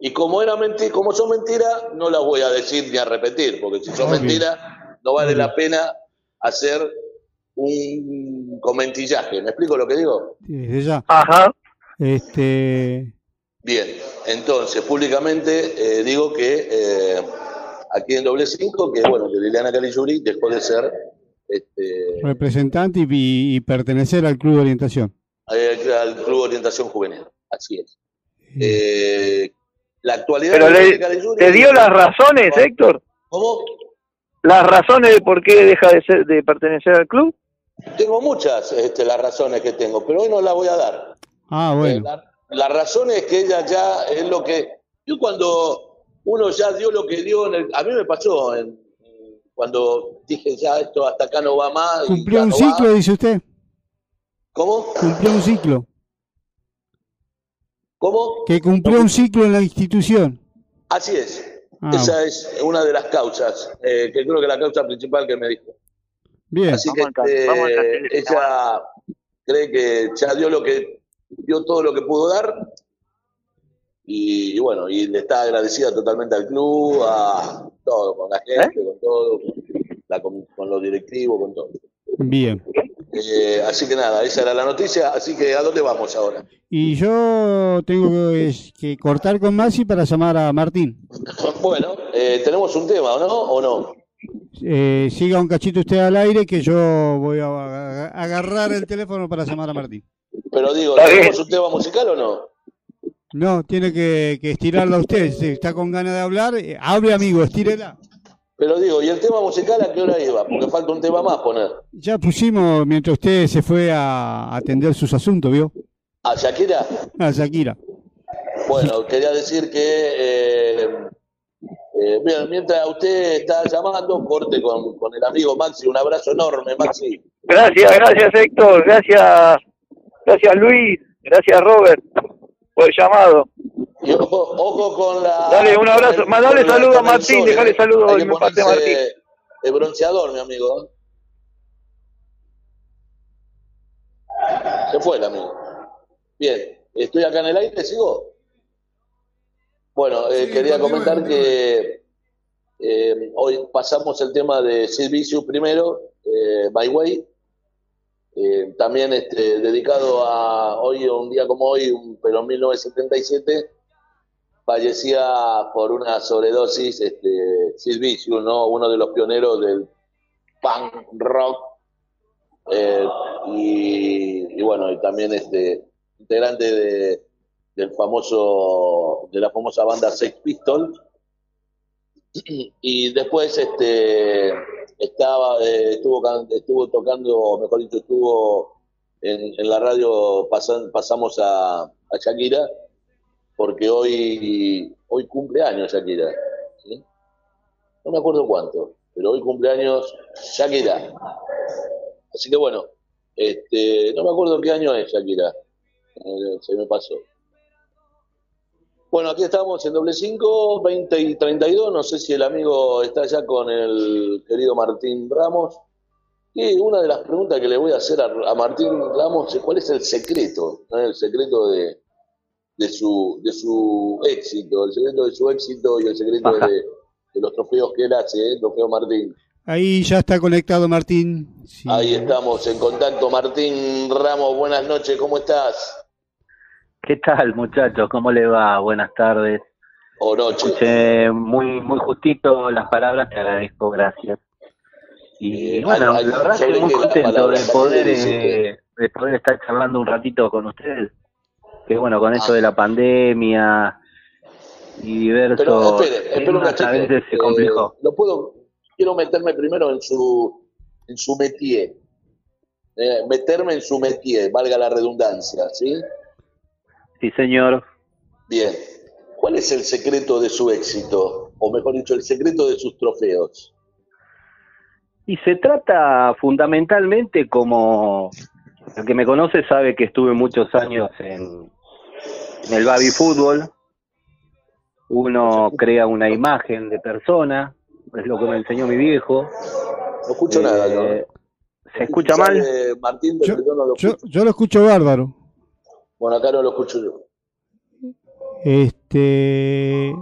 Y 0.00 0.12
como 0.12 0.42
era 0.42 0.54
mentira, 0.56 0.92
como 0.92 1.12
son 1.12 1.30
mentiras, 1.30 1.86
no 1.94 2.08
las 2.10 2.20
voy 2.20 2.42
a 2.42 2.50
decir 2.50 2.88
ni 2.92 2.98
a 2.98 3.04
repetir, 3.04 3.60
porque 3.60 3.80
si 3.80 3.90
son 3.92 4.10
Obvio. 4.10 4.20
mentiras, 4.20 4.58
no 5.02 5.14
vale 5.14 5.34
la 5.34 5.54
pena 5.54 5.92
hacer 6.46 6.90
un 7.54 8.58
comentillaje. 8.60 9.40
¿Me 9.42 9.48
explico 9.50 9.76
lo 9.76 9.86
que 9.86 9.96
digo? 9.96 10.36
Desde 10.40 10.82
ya. 10.82 11.04
Ajá. 11.06 11.52
Este, 11.98 13.12
Bien, 13.62 13.86
entonces, 14.26 14.82
públicamente 14.82 15.72
eh, 16.00 16.04
digo 16.04 16.32
que 16.32 16.68
eh, 16.70 17.22
aquí 17.92 18.14
en 18.14 18.24
doble 18.24 18.46
cinco, 18.46 18.92
que 18.92 19.00
bueno, 19.08 19.28
que 19.28 19.38
Liliana 19.38 19.72
Caligiuri 19.72 20.20
dejó 20.20 20.50
de 20.50 20.60
ser 20.60 20.92
este, 21.48 22.20
representante 22.22 23.00
y, 23.00 23.56
y 23.56 23.60
pertenecer 23.60 24.24
al 24.26 24.36
Club 24.38 24.56
de 24.56 24.60
Orientación. 24.60 25.14
eh, 25.52 25.78
al 26.00 26.16
Club 26.22 26.40
Orientación 26.42 26.88
Juvenil. 26.88 27.24
Así 27.50 27.80
es. 27.80 27.98
Eh, 28.60 29.50
la 30.02 30.14
actualidad 30.14 30.52
Pero 30.52 30.66
de 30.66 30.98
le, 30.98 31.36
¿te 31.36 31.52
dio 31.52 31.72
las 31.72 31.88
razones, 31.88 32.56
Héctor? 32.56 33.02
¿Cómo? 33.28 33.64
¿Las 34.46 34.66
razones 34.66 35.14
de 35.14 35.20
por 35.20 35.42
qué 35.42 35.64
deja 35.64 35.88
de, 35.90 36.02
ser, 36.02 36.24
de 36.26 36.42
pertenecer 36.42 36.94
al 36.94 37.06
club? 37.08 37.34
Tengo 37.98 38.20
muchas 38.20 38.70
este, 38.72 39.04
las 39.04 39.20
razones 39.20 39.60
que 39.60 39.72
tengo, 39.72 40.06
pero 40.06 40.22
hoy 40.22 40.28
no 40.28 40.40
las 40.40 40.54
voy 40.54 40.68
a 40.68 40.76
dar. 40.76 41.16
Ah, 41.50 41.72
Eh, 41.74 41.78
bueno. 41.78 42.00
la, 42.04 42.24
la 42.50 42.68
razón 42.68 43.10
es 43.10 43.24
que 43.26 43.40
ella 43.40 43.64
ya 43.66 44.04
es 44.04 44.28
lo 44.28 44.42
que... 44.44 44.68
Yo 45.04 45.18
cuando 45.18 46.04
uno 46.24 46.50
ya 46.50 46.72
dio 46.72 46.90
lo 46.90 47.06
que 47.06 47.22
dio, 47.22 47.46
en 47.48 47.54
el- 47.54 47.70
a 47.74 47.82
mí 47.82 47.92
me 47.92 48.04
pasó 48.04 48.54
en- 48.56 48.78
cuando 49.54 50.20
dije 50.28 50.54
ya 50.56 50.78
esto 50.80 51.06
hasta 51.06 51.24
acá 51.24 51.40
no 51.40 51.56
va 51.56 51.70
más. 51.72 52.04
Cumplió 52.06 52.42
un 52.42 52.50
no 52.50 52.56
ciclo, 52.56 52.88
va. 52.88 52.92
dice 52.94 53.12
usted. 53.12 53.40
¿Cómo? 54.52 54.86
Cumplió 55.00 55.30
un 55.30 55.42
ciclo. 55.42 55.86
¿Cómo? 57.98 58.44
Que 58.46 58.60
cumplió 58.60 59.00
un 59.00 59.08
ciclo 59.08 59.44
en 59.44 59.52
la 59.52 59.62
institución. 59.62 60.38
Así 60.88 61.16
es. 61.16 61.45
Ah, 61.82 61.90
Esa 61.94 62.24
es 62.24 62.58
una 62.62 62.84
de 62.84 62.92
las 62.92 63.04
causas, 63.06 63.70
eh, 63.82 64.10
que 64.12 64.24
creo 64.24 64.40
que 64.40 64.46
la 64.46 64.58
causa 64.58 64.84
principal 64.86 65.26
que 65.26 65.36
me 65.36 65.48
dijo. 65.48 65.74
bien. 66.48 66.74
Así 66.74 66.88
que 66.92 67.02
Vamos 67.02 67.28
este, 67.28 67.46
caso, 67.46 67.60
vamos 67.60 67.70
caso. 67.70 68.32
ella 68.34 68.82
cree 69.44 69.70
que 69.70 70.10
ya 70.16 70.34
dio 70.34 70.48
lo 70.50 70.62
que 70.62 71.00
dio 71.28 71.64
todo 71.64 71.82
lo 71.82 71.92
que 71.94 72.02
pudo 72.02 72.28
dar 72.32 72.72
y, 74.04 74.56
y 74.56 74.58
bueno 74.60 74.88
y 74.88 75.06
le 75.08 75.18
está 75.20 75.42
agradecida 75.42 75.92
totalmente 75.94 76.34
al 76.36 76.46
club, 76.46 77.02
a 77.04 77.68
todo, 77.84 78.16
con 78.16 78.30
la 78.30 78.40
gente, 78.46 78.84
con 78.84 78.98
todo, 79.00 79.40
con, 79.40 79.54
la 80.08 80.22
com- 80.22 80.46
con 80.56 80.70
los 80.70 80.82
directivos, 80.82 81.40
con 81.40 81.54
todo. 81.54 81.70
Bien. 82.18 82.62
Eh, 83.18 83.62
así 83.66 83.88
que 83.88 83.96
nada, 83.96 84.22
esa 84.22 84.42
era 84.42 84.54
la 84.54 84.64
noticia. 84.64 85.10
Así 85.10 85.36
que, 85.36 85.54
¿a 85.54 85.62
dónde 85.62 85.80
vamos 85.80 86.14
ahora? 86.16 86.44
Y 86.68 86.94
yo 86.94 87.80
tengo 87.86 88.30
que, 88.32 88.54
que 88.78 88.96
cortar 88.96 89.38
con 89.40 89.54
Maxi 89.54 89.84
para 89.84 90.04
llamar 90.04 90.36
a 90.36 90.52
Martín. 90.52 91.08
Bueno, 91.60 91.96
eh, 92.14 92.42
tenemos 92.44 92.76
un 92.76 92.86
tema, 92.86 93.14
¿o 93.14 93.18
no? 93.18 93.26
¿O 93.26 93.60
no? 93.60 93.94
Eh, 94.62 95.08
siga 95.10 95.40
un 95.40 95.48
cachito 95.48 95.80
usted 95.80 95.98
al 95.98 96.16
aire 96.16 96.46
que 96.46 96.62
yo 96.62 97.18
voy 97.18 97.40
a 97.40 98.06
agarrar 98.08 98.72
el 98.72 98.86
teléfono 98.86 99.28
para 99.28 99.44
llamar 99.44 99.70
a 99.70 99.74
Martín. 99.74 100.04
Pero 100.50 100.72
digo, 100.72 100.94
¿tenemos 100.94 101.38
un 101.38 101.48
tema 101.48 101.68
musical 101.68 102.08
o 102.10 102.16
no? 102.16 102.40
No, 103.32 103.64
tiene 103.64 103.92
que, 103.92 104.38
que 104.40 104.52
estirarla 104.52 104.98
usted. 104.98 105.32
Si 105.32 105.46
está 105.46 105.74
con 105.74 105.90
ganas 105.90 106.14
de 106.14 106.20
hablar, 106.20 106.54
eh, 106.54 106.78
hable 106.80 107.12
amigo, 107.12 107.42
estírela. 107.42 107.98
Pero 108.58 108.80
digo, 108.80 109.02
¿y 109.02 109.08
el 109.08 109.20
tema 109.20 109.40
musical 109.40 109.82
a 109.82 109.92
qué 109.92 110.00
hora 110.00 110.18
iba? 110.18 110.46
Porque 110.46 110.68
falta 110.68 110.92
un 110.92 111.00
tema 111.00 111.22
más 111.22 111.38
poner. 111.38 111.70
Ya 111.92 112.16
pusimos 112.16 112.86
mientras 112.86 113.14
usted 113.14 113.46
se 113.46 113.62
fue 113.62 113.92
a 113.92 114.56
atender 114.56 114.94
sus 114.94 115.12
asuntos, 115.12 115.52
¿vio? 115.52 115.70
¿A 116.22 116.34
Shakira? 116.34 116.86
A 117.18 117.30
Shakira. 117.30 117.76
Bueno, 118.68 119.06
quería 119.06 119.30
decir 119.32 119.70
que, 119.70 119.78
eh, 119.78 120.88
eh, 122.00 122.20
bien, 122.24 122.48
mientras 122.48 122.88
usted 122.88 123.42
está 123.42 123.62
llamando, 123.64 124.24
corte 124.24 124.60
con, 124.62 124.96
con 124.96 125.14
el 125.14 125.22
amigo 125.22 125.54
Maxi. 125.54 125.86
Un 125.86 125.98
abrazo 125.98 126.32
enorme, 126.32 126.74
Maxi. 126.78 127.22
Gracias, 127.42 127.96
gracias 127.96 128.34
Héctor, 128.34 128.84
gracias, 128.84 129.58
gracias 130.24 130.56
Luis, 130.56 130.98
gracias 131.22 131.60
Robert 131.60 132.02
por 132.74 132.86
el 132.86 132.94
llamado. 132.98 133.48
Y 134.02 134.12
ojo, 134.14 134.50
ojo 134.56 134.94
con 134.94 135.22
la. 135.22 135.48
Dale, 135.50 135.76
un 135.76 135.88
abrazo. 135.88 136.26
Mandale 136.26 136.66
saludo 136.66 136.98
a 136.98 137.02
Martín, 137.02 137.44
dejale 137.44 137.70
eh. 137.70 137.74
saludo 137.76 138.08
a 138.08 138.18
Martín. 138.24 138.64
El 139.62 139.72
bronceador, 139.72 140.32
mi 140.32 140.38
amigo. 140.38 140.90
Se 144.92 145.00
fue 145.00 145.16
el 145.16 145.24
amigo. 145.24 145.54
Bien, 146.38 146.78
estoy 146.94 147.24
acá 147.24 147.40
en 147.40 147.46
el 147.46 147.56
aire, 147.56 147.84
¿sigo? 147.84 148.32
Bueno, 149.94 150.30
eh, 150.30 150.50
quería 150.50 150.78
comentar 150.78 151.24
que 151.26 152.04
eh, 152.78 153.32
hoy 153.34 153.66
pasamos 153.72 154.20
el 154.20 154.32
tema 154.32 154.60
de 154.60 154.86
Sid 154.86 155.10
Vicious 155.10 155.44
primero, 155.44 156.00
eh, 156.24 156.70
My 156.74 156.88
Way. 156.88 157.26
Eh, 158.38 158.74
también 158.76 159.14
este, 159.14 159.60
dedicado 159.60 160.26
a 160.26 160.78
hoy, 160.82 161.08
un 161.08 161.30
día 161.30 161.46
como 161.46 161.64
hoy, 161.64 161.90
un- 161.90 162.18
pero 162.22 162.40
en 162.40 162.46
1977, 162.48 163.70
fallecía 164.66 165.24
por 165.72 165.92
una 165.92 166.20
sobredosis 166.20 167.00
este, 167.00 167.74
¿no? 168.28 168.66
uno 168.66 168.88
de 168.88 168.96
los 168.98 169.10
pioneros 169.10 169.60
del 169.60 169.88
punk 170.60 171.06
rock. 171.18 171.56
eh, 172.72 173.06
y, 173.46 174.60
bueno, 174.62 174.90
y 174.90 175.00
también 175.00 175.32
este, 175.32 175.84
integrante 176.18 176.64
de, 176.64 177.22
del 177.76 177.94
famoso, 177.94 179.28
de 179.32 179.38
la 179.40 179.50
famosa 179.50 179.84
banda 179.84 180.10
Sex 180.10 180.34
Pistols. 180.42 181.00
Y 182.82 183.12
después 183.14 183.56
este, 183.56 184.48
estaba, 184.98 185.62
eh, 185.64 185.92
estuvo, 185.92 186.20
estuvo 186.50 186.88
tocando, 186.88 187.58
mejor 187.58 187.78
dicho, 187.78 187.98
estuvo 187.98 188.72
en, 189.22 189.54
en 189.58 189.68
la 189.70 189.78
radio, 189.78 190.46
pasan- 190.50 190.90
pasamos 190.90 191.38
a 191.38 192.18
Shakira, 192.18 192.68
porque 193.56 193.88
hoy, 193.88 194.94
hoy 195.08 195.26
cumple 195.26 195.62
años 195.62 195.92
Shakira. 195.92 196.30
¿sí? 196.84 197.02
No 198.04 198.12
me 198.12 198.18
acuerdo 198.18 198.46
cuánto, 198.46 198.92
pero 199.14 199.32
hoy 199.32 199.40
cumple 199.40 199.70
años 199.70 200.14
Shakira. 200.56 201.12
Así 202.32 202.50
que 202.50 202.56
bueno, 202.56 202.84
este, 203.34 204.12
no 204.14 204.24
me 204.24 204.30
acuerdo 204.30 204.60
qué 204.60 204.70
año 204.70 204.94
es 204.94 205.10
Shakira. 205.10 205.54
Eh, 206.16 206.58
se 206.60 206.76
me 206.76 206.86
pasó. 206.86 207.14
Bueno, 209.10 209.30
aquí 209.30 209.44
estamos 209.44 209.84
en 209.86 209.94
doble 209.94 210.12
5, 210.12 210.82
20 210.82 211.20
y 211.20 211.34
32. 211.36 211.92
No 211.92 212.02
sé 212.02 212.18
si 212.18 212.34
el 212.34 212.42
amigo 212.42 213.02
está 213.02 213.24
ya 213.24 213.46
con 213.46 213.70
el 213.70 214.44
querido 214.46 214.74
Martín 214.74 215.30
Ramos. 215.30 215.78
Y 216.52 216.78
una 216.78 217.02
de 217.02 217.08
las 217.08 217.18
preguntas 217.18 217.60
que 217.60 217.68
le 217.68 217.76
voy 217.76 217.92
a 217.92 217.96
hacer 217.96 218.20
a, 218.20 218.24
a 218.24 218.54
Martín 218.54 218.98
Ramos 218.98 219.54
es 219.54 219.62
cuál 219.62 219.78
es 219.78 219.88
el 219.90 220.02
secreto, 220.02 220.82
¿no? 220.90 220.98
el 220.98 221.14
secreto 221.14 221.68
de, 221.68 222.00
de, 222.76 222.88
su, 222.88 223.40
de 223.42 223.52
su 223.52 224.20
éxito, 224.28 224.86
el 224.86 224.92
secreto 224.92 225.26
de 225.26 225.32
su 225.32 225.50
éxito 225.50 226.00
y 226.00 226.06
el 226.06 226.16
secreto 226.16 226.52
de, 226.52 226.72
de 227.34 227.40
los 227.40 227.52
trofeos 227.52 227.92
que 227.96 228.04
él 228.04 228.12
hace, 228.12 228.38
¿eh? 228.38 228.58
trofeo 228.60 228.88
Martín. 228.88 229.34
Ahí 229.64 230.02
ya 230.04 230.18
está 230.18 230.38
conectado 230.38 230.88
Martín. 230.88 231.62
Sí. 231.64 231.88
Ahí 231.90 232.14
estamos 232.14 232.64
en 232.66 232.78
contacto. 232.78 233.28
Martín 233.30 234.08
Ramos, 234.10 234.56
buenas 234.56 234.86
noches, 234.86 235.16
¿cómo 235.16 235.38
estás? 235.38 236.06
¿Qué 237.02 237.16
tal, 237.16 237.54
muchachos? 237.54 238.08
¿Cómo 238.08 238.30
le 238.30 238.46
va? 238.46 238.78
Buenas 238.80 239.10
tardes. 239.16 239.60
O 240.18 240.36
noche. 240.36 240.66
Escuché 240.68 241.30
muy, 241.30 241.80
muy 241.80 241.98
justito 241.98 242.70
las 242.70 242.88
palabras, 242.88 243.28
te 243.28 243.36
agradezco, 243.36 243.90
gracias. 243.90 244.38
Y 245.38 245.78
Eh, 245.78 245.84
bueno, 245.84 246.12
la 246.14 246.22
verdad 246.22 246.54
estoy 246.54 246.80
muy 246.80 246.92
contento 246.92 247.48
de 247.48 247.60
poder, 247.72 248.04
¿qué 248.04 248.10
dice 248.10 248.68
eh, 248.68 248.78
de 248.96 249.08
poder 249.10 249.34
estar 249.34 249.60
charlando 249.66 250.00
un 250.00 250.06
ratito 250.06 250.50
con 250.50 250.66
ustedes. 250.66 251.12
Que 251.86 251.96
bueno, 251.96 252.18
con 252.18 252.34
esto 252.34 252.52
de 252.52 252.62
la 252.62 252.74
pandemia 252.74 253.98
y 255.02 255.18
diversos 255.20 255.68
a 256.80 256.90
veces 256.90 257.22
se 257.30 257.36
Eh, 257.36 257.38
complicó. 257.38 257.96
no 258.02 258.12
puedo, 258.12 258.54
quiero 258.96 259.14
meterme 259.14 259.54
primero 259.54 259.90
en 259.90 260.00
su, 260.00 260.66
en 261.06 261.16
su 261.16 261.36
métier. 261.36 261.94
Eh, 262.96 263.18
meterme 263.28 263.74
en 263.74 263.82
su 263.82 263.98
métier, 264.00 264.50
valga 264.50 264.78
la 264.78 264.88
redundancia, 264.88 265.68
¿sí? 265.70 265.94
Sí, 267.20 267.30
señor. 267.32 267.84
Bien. 268.48 268.72
¿Cuál 269.36 269.56
es 269.56 269.70
el 269.70 269.80
secreto 269.80 270.40
de 270.40 270.48
su 270.48 270.70
éxito? 270.70 271.52
O 271.58 271.70
mejor 271.70 271.92
dicho, 271.92 272.14
el 272.14 272.22
secreto 272.22 272.68
de 272.68 272.76
sus 272.78 272.96
trofeos. 272.96 273.74
Y 275.26 275.36
se 275.38 275.56
trata 275.56 276.34
fundamentalmente 276.40 277.48
como 277.48 278.30
el 278.96 279.04
que 279.04 279.14
me 279.14 279.26
conoce 279.26 279.62
sabe 279.66 279.94
que 279.94 280.04
estuve 280.04 280.32
muchos 280.32 280.74
años 280.74 281.10
en, 281.18 281.70
en 282.68 282.74
el 282.74 282.84
baby 282.84 283.10
fútbol. 283.10 283.64
Uno 285.08 285.70
crea 285.76 286.06
una 286.06 286.28
imagen 286.28 286.88
de 286.88 286.98
persona, 286.98 287.74
es 288.16 288.26
lo 288.26 288.38
que 288.38 288.44
me 288.46 288.56
enseñó 288.56 288.86
mi 288.86 288.96
viejo. 288.96 289.48
No 290.26 290.32
escucho 290.32 290.60
nada, 290.60 290.88
¿no? 290.88 291.04
Eh, 291.04 291.26
¿Se 291.96 292.04
escucha 292.04 292.36
mal? 292.36 292.60
Martín, 293.00 293.38
pero 293.40 293.56
yo 293.64 293.74
no 293.74 293.86
lo 293.86 293.94
Yo, 293.96 294.08
escucho. 294.10 294.26
yo 294.28 294.44
lo 294.44 294.50
escucho 294.50 294.84
bárbaro. 294.84 295.34
Bueno, 296.18 296.36
acá 296.38 296.50
no 296.50 296.62
lo 296.62 296.70
escucho 296.70 297.02
yo. 297.02 297.20
Este. 298.64 300.12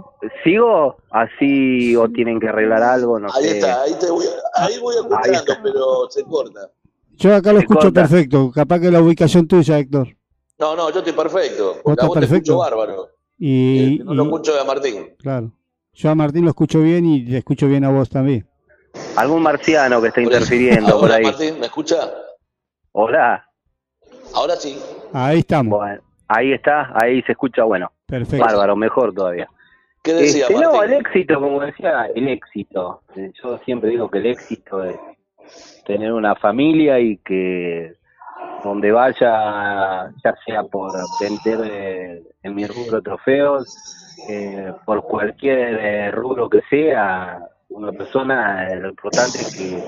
¿Sigo? 0.43 0.97
¿Así 1.09 1.95
o 1.95 2.07
tienen 2.09 2.39
que 2.39 2.47
arreglar 2.49 2.83
algo? 2.83 3.19
No 3.19 3.27
Ahí 3.33 3.43
sé. 3.43 3.57
está, 3.57 3.81
ahí, 3.81 3.93
te 3.99 4.09
voy, 4.11 4.25
ahí 4.55 4.79
voy 4.79 4.95
escuchando, 4.95 5.53
pero 5.63 6.09
se 6.09 6.23
corta. 6.23 6.69
Yo 7.17 7.33
acá 7.33 7.51
lo 7.53 7.59
Se 7.59 7.63
escucho 7.65 7.79
corta. 7.87 8.01
perfecto. 8.01 8.51
Capaz 8.53 8.79
que 8.79 8.91
la 8.91 9.01
ubicación 9.01 9.47
tuya, 9.47 9.79
Héctor. 9.79 10.09
No, 10.57 10.75
no, 10.75 10.89
yo 10.91 10.99
estoy 10.99 11.13
perfecto. 11.13 11.65
¿Vos 11.65 11.81
Porque 11.83 11.89
a 11.89 11.93
estás 11.93 12.07
vos 12.07 12.15
te 12.15 12.19
perfecto? 12.21 12.51
escucho 12.53 12.57
bárbaro. 12.57 13.07
Y, 13.37 13.97
Eh, 13.99 14.03
no 14.05 14.13
lo 14.13 14.23
escucho 14.23 14.59
a 14.59 14.63
Martín. 14.63 15.09
claro. 15.17 15.51
Yo 15.93 16.09
a 16.09 16.15
Martín 16.15 16.43
lo 16.43 16.49
escucho 16.49 16.81
bien 16.81 17.05
y 17.05 17.25
te 17.25 17.37
escucho 17.37 17.67
bien 17.67 17.85
a 17.85 17.89
vos 17.89 18.09
también. 18.09 18.45
Algún 19.15 19.41
marciano 19.41 20.01
que 20.01 20.07
está 20.09 20.21
Por 20.21 20.33
interfiriendo 20.33 20.91
por 20.99 21.03
Ahora, 21.03 21.15
ahí. 21.15 21.23
Martín, 21.23 21.59
¿me 21.59 21.65
escucha? 21.67 21.95
Hola. 22.91 23.45
Ahora 24.33 24.55
sí. 24.57 24.77
Ahí 25.13 25.39
estamos. 25.39 25.77
Bueno, 25.79 26.01
ahí 26.27 26.51
está, 26.51 26.91
ahí 27.01 27.21
se 27.23 27.31
escucha, 27.31 27.63
bueno. 27.63 27.91
Perfecto. 28.05 28.45
Bárbaro, 28.45 28.75
mejor 28.75 29.13
todavía. 29.13 29.47
¿Qué 30.03 30.13
decía 30.13 30.47
Este, 30.47 30.61
no, 30.61 30.83
el 30.83 30.93
éxito, 30.93 31.39
como 31.39 31.61
decía, 31.61 32.07
el 32.13 32.27
éxito. 32.27 33.01
Yo 33.41 33.57
siempre 33.65 33.89
digo 33.89 34.09
que 34.11 34.17
el 34.19 34.25
éxito 34.27 34.83
es 34.83 34.97
tener 35.85 36.11
una 36.11 36.35
familia 36.35 36.99
y 36.99 37.17
que 37.17 37.93
donde 38.65 38.91
vaya, 38.91 40.11
ya 40.23 40.35
sea 40.45 40.63
por 40.63 40.91
vender 41.19 41.59
eh, 41.71 42.23
en 42.43 42.55
mi 42.55 42.65
rubro 42.65 43.01
trofeos, 43.01 44.15
eh, 44.27 44.73
por 44.85 45.03
cualquier 45.03 45.79
eh, 45.79 46.11
rubro 46.11 46.49
que 46.49 46.61
sea, 46.69 47.39
una 47.69 47.91
persona, 47.91 48.67
eh, 48.69 48.77
lo 48.77 48.89
importante 48.89 49.37
que, 49.55 49.83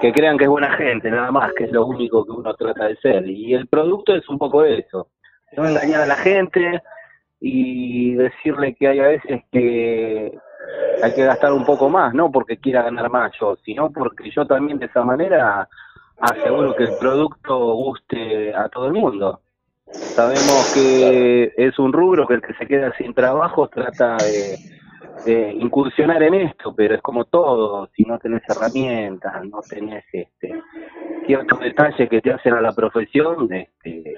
que 0.00 0.12
crean 0.12 0.38
que 0.38 0.44
es 0.44 0.50
buena 0.50 0.76
gente, 0.76 1.10
nada 1.10 1.32
más, 1.32 1.52
que 1.54 1.64
es 1.64 1.72
lo 1.72 1.86
único 1.86 2.24
que 2.24 2.30
uno 2.30 2.54
trata 2.54 2.86
de 2.86 2.96
ser. 2.96 3.28
Y 3.28 3.52
el 3.52 3.66
producto 3.66 4.14
es 4.14 4.28
un 4.28 4.38
poco 4.38 4.64
eso, 4.64 5.08
no 5.56 5.66
engañar 5.66 6.02
a 6.02 6.06
la 6.06 6.16
gente 6.16 6.82
y 7.40 8.14
decirle 8.14 8.74
que 8.74 8.88
hay 8.88 9.00
a 9.00 9.08
veces 9.08 9.42
que 9.50 10.38
hay 11.02 11.14
que 11.14 11.24
gastar 11.24 11.52
un 11.52 11.64
poco 11.64 11.88
más, 11.88 12.14
no 12.14 12.30
porque 12.30 12.58
quiera 12.58 12.82
ganar 12.82 13.10
más 13.10 13.32
yo, 13.40 13.56
sino 13.64 13.90
porque 13.90 14.30
yo 14.30 14.46
también 14.46 14.78
de 14.78 14.86
esa 14.86 15.02
manera 15.02 15.68
aseguro 16.20 16.74
que 16.74 16.84
el 16.84 16.96
producto 16.96 17.74
guste 17.74 18.54
a 18.54 18.68
todo 18.68 18.86
el 18.86 18.92
mundo. 18.94 19.40
Sabemos 20.16 20.64
que 20.72 21.52
es 21.56 21.78
un 21.78 21.92
rubro 21.92 22.26
que 22.26 22.34
el 22.34 22.42
que 22.42 22.54
se 22.54 22.66
queda 22.66 22.92
sin 22.96 23.12
trabajo 23.14 23.68
trata 23.68 24.16
de, 24.18 24.58
de 25.24 25.52
incursionar 25.54 26.22
en 26.22 26.34
esto, 26.34 26.72
pero 26.74 26.94
es 26.94 27.02
como 27.02 27.24
todo, 27.24 27.88
si 27.96 28.04
no 28.04 28.18
tenés 28.18 28.42
herramientas, 28.48 29.44
no 29.46 29.60
tenés 29.68 30.04
este 30.12 30.62
ciertos 31.26 31.58
detalles 31.60 32.08
que 32.08 32.20
te 32.20 32.32
hacen 32.32 32.54
a 32.54 32.60
la 32.60 32.72
profesión, 32.72 33.50
este, 33.52 34.14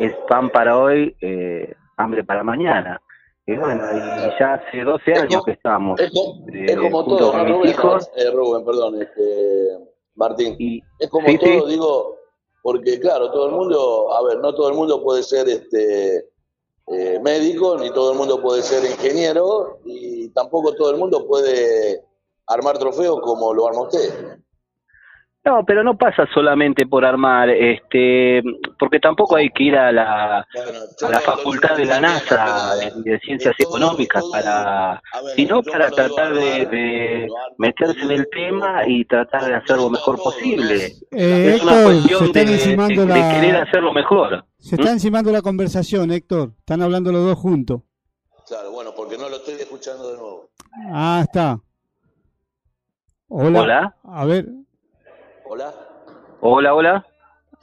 es 0.00 0.12
pan 0.28 0.50
para 0.50 0.76
hoy, 0.78 1.14
eh, 1.20 1.74
hambre 1.98 2.24
para 2.24 2.42
mañana. 2.42 3.00
Y 3.46 3.56
bueno, 3.56 3.82
y 3.94 4.38
ya 4.40 4.54
hace 4.54 4.82
12 4.82 5.14
años 5.14 5.44
que 5.44 5.52
estamos 5.52 6.00
Es, 6.00 6.10
co- 6.12 6.36
eh, 6.52 6.66
es 6.68 6.76
como 6.78 7.02
junto 7.02 7.16
todo, 7.30 7.38
¿no, 7.38 7.44
mis 7.44 7.52
Rubén? 7.54 7.70
hijos. 7.70 8.10
Eh, 8.16 8.30
Rubén, 8.32 8.64
perdón, 8.64 9.02
este, 9.02 9.78
Martín. 10.14 10.56
Y, 10.58 10.80
Es 10.98 11.08
como 11.10 11.26
sí, 11.28 11.38
todo, 11.38 11.66
sí. 11.66 11.72
digo, 11.72 12.16
porque 12.62 13.00
claro, 13.00 13.30
todo 13.30 13.46
el 13.46 13.52
mundo, 13.52 14.12
a 14.14 14.22
ver, 14.24 14.38
no 14.38 14.54
todo 14.54 14.68
el 14.68 14.74
mundo 14.74 15.02
puede 15.02 15.22
ser 15.22 15.48
este 15.48 16.28
eh, 16.88 17.20
médico, 17.22 17.76
ni 17.78 17.90
todo 17.90 18.12
el 18.12 18.18
mundo 18.18 18.40
puede 18.40 18.62
ser 18.62 18.84
ingeniero, 18.84 19.78
y 19.84 20.28
tampoco 20.30 20.74
todo 20.74 20.90
el 20.90 20.96
mundo 20.96 21.26
puede 21.26 22.04
armar 22.46 22.78
trofeos 22.78 23.20
como 23.20 23.54
lo 23.54 23.68
arma 23.68 23.82
usted. 23.82 24.38
No, 25.44 25.64
pero 25.66 25.82
no 25.82 25.98
pasa 25.98 26.24
solamente 26.32 26.86
por 26.86 27.04
armar, 27.04 27.50
este, 27.50 28.40
porque 28.78 29.00
tampoco 29.00 29.34
hay 29.34 29.50
que 29.50 29.64
ir 29.64 29.76
a 29.76 29.90
la, 29.90 30.46
Bueno, 30.54 30.78
a 31.00 31.08
la 31.10 31.16
no- 31.16 31.20
facultad 31.20 31.76
de 31.76 31.84
la 31.84 32.00
NASA 32.00 32.76
de, 32.76 32.92
de 33.10 33.18
ciencias 33.18 33.52
todo- 33.58 33.68
económicas 33.76 34.22
todo- 34.22 34.30
para, 34.30 35.02
ver, 35.24 35.34
sino 35.34 35.60
para 35.64 35.90
tratar 35.90 36.32
de, 36.32 37.26
meterse 37.58 38.02
en 38.02 38.10
el 38.12 38.28
tema 38.30 38.82
y 38.86 39.04
tratar 39.04 39.44
de 39.46 39.54
hacer 39.56 39.78
lo 39.78 39.90
mejor 39.90 40.22
posible. 40.22 40.86
Eh, 41.10 41.54
Es 41.56 41.62
una 41.64 41.72
Héctor, 41.72 41.76
se 41.76 41.84
cuestión 41.84 42.24
están 42.26 42.46
de, 42.46 42.52
encimando 42.54 43.06
de- 43.06 43.12
de 43.14 43.20
querer 43.34 43.52
la, 43.54 43.62
hacerlo 43.62 43.92
mejor. 43.92 44.44
se 44.58 44.76
está 44.76 44.92
encimando 44.92 45.32
la 45.32 45.42
conversación, 45.42 46.12
Héctor. 46.12 46.52
Están 46.60 46.82
hablando 46.82 47.10
los 47.10 47.24
dos 47.26 47.36
juntos. 47.36 47.80
Claro, 48.46 48.70
bueno, 48.70 48.92
porque 48.96 49.18
no 49.18 49.28
lo 49.28 49.36
estoy 49.38 49.54
escuchando 49.54 50.08
de 50.08 50.16
nuevo. 50.18 50.50
Ah, 50.92 51.20
está. 51.24 51.58
Hola. 53.28 53.60
Hola. 53.60 53.96
A 54.04 54.24
ver, 54.24 54.46
Hola. 55.54 55.70
Hola, 56.40 56.74
hola. 56.74 57.06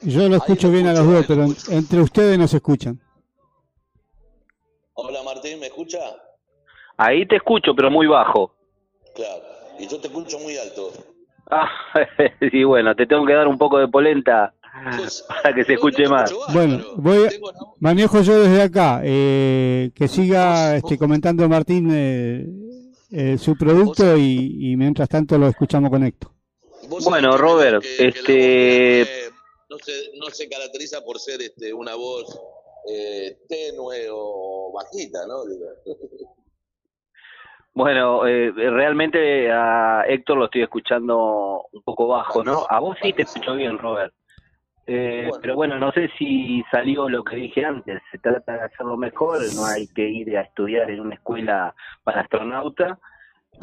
yo 0.02 0.28
lo 0.28 0.36
escucho 0.36 0.70
bien 0.70 0.86
a 0.86 0.92
los 0.92 1.04
dos, 1.04 1.24
pero 1.26 1.42
en- 1.42 1.56
entre 1.70 2.00
ustedes 2.00 2.38
no 2.38 2.46
se 2.46 2.58
escuchan. 2.58 3.00
Hola 4.94 5.18
Martín, 5.24 5.58
¿me 5.58 5.66
escucha? 5.66 5.98
Ahí 6.96 7.26
te 7.26 7.34
escucho, 7.34 7.74
pero 7.74 7.90
muy 7.90 8.06
bajo. 8.06 8.54
Claro. 9.16 9.42
Y 9.80 9.88
yo 9.88 9.98
te 10.00 10.06
escucho 10.06 10.38
muy 10.38 10.56
alto. 10.56 10.92
Ah, 11.52 11.68
y 12.40 12.62
bueno, 12.62 12.94
te 12.94 13.08
tengo 13.08 13.26
que 13.26 13.32
dar 13.32 13.48
un 13.48 13.58
poco 13.58 13.78
de 13.78 13.88
polenta 13.88 14.54
para 15.42 15.52
que 15.52 15.64
se 15.64 15.72
escuche 15.74 16.06
más. 16.06 16.32
Bueno, 16.52 16.78
voy 16.94 17.26
a- 17.26 17.30
manejo 17.80 18.20
yo 18.20 18.38
desde 18.40 18.62
acá. 18.62 19.00
eh, 19.02 19.90
que 19.92 20.06
siga 20.06 20.76
este, 20.76 20.96
comentando 20.96 21.48
Martín 21.48 21.88
eh, 21.90 22.46
eh, 23.10 23.36
su 23.36 23.56
producto 23.56 24.16
y, 24.16 24.70
y 24.70 24.76
mientras 24.76 25.08
tanto 25.08 25.36
lo 25.38 25.48
escuchamos 25.48 25.90
con 25.90 26.04
Héctor. 26.04 26.30
Bueno, 27.04 27.36
Robert, 27.36 27.84
este, 27.84 29.30
No 29.68 29.78
se, 29.78 29.92
no 30.18 30.26
se 30.30 30.48
caracteriza 30.48 31.04
por 31.04 31.18
ser 31.18 31.40
este, 31.40 31.72
una 31.72 31.94
voz 31.94 32.38
eh, 32.88 33.38
tenue 33.48 34.08
o 34.10 34.72
bajita, 34.72 35.26
¿no? 35.26 35.42
Bueno, 37.72 38.26
eh, 38.26 38.50
realmente 38.50 39.50
a 39.50 40.02
Héctor 40.06 40.38
lo 40.38 40.44
estoy 40.46 40.62
escuchando 40.62 41.66
un 41.70 41.82
poco 41.84 42.08
bajo, 42.08 42.42
¿no? 42.42 42.66
A 42.68 42.80
vos 42.80 42.98
sí 43.00 43.12
te 43.12 43.22
escucho 43.22 43.54
bien, 43.54 43.78
Robert. 43.78 44.12
Eh, 44.88 45.30
pero 45.40 45.54
bueno, 45.54 45.78
no 45.78 45.92
sé 45.92 46.10
si 46.18 46.64
salió 46.68 47.08
lo 47.08 47.22
que 47.22 47.36
dije 47.36 47.64
antes. 47.64 48.02
Se 48.10 48.18
trata 48.18 48.54
de 48.54 48.62
hacerlo 48.62 48.96
mejor, 48.96 49.38
no 49.54 49.64
hay 49.64 49.86
que 49.86 50.02
ir 50.02 50.36
a 50.36 50.42
estudiar 50.42 50.90
en 50.90 50.98
una 50.98 51.14
escuela 51.14 51.72
para 52.02 52.22
astronauta, 52.22 52.98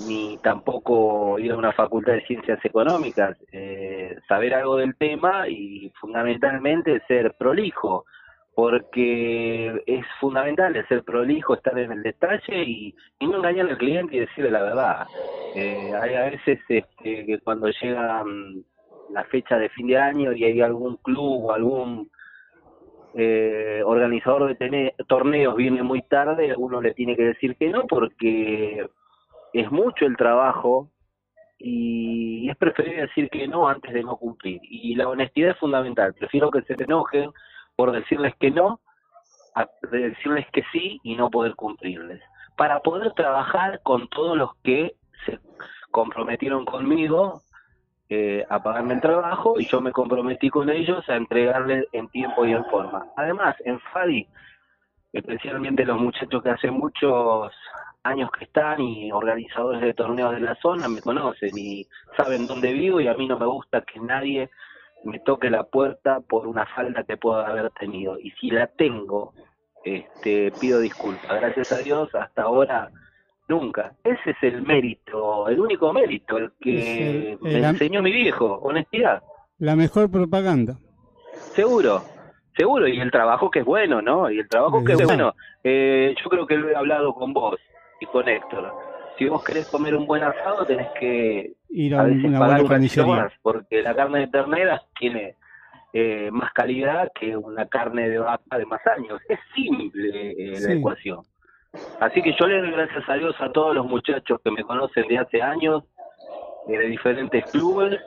ni 0.05 0.37
tampoco 0.37 1.39
ir 1.39 1.51
a 1.51 1.57
una 1.57 1.73
facultad 1.73 2.13
de 2.13 2.25
ciencias 2.25 2.63
económicas. 2.63 3.37
Eh, 3.51 4.15
saber 4.27 4.53
algo 4.53 4.77
del 4.77 4.95
tema 4.95 5.47
y 5.47 5.91
fundamentalmente 5.99 7.01
ser 7.07 7.33
prolijo, 7.37 8.05
porque 8.53 9.83
es 9.85 10.05
fundamental 10.19 10.73
ser 10.87 11.03
prolijo, 11.03 11.55
estar 11.55 11.77
en 11.77 11.91
el 11.91 12.03
detalle 12.03 12.63
y, 12.63 12.95
no 13.21 13.37
engañar 13.37 13.69
al 13.69 13.77
cliente 13.77 14.15
y 14.15 14.19
decirle 14.19 14.51
la 14.51 14.63
verdad. 14.63 15.07
Eh, 15.55 15.91
hay 15.99 16.13
a 16.15 16.25
veces 16.25 16.59
este, 16.67 17.25
que 17.25 17.39
cuando 17.43 17.67
llega 17.69 18.23
mm, 18.23 18.63
la 19.11 19.23
fecha 19.25 19.57
de 19.57 19.69
fin 19.69 19.87
de 19.87 19.97
año 19.97 20.33
y 20.33 20.43
hay 20.43 20.61
algún 20.61 20.97
club 20.97 21.45
o 21.45 21.53
algún 21.53 22.09
eh, 23.13 23.81
organizador 23.83 24.55
de 24.57 24.93
torneos 25.07 25.55
viene 25.55 25.81
muy 25.81 26.01
tarde, 26.03 26.53
uno 26.55 26.81
le 26.81 26.93
tiene 26.93 27.15
que 27.15 27.23
decir 27.23 27.55
que 27.55 27.69
no 27.69 27.87
porque 27.87 28.85
es 29.61 29.71
mucho 29.71 30.05
el 30.05 30.17
trabajo 30.17 30.89
y 31.57 32.49
es 32.49 32.55
preferible 32.57 33.01
decir 33.01 33.29
que 33.29 33.47
no 33.47 33.67
antes 33.67 33.93
de 33.93 34.03
no 34.03 34.17
cumplir. 34.17 34.59
Y 34.63 34.95
la 34.95 35.07
honestidad 35.09 35.51
es 35.51 35.57
fundamental. 35.57 36.13
Prefiero 36.13 36.51
que 36.51 36.61
se 36.61 36.75
te 36.75 36.83
enojen 36.83 37.31
por 37.75 37.91
decirles 37.91 38.35
que 38.39 38.51
no 38.51 38.79
a 39.55 39.67
de 39.91 40.09
decirles 40.09 40.45
que 40.53 40.63
sí 40.71 40.99
y 41.03 41.15
no 41.15 41.31
poder 41.31 41.55
cumplirles. 41.55 42.21
Para 42.55 42.79
poder 42.81 43.13
trabajar 43.13 43.81
con 43.83 44.07
todos 44.09 44.37
los 44.37 44.55
que 44.63 44.95
se 45.25 45.39
comprometieron 45.89 46.65
conmigo 46.65 47.41
eh, 48.09 48.45
a 48.49 48.61
pagarme 48.61 48.93
el 48.93 49.01
trabajo 49.01 49.59
y 49.59 49.65
yo 49.65 49.81
me 49.81 49.91
comprometí 49.91 50.49
con 50.49 50.69
ellos 50.69 51.07
a 51.09 51.15
entregarles 51.15 51.85
en 51.91 52.07
tiempo 52.09 52.45
y 52.45 52.53
en 52.53 52.63
forma. 52.65 53.07
Además, 53.15 53.55
en 53.65 53.79
FADI, 53.79 54.27
especialmente 55.11 55.85
los 55.85 55.99
muchachos 55.99 56.43
que 56.43 56.49
hace 56.51 56.69
muchos 56.69 57.51
años 58.07 58.29
que 58.37 58.45
están 58.45 58.81
y 58.81 59.11
organizadores 59.11 59.81
de 59.81 59.93
torneos 59.93 60.33
de 60.33 60.39
la 60.41 60.55
zona 60.55 60.87
me 60.87 61.01
conocen 61.01 61.51
y 61.57 61.85
saben 62.15 62.47
dónde 62.47 62.73
vivo 62.73 62.99
y 63.01 63.07
a 63.07 63.13
mí 63.13 63.27
no 63.27 63.37
me 63.37 63.45
gusta 63.45 63.81
que 63.81 63.99
nadie 63.99 64.49
me 65.03 65.19
toque 65.19 65.49
la 65.49 65.63
puerta 65.63 66.19
por 66.21 66.47
una 66.47 66.65
falta 66.65 67.03
que 67.03 67.17
pueda 67.17 67.47
haber 67.47 67.69
tenido. 67.71 68.17
Y 68.19 68.31
si 68.31 68.49
la 68.49 68.67
tengo, 68.67 69.33
este, 69.83 70.51
pido 70.59 70.79
disculpas. 70.79 71.39
Gracias 71.39 71.71
a 71.71 71.77
Dios, 71.77 72.13
hasta 72.15 72.41
ahora 72.43 72.89
nunca. 73.47 73.93
Ese 74.03 74.31
es 74.31 74.37
el 74.41 74.61
mérito, 74.63 75.47
el 75.47 75.59
único 75.59 75.93
mérito, 75.93 76.37
el 76.37 76.51
que 76.59 77.31
el- 77.33 77.39
me 77.41 77.59
enseñó 77.59 78.01
mi 78.01 78.11
viejo, 78.11 78.59
honestidad. 78.63 79.21
La 79.59 79.75
mejor 79.75 80.09
propaganda. 80.11 80.77
Seguro, 81.53 82.03
seguro, 82.55 82.87
y 82.87 82.99
el 82.99 83.11
trabajo 83.11 83.49
que 83.49 83.59
es 83.59 83.65
bueno, 83.65 84.01
¿no? 84.01 84.29
Y 84.29 84.39
el 84.39 84.49
trabajo 84.49 84.83
que 84.83 84.93
es 84.93 84.97
bueno. 85.07 85.33
Eh, 85.63 86.15
yo 86.21 86.29
creo 86.29 86.47
que 86.47 86.57
lo 86.57 86.69
he 86.69 86.75
hablado 86.75 87.13
con 87.13 87.33
vos 87.33 87.55
y 87.99 88.05
con 88.07 88.27
Héctor. 88.27 88.73
Si 89.17 89.27
vos 89.27 89.43
querés 89.43 89.67
comer 89.67 89.95
un 89.95 90.05
buen 90.05 90.23
asado, 90.23 90.65
tenés 90.65 90.87
que 90.99 91.53
Ir 91.69 91.95
a 91.95 92.03
un- 92.03 92.09
veces 92.09 92.25
una 92.25 92.39
pagar 92.39 92.61
buena 92.63 93.05
más, 93.07 93.33
porque 93.41 93.81
la 93.81 93.95
carne 93.95 94.19
de 94.19 94.27
ternera 94.27 94.81
tiene 94.99 95.35
eh, 95.93 96.29
más 96.31 96.51
calidad 96.53 97.11
que 97.19 97.35
una 97.35 97.65
carne 97.67 98.09
de 98.09 98.19
vaca 98.19 98.57
de 98.57 98.65
más 98.65 98.85
años. 98.87 99.19
Es 99.27 99.39
simple 99.55 100.31
eh, 100.37 100.59
la 100.59 100.73
ecuación. 100.73 101.21
Así 101.99 102.21
que 102.21 102.35
yo 102.39 102.45
le 102.45 102.59
doy 102.59 102.71
gracias 102.71 103.07
a 103.09 103.13
Dios 103.15 103.35
a 103.39 103.51
todos 103.51 103.73
los 103.73 103.85
muchachos 103.85 104.39
que 104.43 104.51
me 104.51 104.63
conocen 104.63 105.07
de 105.07 105.17
hace 105.17 105.41
años, 105.41 105.83
de 106.67 106.77
diferentes 106.87 107.43
clubes, 107.47 107.99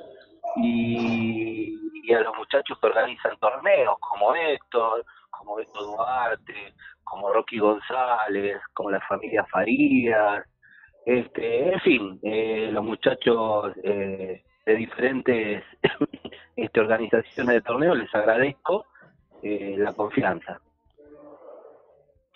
y, 0.57 1.77
y 2.05 2.13
a 2.15 2.21
los 2.21 2.37
muchachos 2.37 2.79
que 2.81 2.87
organizan 2.87 3.37
torneos, 3.39 3.97
como 4.01 4.35
Héctor, 4.35 5.05
como 5.31 5.59
Héctor 5.59 5.83
Duarte, 5.97 6.75
como 7.05 7.33
Rocky 7.33 7.59
González, 7.59 8.61
como 8.73 8.91
la 8.91 9.01
familia 9.01 9.45
Farías, 9.47 10.45
este, 11.05 11.73
en 11.73 11.81
fin, 11.81 12.21
eh, 12.23 12.69
los 12.73 12.85
muchachos 12.85 13.73
eh, 13.83 14.43
de 14.67 14.77
diferentes 14.77 15.65
este, 16.57 16.81
organizaciones 16.81 17.55
de 17.55 17.61
torneos, 17.63 17.99
les 17.99 18.15
agradezco 18.15 18.87
eh, 19.43 19.77
la 19.79 19.93
confianza. 19.93 20.61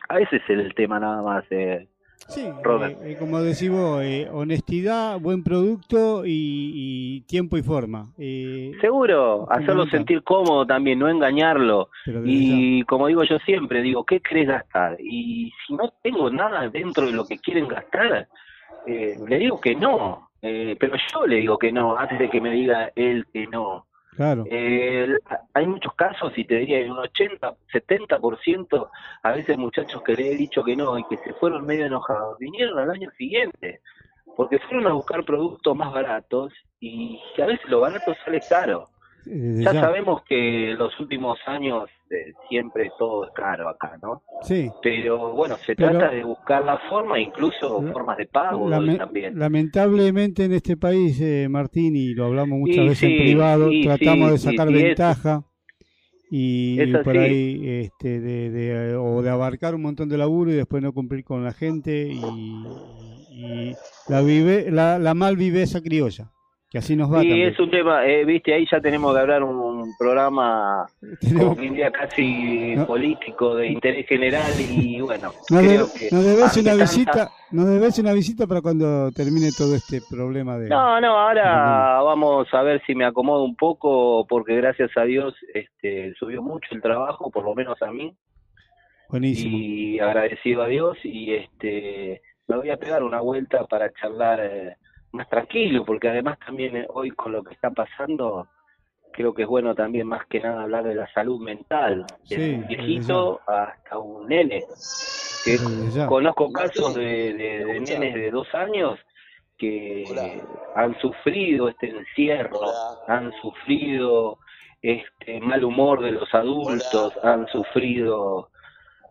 A 0.09 0.19
ese 0.19 0.37
es 0.37 0.51
el 0.51 0.75
tema 0.75 0.99
nada 0.99 1.23
más, 1.23 1.45
eh, 1.51 1.89
Sí, 2.29 2.41
eh, 2.43 2.97
eh, 3.03 3.17
como 3.19 3.41
decimos, 3.43 4.03
eh, 4.03 4.29
honestidad, 4.33 5.21
buen 5.21 5.43
producto 5.45 6.25
y, 6.25 6.31
y 6.75 7.21
tiempo 7.23 7.57
y 7.59 7.63
forma. 7.63 8.07
Eh, 8.19 8.73
Seguro, 8.81 9.47
hacerlo 9.51 9.87
sentir 9.87 10.23
cómodo 10.23 10.67
también, 10.67 10.99
no 10.99 11.09
engañarlo. 11.09 11.91
Y 12.25 12.83
como 12.85 13.09
digo 13.09 13.25
yo 13.25 13.39
siempre, 13.41 13.83
digo, 13.83 14.05
¿qué 14.05 14.21
querés 14.21 14.49
gastar? 14.49 14.97
Y 15.01 15.53
si 15.67 15.75
no 15.75 15.93
tengo 16.03 16.31
nada 16.31 16.69
dentro 16.69 17.07
de 17.07 17.13
lo 17.13 17.27
que 17.27 17.39
quieren 17.39 17.69
gastar, 17.69 18.29
eh, 18.87 19.17
le 19.29 19.39
digo 19.39 19.61
que 19.61 19.75
no. 19.75 20.31
Pero 20.41 20.97
yo 21.13 21.27
le 21.27 21.37
digo 21.37 21.57
que 21.59 21.73
no, 21.73 21.97
antes 21.97 22.19
de 22.19 22.29
que 22.29 22.41
me 22.41 22.51
diga 22.51 22.91
él 22.97 23.27
que 23.33 23.47
no. 23.47 23.87
Claro. 24.17 24.45
Eh, 24.51 25.19
hay 25.55 25.67
muchos 25.67 25.95
casos, 25.95 26.33
y 26.37 26.45
te 26.45 26.57
diría 26.57 26.81
en 26.81 26.93
un 26.93 26.99
80, 26.99 27.55
70%, 27.73 28.89
a 29.23 29.33
veces 29.33 29.59
muchachos 29.59 30.03
que 30.03 30.15
le 30.15 30.33
he 30.33 30.37
dicho 30.37 30.63
que 30.63 30.77
no 30.77 30.99
y 30.99 31.05
que 31.05 31.17
se 31.19 31.33
fueron 31.35 31.67
medio 31.67 31.87
enojados, 31.87 32.39
vinieron 32.39 32.79
al 32.79 32.91
año 32.91 33.11
siguiente, 33.19 33.81
porque 34.37 34.59
fueron 34.61 34.87
a 34.87 34.93
buscar 34.93 35.25
productos 35.25 35.77
más 35.77 35.93
baratos 35.93 36.53
y 36.81 37.21
a 37.41 37.47
veces 37.47 37.69
lo 37.69 37.81
barato 37.81 38.15
sale 38.25 38.41
caro. 38.49 38.89
Ya 39.27 39.73
ya. 39.73 39.81
sabemos 39.81 40.23
que 40.25 40.73
en 40.73 40.79
los 40.79 40.99
últimos 41.01 41.39
años 41.47 41.89
siempre 42.49 42.91
todo 42.99 43.25
es 43.27 43.31
caro 43.35 43.69
acá, 43.69 43.99
¿no? 44.03 44.23
Sí. 44.43 44.71
Pero 44.83 45.33
bueno, 45.33 45.57
se 45.57 45.75
Pero- 45.75 45.91
trata 45.99 46.15
de 46.15 46.25
buscar 46.25 46.65
la 46.65 46.79
forma, 46.91 47.19
incluso 47.19 47.83
La- 47.83 47.93
formas 47.93 48.17
de 48.19 48.27
pago 48.27 48.69
Lame- 48.69 48.97
también. 48.99 49.39
lamentablemente 49.39 50.45
en 50.45 50.53
este 50.53 50.77
país, 50.77 51.21
eh, 51.21 51.47
Martín, 51.51 51.97
y 51.97 52.15
lo 52.15 52.27
hablamos 52.27 52.59
muchas 52.59 52.85
veces 52.85 52.99
sí, 52.99 53.07
en 53.17 53.19
privado, 53.23 53.71
tratamos 53.83 54.31
de 54.33 54.39
sacar 54.39 54.71
ventaja 54.73 55.45
y 56.31 56.79
por 57.05 57.17
ahí 57.17 57.61
este, 57.85 58.21
de, 58.21 58.51
de- 58.51 58.97
o 58.97 59.23
de 59.23 59.31
abarcar 59.31 59.75
un 59.75 59.83
montón 59.83 60.09
de 60.09 60.19
laburo 60.19 60.51
y 60.51 60.55
después 60.55 60.83
no 60.83 60.93
cumplir 60.93 61.23
con 61.25 61.45
la 61.45 61.53
gente 61.53 62.09
y, 62.11 62.65
y 63.31 63.75
la, 64.09 64.21
vive, 64.23 64.71
la, 64.71 64.99
la 64.99 65.15
mal 65.15 65.37
viveza 65.37 65.81
criolla, 65.81 66.33
que 66.75 66.79
así 66.79 66.97
nos 66.97 67.09
va 67.09 67.23
Y 67.25 67.29
también. 67.29 67.49
es 67.51 67.61
un 67.61 67.71
tema, 67.71 68.05
eh, 68.05 68.25
viste, 68.25 68.53
ahí 68.53 68.67
ya 68.69 68.81
tenemos 68.81 69.15
que 69.15 69.21
hablar 69.21 69.45
un, 69.45 69.55
un 69.55 69.97
programa, 69.97 70.85
Tenemos- 71.21 71.57
casi 71.93 72.75
No. 72.77 72.85
político, 72.85 73.55
de 73.55 73.69
interés 73.69 74.09
general 74.09 74.43
y 74.59 75.01
bueno, 75.01 75.31
Nos, 75.51 75.61
creo 75.61 75.87
debe- 75.87 75.93
que 76.01 76.09
nos 76.11 76.25
debes 76.25 76.57
una 76.57 76.71
tanta- 76.71 76.83
visita, 76.83 77.31
nos 77.53 77.67
debes 77.69 77.99
una 78.01 78.13
visita 78.13 78.47
para 78.49 78.61
cuando 78.61 79.13
termine 79.13 79.51
todo 79.57 79.77
este 79.77 80.01
problema 80.11 80.59
de... 80.59 80.69
No, 80.69 81.01
no, 81.01 81.17
ahora 81.17 82.03
vamos 82.03 82.49
a 82.53 82.63
ver 82.63 82.83
si 82.85 82.97
me 82.97 83.05
acomodo 83.05 83.45
un 83.45 83.55
poco, 83.55 84.27
porque 84.27 84.57
gracias 84.57 84.91
a 84.97 85.03
Dios 85.05 85.33
este, 85.55 86.13
subió 86.19 86.43
mucho 86.43 86.67
el 86.75 86.83
trabajo, 86.83 87.31
por 87.31 87.45
lo 87.45 87.55
menos 87.55 87.81
a 87.83 87.93
mí, 87.93 88.13
Buenísimo. 89.09 89.57
y 89.57 90.01
agradecido 90.01 90.63
a 90.63 90.67
Dios, 90.67 90.97
y 91.05 91.35
este 91.35 92.21
me 92.49 92.57
voy 92.57 92.71
a 92.71 92.77
pegar 92.79 93.05
una 93.05 93.21
vuelta 93.21 93.65
para 93.67 93.93
charlar 93.93 94.41
eh, 94.43 94.77
más 95.15 95.29
tranquilo, 95.29 95.85
porque 95.85 96.09
además 96.09 96.39
también 96.45 96.77
eh, 96.77 96.87
hoy 96.91 97.11
con 97.11 97.33
lo 97.33 97.43
que 97.43 97.55
está 97.55 97.71
pasando, 97.71 98.49
creo 99.13 99.33
que 99.33 99.43
es 99.43 99.49
bueno 99.49 99.75
también 99.75 100.07
más 100.09 100.27
que 100.27 100.41
nada 100.41 100.63
hablar 100.63 100.85
de 100.85 100.95
la 100.97 101.07
salud 101.13 101.41
mental, 101.41 102.05
desde 102.29 102.51
Sí, 102.51 102.55
un 102.57 102.67
viejito 102.67 103.41
hasta 103.47 103.99
un 103.99 104.29
nene, 104.29 104.65
que 105.45 105.59
Desde 105.59 105.91
ya. 105.91 106.07
conozco 106.07 106.53
casos 106.53 106.95
de, 106.95 107.35
de- 107.35 107.65
de 107.65 107.81
nenes 107.81 108.15
de 108.15 108.31
dos 108.31 108.53
años 108.55 108.99
que 109.57 110.43
han 110.75 110.99
sufrido 111.01 111.69
este 111.69 111.91
encierro, 111.91 112.73
han 113.07 113.33
sufrido 113.41 114.39
este 114.83 115.41
mal 115.41 115.63
humor 115.65 116.01
de 116.03 116.11
los 116.13 116.35
adultos, 116.35 117.13
han 117.23 117.47
sufrido, 117.49 118.51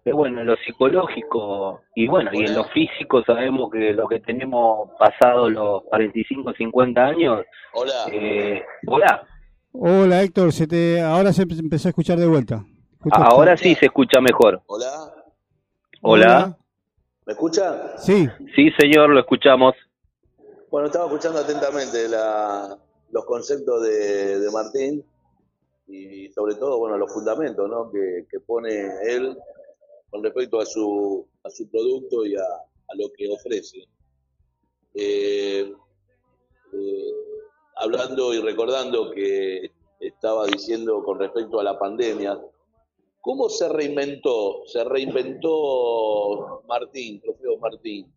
eh, 0.05 0.11
bueno, 0.11 0.41
en 0.41 0.47
lo 0.47 0.55
psicológico 0.57 1.81
y 1.95 2.07
bueno, 2.07 2.29
y 2.33 2.43
en 2.45 2.55
lo 2.55 2.65
físico 2.65 3.23
sabemos 3.23 3.71
que 3.71 3.93
lo 3.93 4.07
que 4.07 4.19
tenemos 4.19 4.89
pasado 4.99 5.49
los 5.49 5.83
45, 5.83 6.53
50 6.53 7.05
años, 7.05 7.45
Hola. 7.73 7.93
eh, 8.11 8.61
hola, 8.87 9.27
Hola 9.75 10.21
Héctor, 10.21 10.51
se 10.53 10.67
te, 10.67 11.01
ahora 11.01 11.33
se 11.33 11.43
empe- 11.47 11.57
empezó 11.59 11.87
a 11.87 11.91
escuchar 11.91 12.19
de 12.19 12.27
vuelta. 12.27 12.63
Justo 13.01 13.19
ahora 13.21 13.57
sí 13.57 13.73
se 13.75 13.87
escucha 13.87 14.21
mejor. 14.21 14.61
Hola. 14.67 15.11
Hola, 16.01 16.57
¿Me 17.25 17.33
escucha? 17.33 17.97
Sí, 17.97 18.27
sí 18.55 18.69
señor, 18.77 19.09
lo 19.09 19.19
escuchamos. 19.21 19.73
Bueno, 20.69 20.87
estaba 20.87 21.05
escuchando 21.05 21.39
atentamente 21.39 22.07
la- 22.09 22.77
los 23.11 23.25
conceptos 23.25 23.81
de, 23.83 24.39
de 24.39 24.51
Martín 24.51 25.03
y 25.87 26.29
sobre 26.29 26.55
todo, 26.55 26.77
bueno, 26.79 26.97
los 26.97 27.11
fundamentos 27.13 27.69
¿no? 27.69 27.89
que, 27.91 28.25
que 28.29 28.39
pone 28.41 28.69
él 29.07 29.37
con 30.13 30.21
respecto 30.23 30.59
a 30.59 30.65
su, 30.67 31.27
a 31.43 31.49
su 31.49 31.67
producto 31.71 32.23
y 32.23 32.35
a, 32.35 32.43
a 32.43 32.95
lo 32.95 33.11
que 33.17 33.27
ofrece. 33.31 33.79
Eh, 34.93 35.73
eh, 36.71 37.11
hablando 37.77 38.31
y 38.31 38.39
recordando 38.39 39.09
que 39.09 39.71
estaba 39.99 40.45
diciendo 40.45 41.03
con 41.03 41.17
respecto 41.17 41.59
a 41.59 41.63
la 41.63 41.79
pandemia, 41.79 42.39
¿cómo 43.21 43.49
se 43.49 43.67
reinventó? 43.67 44.61
Se 44.67 44.83
reinventó 44.83 46.61
Martín, 46.67 47.19
trofeo 47.19 47.57
Martín. 47.57 48.13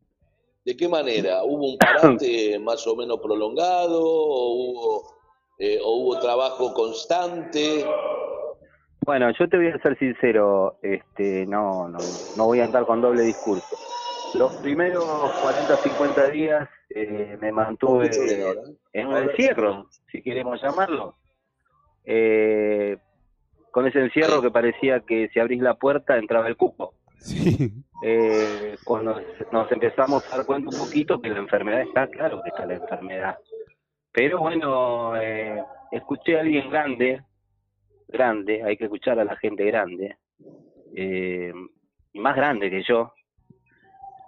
¿De 0.66 0.76
qué 0.76 0.88
manera? 0.88 1.44
¿Hubo 1.44 1.70
un 1.70 1.78
parate 1.78 2.58
más 2.60 2.86
o 2.86 2.94
menos 2.94 3.20
prolongado? 3.20 4.02
¿O 4.04 4.50
hubo, 4.52 5.14
eh, 5.58 5.80
o 5.82 5.92
hubo 5.96 6.18
trabajo 6.18 6.74
constante? 6.74 7.86
Bueno, 9.06 9.30
yo 9.38 9.48
te 9.48 9.56
voy 9.56 9.68
a 9.68 9.78
ser 9.78 9.96
sincero, 9.98 10.78
este, 10.82 11.46
no, 11.46 11.88
no, 11.88 11.98
no 12.36 12.44
voy 12.44 12.58
a 12.58 12.64
andar 12.64 12.84
con 12.84 13.00
doble 13.00 13.22
discurso. 13.22 13.76
Los 14.34 14.56
primeros 14.56 15.04
40, 15.42 15.76
50 15.76 16.28
días 16.30 16.68
eh, 16.90 17.38
me 17.40 17.52
mantuve 17.52 18.10
en 18.92 19.06
un 19.06 19.16
encierro, 19.16 19.88
si 20.10 20.20
queremos 20.22 20.60
llamarlo. 20.60 21.14
Eh, 22.04 22.96
con 23.70 23.86
ese 23.86 24.00
encierro 24.00 24.42
que 24.42 24.50
parecía 24.50 24.98
que 25.00 25.28
si 25.28 25.38
abrís 25.38 25.62
la 25.62 25.74
puerta 25.74 26.16
entraba 26.16 26.48
el 26.48 26.56
cupo. 26.56 26.94
sí. 27.18 27.72
Eh, 28.02 28.76
cuando 28.84 29.18
nos 29.52 29.72
empezamos 29.72 30.22
a 30.30 30.36
dar 30.36 30.46
cuenta 30.46 30.68
un 30.68 30.76
poquito 30.84 31.20
que 31.20 31.30
la 31.30 31.38
enfermedad 31.38 31.80
está, 31.80 32.08
claro 32.08 32.42
que 32.42 32.50
está 32.50 32.66
la 32.66 32.74
enfermedad. 32.74 33.38
Pero 34.12 34.40
bueno, 34.40 35.16
eh, 35.16 35.62
escuché 35.92 36.36
a 36.36 36.40
alguien 36.40 36.68
grande, 36.70 37.22
grande, 38.08 38.62
hay 38.62 38.76
que 38.76 38.84
escuchar 38.84 39.18
a 39.18 39.24
la 39.24 39.36
gente 39.36 39.64
grande, 39.64 40.16
eh, 40.94 41.52
y 42.12 42.18
más 42.20 42.36
grande 42.36 42.70
que 42.70 42.82
yo, 42.82 43.12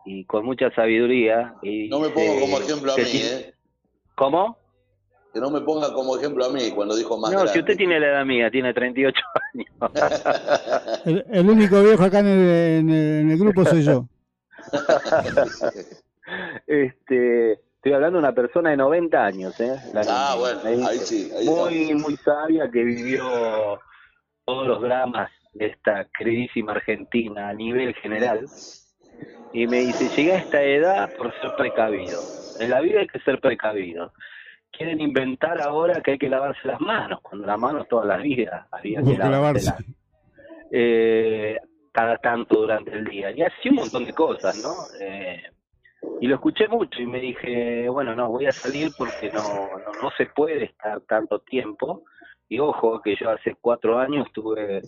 y 0.04 0.24
con 0.24 0.44
mucha 0.44 0.70
sabiduría. 0.74 1.54
Y 1.62 1.88
No 1.88 2.00
me 2.00 2.10
pongo 2.10 2.40
como 2.40 2.60
ejemplo 2.60 2.92
a 2.92 2.96
mí, 2.96 3.02
¿eh? 3.14 3.54
¿Cómo? 4.16 4.58
Que 5.32 5.40
no 5.40 5.50
me 5.50 5.60
ponga 5.60 5.92
como 5.92 6.16
ejemplo 6.16 6.44
a 6.44 6.48
mí 6.50 6.70
cuando 6.74 6.96
dijo 6.96 7.18
más 7.18 7.30
No, 7.30 7.36
grande. 7.38 7.52
si 7.52 7.58
usted 7.60 7.76
tiene 7.76 8.00
la 8.00 8.06
edad 8.08 8.24
mía, 8.24 8.50
tiene 8.50 8.72
38 8.72 9.20
años. 9.54 9.68
El, 11.04 11.24
el 11.30 11.50
único 11.50 11.82
viejo 11.82 12.02
acá 12.02 12.20
en 12.20 12.26
el, 12.26 12.48
en 12.48 12.90
el- 12.90 13.20
en 13.20 13.30
el 13.30 13.38
grupo 13.38 13.64
soy 13.64 13.82
yo. 13.82 14.08
este, 16.66 17.60
estoy 17.88 17.94
hablando 17.94 18.18
de 18.18 18.24
una 18.24 18.34
persona 18.34 18.70
de 18.70 18.76
90 18.76 19.24
años, 19.24 19.60
¿eh? 19.60 19.76
La 19.94 20.00
Ah, 20.00 20.04
niña, 20.04 20.34
bueno, 20.36 20.60
me 20.64 20.70
dice. 20.72 20.88
ahí 20.88 20.98
sí, 20.98 21.30
ahí 21.36 21.46
muy, 21.46 21.94
muy 21.94 22.16
sabia 22.18 22.70
que 22.70 22.82
vivió 22.84 23.80
todos 24.44 24.66
los 24.66 24.82
dramas 24.82 25.30
de 25.54 25.66
esta 25.66 26.06
queridísima 26.16 26.72
Argentina 26.72 27.48
a 27.48 27.54
nivel 27.54 27.94
general. 27.94 28.46
Y 29.54 29.66
me 29.66 29.80
dice, 29.80 30.08
llegué 30.14 30.32
a 30.34 30.38
esta 30.38 30.62
edad 30.62 31.10
por 31.16 31.32
ser 31.40 31.52
precavido. 31.56 32.20
En 32.60 32.70
la 32.70 32.80
vida 32.80 33.00
hay 33.00 33.06
que 33.06 33.20
ser 33.20 33.40
precavido. 33.40 34.12
Quieren 34.70 35.00
inventar 35.00 35.60
ahora 35.62 36.02
que 36.02 36.12
hay 36.12 36.18
que 36.18 36.28
lavarse 36.28 36.68
las 36.68 36.80
manos, 36.80 37.20
cuando 37.22 37.46
las 37.46 37.58
manos 37.58 37.88
toda 37.88 38.04
la 38.04 38.18
vida 38.18 38.68
había 38.70 39.00
que 39.02 39.12
que 39.12 39.18
lavarse. 39.18 39.72
Eh, 40.70 41.56
cada 41.92 42.18
tanto 42.18 42.60
durante 42.60 42.92
el 42.92 43.04
día. 43.06 43.30
Y 43.30 43.40
así 43.42 43.70
un 43.70 43.76
montón 43.76 44.04
de 44.04 44.12
cosas, 44.12 44.62
¿no? 44.62 44.74
Eh, 45.00 45.42
y 46.20 46.26
lo 46.26 46.36
escuché 46.36 46.68
mucho 46.68 47.00
y 47.00 47.06
me 47.06 47.20
dije, 47.20 47.88
bueno, 47.88 48.14
no, 48.14 48.28
voy 48.28 48.46
a 48.46 48.52
salir 48.52 48.90
porque 48.96 49.30
no, 49.32 49.42
no, 49.42 50.02
no 50.02 50.10
se 50.16 50.26
puede 50.26 50.64
estar 50.64 51.00
tanto 51.02 51.40
tiempo. 51.40 52.04
Y 52.48 52.58
ojo, 52.60 53.00
que 53.02 53.16
yo 53.16 53.30
hace 53.30 53.56
cuatro 53.60 53.98
años 53.98 54.26
tuve 54.32 54.82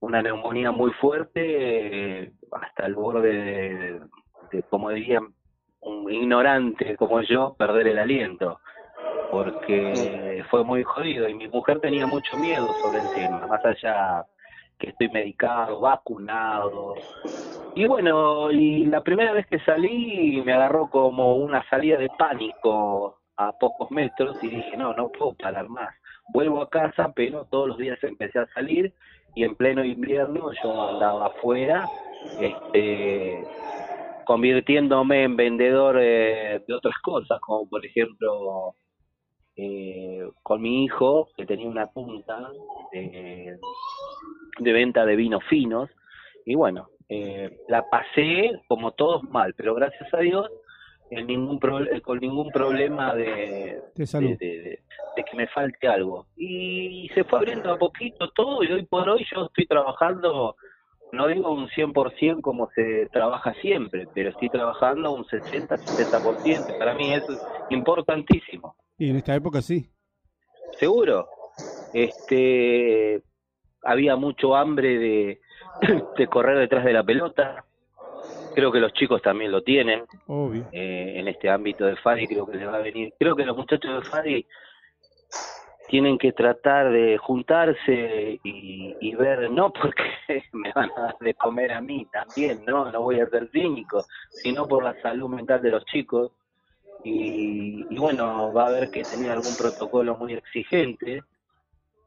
una 0.00 0.22
neumonía 0.22 0.70
muy 0.70 0.92
fuerte, 0.92 2.22
eh, 2.22 2.32
hasta 2.52 2.86
el 2.86 2.94
borde 2.94 3.32
de, 3.32 4.00
de, 4.52 4.62
como 4.64 4.90
dirían, 4.90 5.34
un 5.80 6.10
ignorante 6.10 6.96
como 6.96 7.20
yo, 7.22 7.54
perder 7.58 7.88
el 7.88 7.98
aliento, 7.98 8.60
porque 9.30 10.44
fue 10.50 10.64
muy 10.64 10.82
jodido 10.82 11.28
y 11.28 11.34
mi 11.34 11.48
mujer 11.48 11.80
tenía 11.80 12.06
mucho 12.06 12.36
miedo 12.38 12.66
sobre 12.82 13.00
el 13.00 13.14
tema, 13.14 13.46
más 13.46 13.64
allá 13.64 14.24
que 14.78 14.90
estoy 14.90 15.08
medicado, 15.08 15.80
vacunado. 15.80 16.94
Y 17.74 17.86
bueno, 17.86 18.50
y 18.50 18.86
la 18.86 19.02
primera 19.02 19.32
vez 19.32 19.46
que 19.46 19.58
salí 19.60 20.42
me 20.44 20.52
agarró 20.52 20.88
como 20.90 21.36
una 21.36 21.68
salida 21.68 21.98
de 21.98 22.08
pánico 22.18 23.18
a 23.36 23.52
pocos 23.52 23.90
metros 23.90 24.42
y 24.42 24.48
dije, 24.48 24.76
no, 24.76 24.94
no 24.94 25.08
puedo 25.10 25.34
parar 25.34 25.68
más. 25.68 25.94
Vuelvo 26.32 26.62
a 26.62 26.70
casa, 26.70 27.12
pero 27.14 27.44
todos 27.46 27.68
los 27.68 27.78
días 27.78 28.02
empecé 28.02 28.38
a 28.38 28.46
salir 28.54 28.92
y 29.34 29.44
en 29.44 29.54
pleno 29.54 29.84
invierno 29.84 30.50
yo 30.62 30.88
andaba 30.88 31.26
afuera, 31.26 31.84
este, 32.40 33.44
convirtiéndome 34.24 35.24
en 35.24 35.36
vendedor 35.36 35.98
eh, 36.00 36.62
de 36.66 36.74
otras 36.74 36.98
cosas, 37.02 37.38
como 37.40 37.68
por 37.68 37.84
ejemplo 37.84 38.74
eh, 39.56 40.28
con 40.42 40.60
mi 40.62 40.84
hijo, 40.84 41.28
que 41.36 41.46
tenía 41.46 41.68
una 41.68 41.86
punta 41.86 42.50
de, 42.92 43.56
de 44.58 44.72
venta 44.72 45.04
de 45.06 45.16
vinos 45.16 45.42
finos, 45.48 45.90
y 46.44 46.54
bueno, 46.54 46.88
eh, 47.08 47.58
la 47.68 47.88
pasé 47.88 48.52
como 48.68 48.92
todos 48.92 49.22
mal, 49.24 49.54
pero 49.54 49.74
gracias 49.74 50.12
a 50.12 50.18
Dios 50.18 50.50
en 51.10 51.26
ningún 51.26 51.58
pro- 51.58 51.86
con 52.02 52.18
ningún 52.18 52.50
problema 52.50 53.14
de, 53.14 53.80
De 53.94 54.06
salud. 54.06 54.36
de, 54.38 54.60
de- 54.60 54.80
de 55.14 55.24
que 55.24 55.36
me 55.36 55.46
falte 55.48 55.88
algo. 55.88 56.26
Y 56.36 57.08
se 57.14 57.24
fue 57.24 57.38
abriendo 57.38 57.72
a 57.72 57.78
poquito 57.78 58.28
todo 58.32 58.62
y 58.62 58.70
hoy 58.70 58.84
por 58.84 59.08
hoy 59.08 59.24
yo 59.34 59.46
estoy 59.46 59.66
trabajando, 59.66 60.56
no 61.12 61.26
digo 61.28 61.50
un 61.54 61.68
100% 61.70 62.42
como 62.42 62.68
se 62.74 63.08
trabaja 63.10 63.54
siempre, 63.62 64.08
pero 64.12 64.28
estoy 64.28 64.50
trabajando 64.50 65.12
un 65.12 65.24
60-70%. 65.24 66.76
Para 66.76 66.94
mí 66.94 67.14
eso 67.14 67.32
es 67.32 67.40
importantísimo. 67.70 68.76
Y 68.98 69.10
en 69.10 69.16
esta 69.16 69.34
época 69.34 69.60
sí. 69.62 69.90
Seguro. 70.78 71.28
Este, 71.92 73.22
había 73.82 74.16
mucho 74.16 74.54
hambre 74.54 74.98
de, 74.98 75.40
de 76.18 76.26
correr 76.26 76.58
detrás 76.58 76.84
de 76.84 76.92
la 76.92 77.04
pelota. 77.04 77.64
Creo 78.54 78.72
que 78.72 78.80
los 78.80 78.92
chicos 78.94 79.20
también 79.20 79.52
lo 79.52 79.62
tienen 79.62 80.04
Obvio. 80.26 80.66
eh, 80.72 81.14
en 81.16 81.28
este 81.28 81.50
ámbito 81.50 81.84
de 81.84 81.96
Fadi, 81.96 82.26
creo 82.26 82.46
que 82.46 82.56
les 82.56 82.66
va 82.66 82.76
a 82.76 82.80
venir. 82.82 83.12
Creo 83.18 83.36
que 83.36 83.44
los 83.44 83.56
muchachos 83.56 84.02
de 84.02 84.10
Fadi 84.10 84.46
tienen 85.88 86.18
que 86.18 86.32
tratar 86.32 86.90
de 86.90 87.16
juntarse 87.18 88.40
y, 88.42 88.96
y 89.00 89.14
ver, 89.14 89.50
no 89.50 89.72
porque 89.80 90.42
me 90.52 90.72
van 90.72 90.90
a 90.96 91.00
dar 91.02 91.16
de 91.20 91.34
comer 91.34 91.72
a 91.72 91.80
mí 91.80 92.06
también, 92.10 92.64
no, 92.66 92.90
no 92.90 93.02
voy 93.02 93.20
a 93.20 93.28
ser 93.28 93.48
cínico, 93.52 94.04
sino 94.30 94.66
por 94.66 94.82
la 94.82 95.00
salud 95.02 95.28
mental 95.28 95.60
de 95.62 95.70
los 95.70 95.84
chicos. 95.84 96.32
Y, 97.08 97.86
y 97.88 97.98
bueno, 97.98 98.52
va 98.52 98.64
a 98.64 98.66
haber 98.66 98.90
que 98.90 99.04
tener 99.04 99.30
algún 99.30 99.54
protocolo 99.56 100.16
muy 100.16 100.32
exigente. 100.34 101.22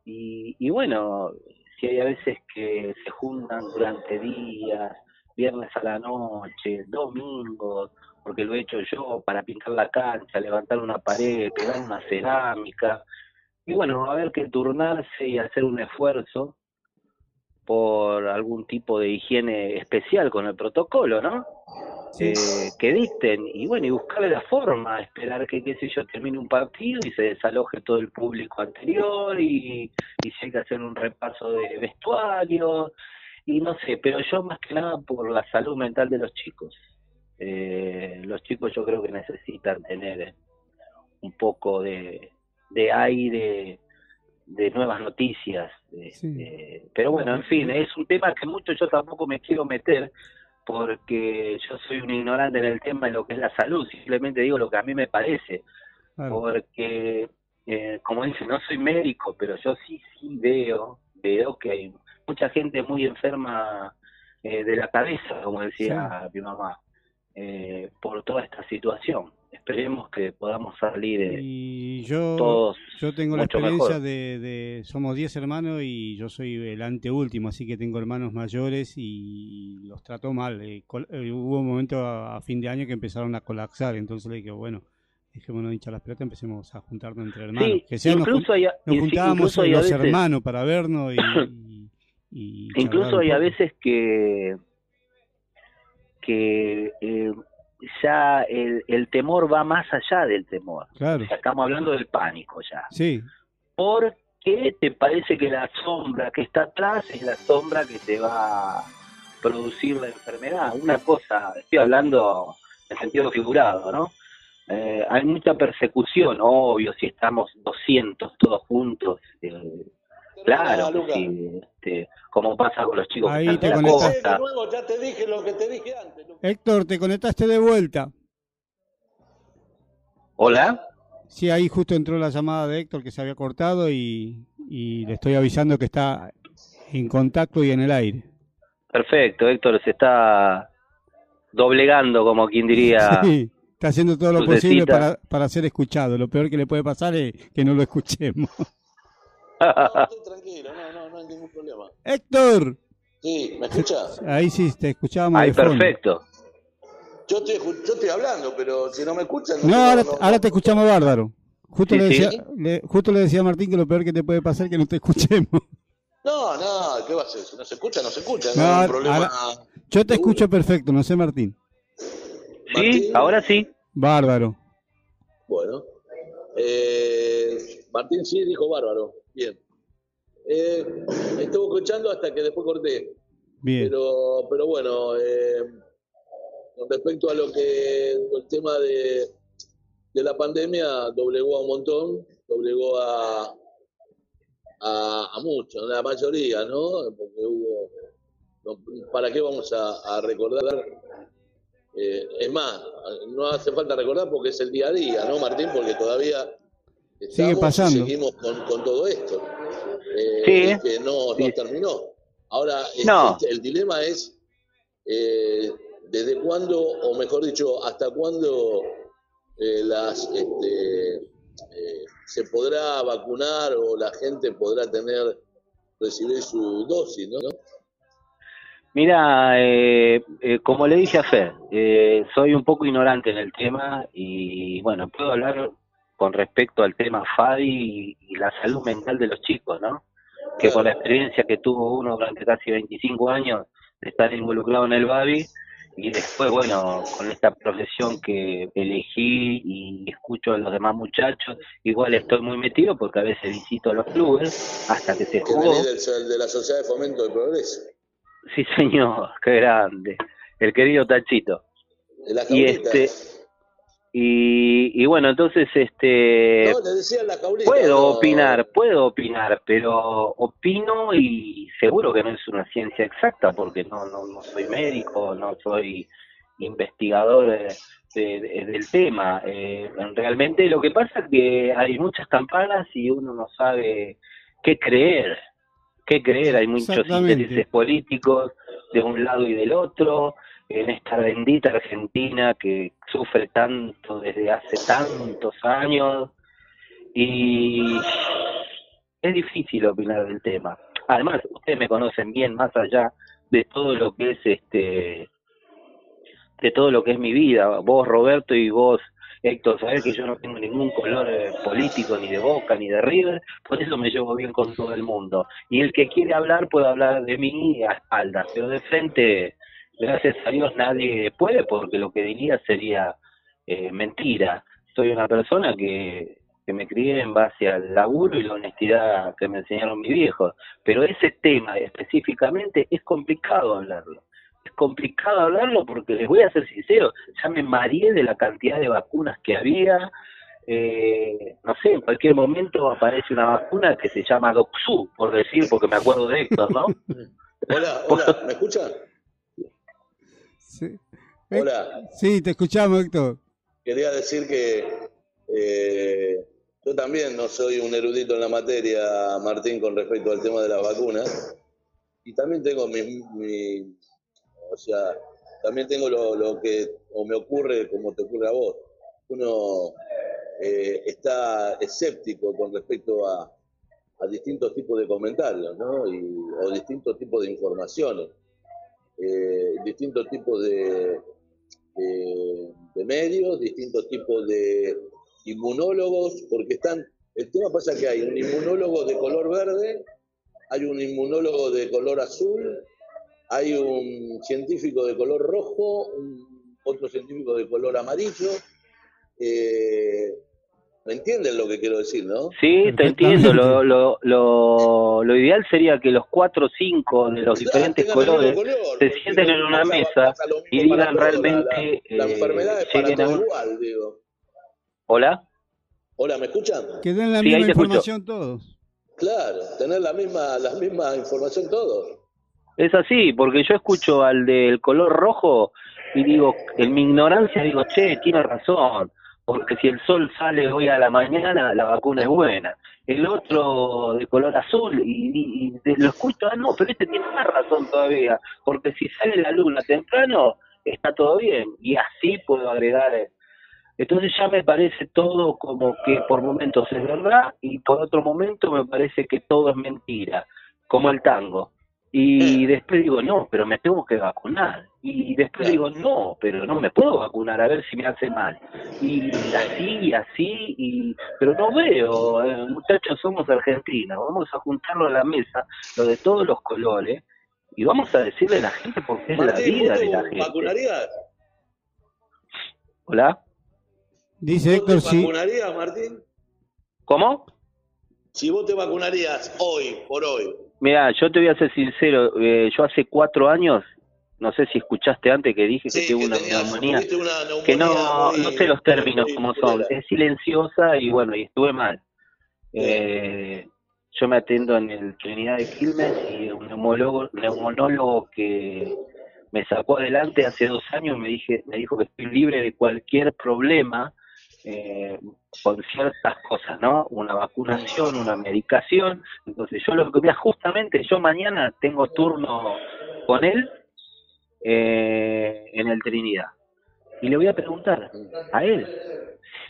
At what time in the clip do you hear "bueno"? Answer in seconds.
0.70-1.32, 13.76-14.02, 23.68-23.86, 47.12-47.34, 84.50-84.82, 175.48-175.84, 184.68-185.16, 234.82-235.08, 246.52-247.04, 265.06-265.30, 491.10-491.36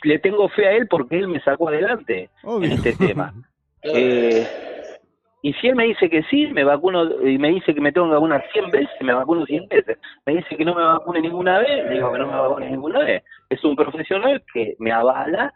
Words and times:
Le 0.03 0.19
tengo 0.19 0.47
fe 0.49 0.67
a 0.67 0.71
él 0.73 0.87
porque 0.87 1.17
él 1.17 1.27
me 1.27 1.41
sacó 1.41 1.69
adelante 1.69 2.29
Obvio. 2.43 2.67
en 2.67 2.71
este 2.73 2.93
tema. 2.93 3.33
Eh, 3.81 4.45
y 5.41 5.53
si 5.53 5.69
él 5.69 5.75
me 5.75 5.85
dice 5.85 6.09
que 6.09 6.21
sí, 6.23 6.47
me 6.47 6.65
vacuno, 6.65 7.25
y 7.25 7.37
me 7.37 7.47
dice 7.47 7.73
que 7.73 7.79
me 7.79 7.93
tengo 7.93 8.07
que 8.07 8.15
vacunar 8.15 8.45
100 8.51 8.71
veces, 8.71 8.89
me 8.99 9.13
vacuno 9.13 9.45
100 9.45 9.69
veces. 9.69 9.97
Me 10.25 10.35
dice 10.35 10.57
que 10.57 10.65
no 10.65 10.75
me 10.75 10.83
vacune 10.83 11.21
ninguna 11.21 11.59
vez, 11.59 11.89
digo 11.89 12.11
que 12.11 12.19
no 12.19 12.27
me 12.27 12.37
vacune 12.37 12.69
ninguna 12.69 12.99
vez. 12.99 13.23
Es 13.49 13.63
un 13.63 13.77
profesional 13.77 14.43
que 14.53 14.75
me 14.79 14.91
avala 14.91 15.53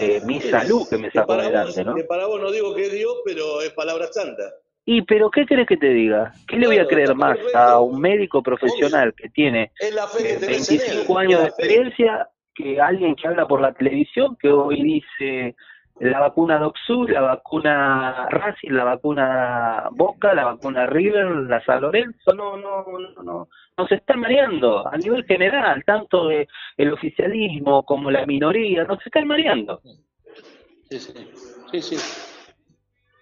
eh, 0.00 0.20
mi 0.24 0.40
salud 0.40 0.88
que 0.88 0.98
me 0.98 1.10
sacó 1.10 1.34
adelante, 1.34 1.84
¿no? 1.84 1.94
que 1.94 2.04
para 2.04 2.26
vos 2.26 2.40
no 2.40 2.50
digo 2.50 2.74
que 2.74 2.86
es 2.86 2.92
Dios, 2.92 3.14
pero 3.24 3.60
es 3.60 3.70
palabra 3.70 4.06
santa. 4.12 4.42
Y, 4.84 5.02
pero, 5.02 5.30
¿qué 5.30 5.46
crees 5.46 5.68
que 5.68 5.76
te 5.76 5.90
diga? 5.90 6.32
¿Qué 6.48 6.56
le 6.56 6.66
voy 6.66 6.78
a 6.78 6.86
creer 6.88 7.14
más 7.14 7.38
a 7.54 7.78
un 7.78 8.00
médico 8.00 8.42
profesional 8.42 9.14
que 9.14 9.28
tiene 9.28 9.70
Es 9.78 9.94
la 9.94 10.08
fe 10.08 10.24
que 10.24 10.32
eh. 10.44 10.48
25 10.48 11.18
años 11.18 11.40
de 11.40 11.46
experiencia 11.46 12.28
que 12.54 12.80
alguien 12.80 13.14
que 13.14 13.28
habla 13.28 13.46
por 13.46 13.60
la 13.60 13.72
televisión 13.72 14.36
que 14.40 14.48
hoy 14.48 14.82
dice 14.82 15.54
la 16.00 16.20
vacuna 16.20 16.58
Doxu, 16.58 17.06
la 17.06 17.20
vacuna 17.20 18.26
Racing, 18.30 18.70
la 18.70 18.84
vacuna 18.84 19.88
Boca, 19.92 20.34
la 20.34 20.44
vacuna 20.44 20.86
River, 20.86 21.26
la 21.48 21.64
San 21.64 21.82
Lorenzo, 21.82 22.32
no, 22.34 22.56
no, 22.56 22.84
no, 22.84 23.22
no, 23.22 23.48
nos 23.76 23.92
están 23.92 24.20
mareando 24.20 24.86
a 24.86 24.96
nivel 24.96 25.24
general, 25.24 25.84
tanto 25.84 26.28
de 26.28 26.48
el 26.76 26.92
oficialismo 26.92 27.84
como 27.84 28.10
la 28.10 28.26
minoría, 28.26 28.84
nos 28.84 29.04
están 29.04 29.26
mareando. 29.26 29.80
Sí, 30.90 30.98
sí, 30.98 31.12
sí, 31.70 31.82
sí. 31.82 31.96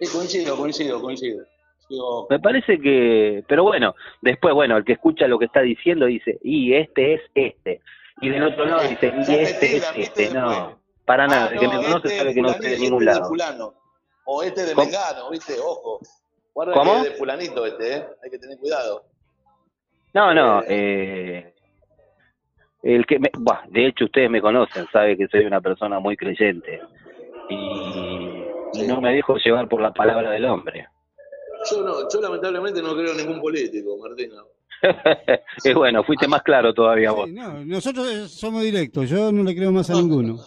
Sí, 0.00 0.16
coincido, 0.16 0.56
coincido, 0.56 1.00
coincido. 1.00 1.44
Digo, 1.88 2.26
Me 2.30 2.38
parece 2.38 2.80
que, 2.80 3.44
pero 3.46 3.64
bueno, 3.64 3.94
después, 4.22 4.54
bueno, 4.54 4.76
el 4.76 4.84
que 4.84 4.92
escucha 4.92 5.26
lo 5.26 5.38
que 5.38 5.44
está 5.46 5.60
diciendo 5.60 6.06
dice, 6.06 6.38
y 6.42 6.72
este 6.72 7.14
es 7.14 7.20
este. 7.34 7.80
Y 8.22 8.28
del 8.30 8.44
otro 8.44 8.64
lado 8.64 8.88
dice, 8.88 9.12
y 9.28 9.34
este 9.34 9.76
es 9.76 9.92
este. 9.96 10.32
No. 10.32 10.79
Para 11.10 11.26
nada. 11.26 11.46
ah, 11.46 11.52
El 11.54 11.58
que 11.58 11.66
me 11.66 11.74
no, 11.74 11.82
conoce 11.82 12.06
este 12.06 12.18
sabe 12.18 12.30
es 12.30 12.34
que 12.36 12.42
no 12.42 12.50
estoy 12.50 12.66
de 12.66 12.72
este 12.74 12.84
ningún 12.84 13.02
es 13.02 13.06
de 13.06 13.12
lado. 13.14 13.28
fulano. 13.28 13.74
O 14.26 14.42
este 14.44 14.62
de. 14.64 14.74
Mengano, 14.76 15.30
¿viste? 15.30 15.54
Ojo. 15.58 15.98
Guarda 16.54 16.72
¿Cómo? 16.72 16.92
que 16.92 16.98
es 16.98 17.04
de 17.04 17.10
fulanito 17.18 17.66
este, 17.66 17.96
¿eh? 17.96 18.06
Hay 18.22 18.30
que 18.30 18.38
tener 18.38 18.58
cuidado. 18.58 19.04
No, 20.14 20.32
no, 20.34 20.62
eh, 20.68 21.52
el 22.82 23.06
que 23.06 23.18
me, 23.18 23.30
buah, 23.38 23.66
de 23.68 23.88
hecho 23.88 24.04
ustedes 24.04 24.30
me 24.30 24.40
conocen, 24.40 24.86
sabe 24.92 25.16
que 25.16 25.26
soy 25.28 25.44
una 25.44 25.60
persona 25.60 25.98
muy 26.00 26.16
creyente 26.16 26.80
y, 27.48 27.54
y 28.74 28.86
no 28.88 29.00
me 29.00 29.12
dejo 29.14 29.36
llevar 29.36 29.68
por 29.68 29.80
la 29.80 29.92
palabra 29.92 30.30
del 30.30 30.44
hombre. 30.44 30.86
Yo 31.70 31.82
no, 31.82 32.08
yo 32.12 32.20
lamentablemente 32.20 32.82
no 32.82 32.94
creo 32.94 33.12
en 33.12 33.18
ningún 33.18 33.40
político, 33.40 33.96
Martina. 33.98 34.42
y 35.64 35.72
bueno, 35.74 36.02
fuiste 36.04 36.26
más 36.26 36.42
claro 36.42 36.72
todavía 36.72 37.12
vos. 37.12 37.26
Sí, 37.28 37.34
no, 37.34 37.64
nosotros 37.64 38.06
eh, 38.08 38.28
somos 38.28 38.62
directos, 38.62 39.08
yo 39.08 39.30
no 39.30 39.42
le 39.42 39.54
creo 39.54 39.70
más 39.72 39.90
a 39.90 39.94
ninguno. 39.94 40.38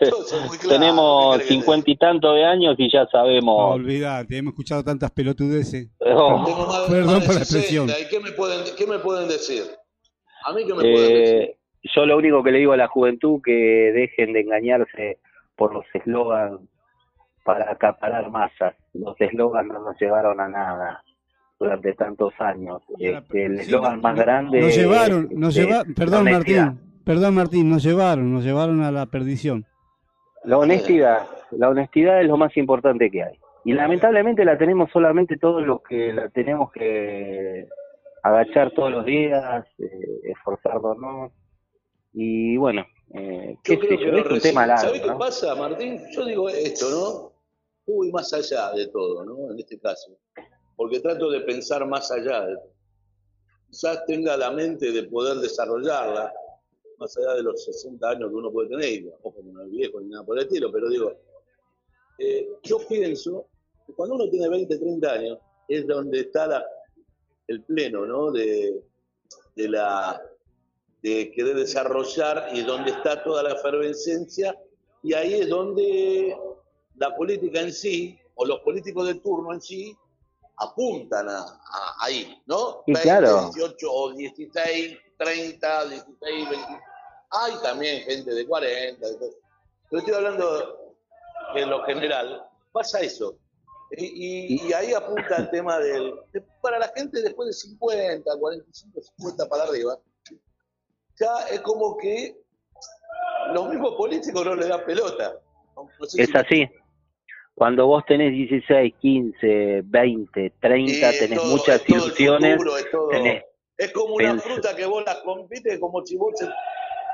Tenemos 0.68 1.36
¿qué 1.36 1.38
querés 1.38 1.48
que 1.48 1.48
te 1.48 1.60
cincuenta 1.60 1.90
y 1.90 1.96
tantos 1.96 2.34
de 2.34 2.44
años 2.44 2.74
y 2.78 2.90
ya 2.92 3.04
No, 3.04 3.10
sabemos. 3.10 3.74
olvidate, 3.74 4.36
hemos 4.38 4.52
escuchado 4.52 4.84
tantas 4.84 5.10
pelotudeces. 5.10 5.88
Oh, 6.00 6.44
Tengo 6.44 6.66
más, 6.66 6.80
Perdón 6.88 7.14
más 7.16 7.24
por 7.26 7.34
la 7.34 7.44
60, 7.44 7.58
expresión. 7.58 7.88
¿Y 7.88 8.08
qué 8.10 8.20
me 8.20 8.32
pueden, 8.32 8.60
qué 8.76 8.86
me 8.86 8.98
pueden 8.98 9.28
decir? 9.28 9.62
A 10.46 10.52
mí 10.52 10.62
qué 10.66 10.74
me 10.74 10.80
pueden 10.80 10.92
decir. 10.94 11.26
eh, 11.42 11.56
yo 11.94 12.06
lo 12.06 12.16
único 12.16 12.42
que 12.42 12.50
le 12.52 12.58
digo 12.58 12.72
a 12.72 12.76
la 12.76 12.88
juventud 12.88 13.40
que 13.44 13.52
dejen 13.52 14.32
de 14.32 14.40
engañarse 14.40 15.18
por 15.56 15.72
los 15.74 15.84
eslogans 15.94 16.60
para 17.44 17.70
acaparar 17.70 18.30
masas. 18.30 18.74
Los 18.94 19.20
eslogans 19.20 19.68
no 19.68 19.80
nos 19.80 19.98
llevaron 20.00 20.40
a 20.40 20.48
nada 20.48 21.02
durante 21.58 21.92
tantos 21.94 22.32
años. 22.38 22.82
Este, 22.98 23.46
el 23.46 23.60
eslogan 23.60 23.96
no- 23.96 24.02
más 24.02 24.14
no- 24.16 24.22
grande. 24.22 24.60
Nos 24.60 24.74
llevaron, 24.76 25.28
nos 25.32 25.54
lleva, 25.54 25.84
la 25.86 25.94
perdón. 25.94 26.24
Martín, 26.24 26.80
perdón 27.04 27.34
Martín, 27.34 27.68
nos 27.70 27.82
llevaron, 27.82 28.32
nos 28.32 28.44
llevaron 28.44 28.82
a 28.82 28.90
la 28.90 29.06
perdición. 29.06 29.66
La 30.44 30.58
honestidad, 30.58 31.26
la 31.52 31.68
honestidad 31.70 32.20
es 32.20 32.26
lo 32.28 32.36
más 32.36 32.56
importante 32.56 33.10
que 33.10 33.22
hay. 33.22 33.38
Y 33.64 33.72
lamentablemente 33.72 34.44
la 34.44 34.58
tenemos 34.58 34.90
solamente 34.92 35.36
todos 35.38 35.62
los 35.66 35.80
que 35.82 36.12
la 36.12 36.28
tenemos 36.28 36.70
que 36.72 37.66
agachar 38.22 38.70
todos 38.72 38.90
los 38.90 39.04
días, 39.06 39.64
eh, 39.78 40.20
esforzarnos. 40.24 41.32
Y 42.12 42.56
bueno, 42.58 42.84
eh, 43.14 43.56
qué 43.64 43.76
Yo 43.76 43.82
sé 43.82 43.88
yo, 43.98 44.10
que 44.12 44.20
es 44.20 44.30
un 44.30 44.40
tema 44.40 44.66
largo. 44.66 44.82
¿Sabés 44.88 45.02
qué 45.02 45.12
pasa, 45.18 45.54
Martín? 45.54 45.98
Yo 46.12 46.24
digo 46.26 46.48
esto, 46.48 46.86
¿no? 46.90 47.32
Uy, 47.86 48.10
más 48.12 48.32
allá 48.32 48.70
de 48.72 48.86
todo, 48.88 49.24
¿no? 49.24 49.50
En 49.52 49.58
este 49.58 49.78
caso. 49.78 50.10
Porque 50.76 51.00
trato 51.00 51.30
de 51.30 51.40
pensar 51.40 51.86
más 51.86 52.10
allá. 52.10 52.44
de- 52.46 52.56
Quizás 53.70 54.04
tenga 54.06 54.36
la 54.36 54.50
mente 54.50 54.92
de 54.92 55.02
poder 55.04 55.38
desarrollarla, 55.38 56.32
más 56.98 57.16
allá 57.16 57.34
de 57.34 57.42
los 57.42 57.64
60 57.64 58.08
años 58.08 58.30
que 58.30 58.36
uno 58.36 58.50
puede 58.50 58.68
tener, 58.68 58.88
y 58.92 59.02
que 59.02 59.42
no 59.44 59.62
es 59.62 59.70
viejo 59.70 60.00
ni 60.00 60.08
nada 60.08 60.24
por 60.24 60.38
el 60.38 60.44
estilo, 60.44 60.70
pero 60.72 60.88
digo, 60.88 61.12
eh, 62.18 62.48
yo 62.62 62.78
pienso 62.88 63.46
que 63.86 63.92
cuando 63.92 64.14
uno 64.16 64.28
tiene 64.30 64.48
20, 64.48 64.78
30 64.78 65.12
años, 65.12 65.38
es 65.68 65.86
donde 65.86 66.20
está 66.20 66.64
el 67.46 67.62
pleno, 67.62 68.06
¿no? 68.06 68.30
De, 68.30 68.82
de 69.56 69.68
la 69.68 70.20
de 71.02 71.30
querer 71.32 71.56
desarrollar 71.56 72.48
y 72.54 72.62
donde 72.62 72.90
está 72.90 73.22
toda 73.22 73.42
la 73.42 73.52
efervescencia 73.52 74.58
y 75.02 75.12
ahí 75.12 75.34
es 75.34 75.50
donde 75.50 76.34
la 76.96 77.14
política 77.14 77.60
en 77.60 77.74
sí 77.74 78.18
o 78.36 78.46
los 78.46 78.60
políticos 78.60 79.06
de 79.08 79.16
turno 79.16 79.52
en 79.52 79.60
sí 79.60 79.94
apuntan 80.56 81.28
a, 81.28 81.38
a- 81.40 81.96
ahí, 82.00 82.40
¿no? 82.46 82.82
Y 82.86 82.94
claro. 82.94 83.50
18 83.54 83.86
o 83.90 84.12
16, 84.12 84.98
30, 85.18 85.84
16, 85.86 86.50
20. 86.50 86.66
Hay 87.30 87.52
también 87.62 88.02
gente 88.04 88.30
de 88.32 88.46
40, 88.46 89.06
de 89.06 89.16
pero 89.90 89.98
estoy 90.00 90.14
hablando 90.14 90.94
en 91.54 91.70
lo 91.70 91.82
general, 91.84 92.44
pasa 92.72 93.00
eso. 93.00 93.36
Y, 93.96 94.04
y- 94.56 94.68
y 94.68 94.72
ahí 94.72 94.92
apunta 94.92 95.36
el 95.36 95.50
tema 95.50 95.78
del... 95.78 96.14
de- 96.32 96.40
para 96.60 96.78
la 96.78 96.88
gente 96.96 97.20
después 97.22 97.46
de 97.48 97.52
50, 97.52 98.36
45, 98.38 99.00
50 99.18 99.48
para 99.48 99.64
arriba, 99.64 99.98
ya 101.20 101.38
es 101.50 101.60
como 101.60 101.96
que 101.96 102.36
los 103.52 103.68
mismos 103.68 103.94
políticos 103.96 104.44
no 104.44 104.54
le 104.56 104.66
dan 104.66 104.84
pelota. 104.84 105.36
No 105.76 106.06
sé 106.06 106.22
Es 106.22 106.30
si- 106.30 106.36
así. 106.36 106.70
Cuando 107.54 107.86
vos 107.86 108.04
tenés 108.06 108.32
16, 108.32 108.94
15, 109.00 109.82
20, 109.84 110.52
30, 110.60 110.92
Sí, 110.92 111.02
es 111.04 111.18
tenés 111.20 111.38
todo- 111.38 111.50
muchas 111.56 111.80
es 111.82 111.88
ilusiones, 111.88 112.56
futuro, 112.56 112.76
es, 112.76 112.90
todo- 112.90 113.08
tenés 113.08 113.44
es 113.76 113.92
como 113.92 114.14
una 114.14 114.38
fruta 114.38 114.74
que 114.76 114.86
vos 114.86 115.02
la 115.04 115.20
compites, 115.22 115.78
como 115.80 116.04
si 116.06 116.16
vos 116.16 116.32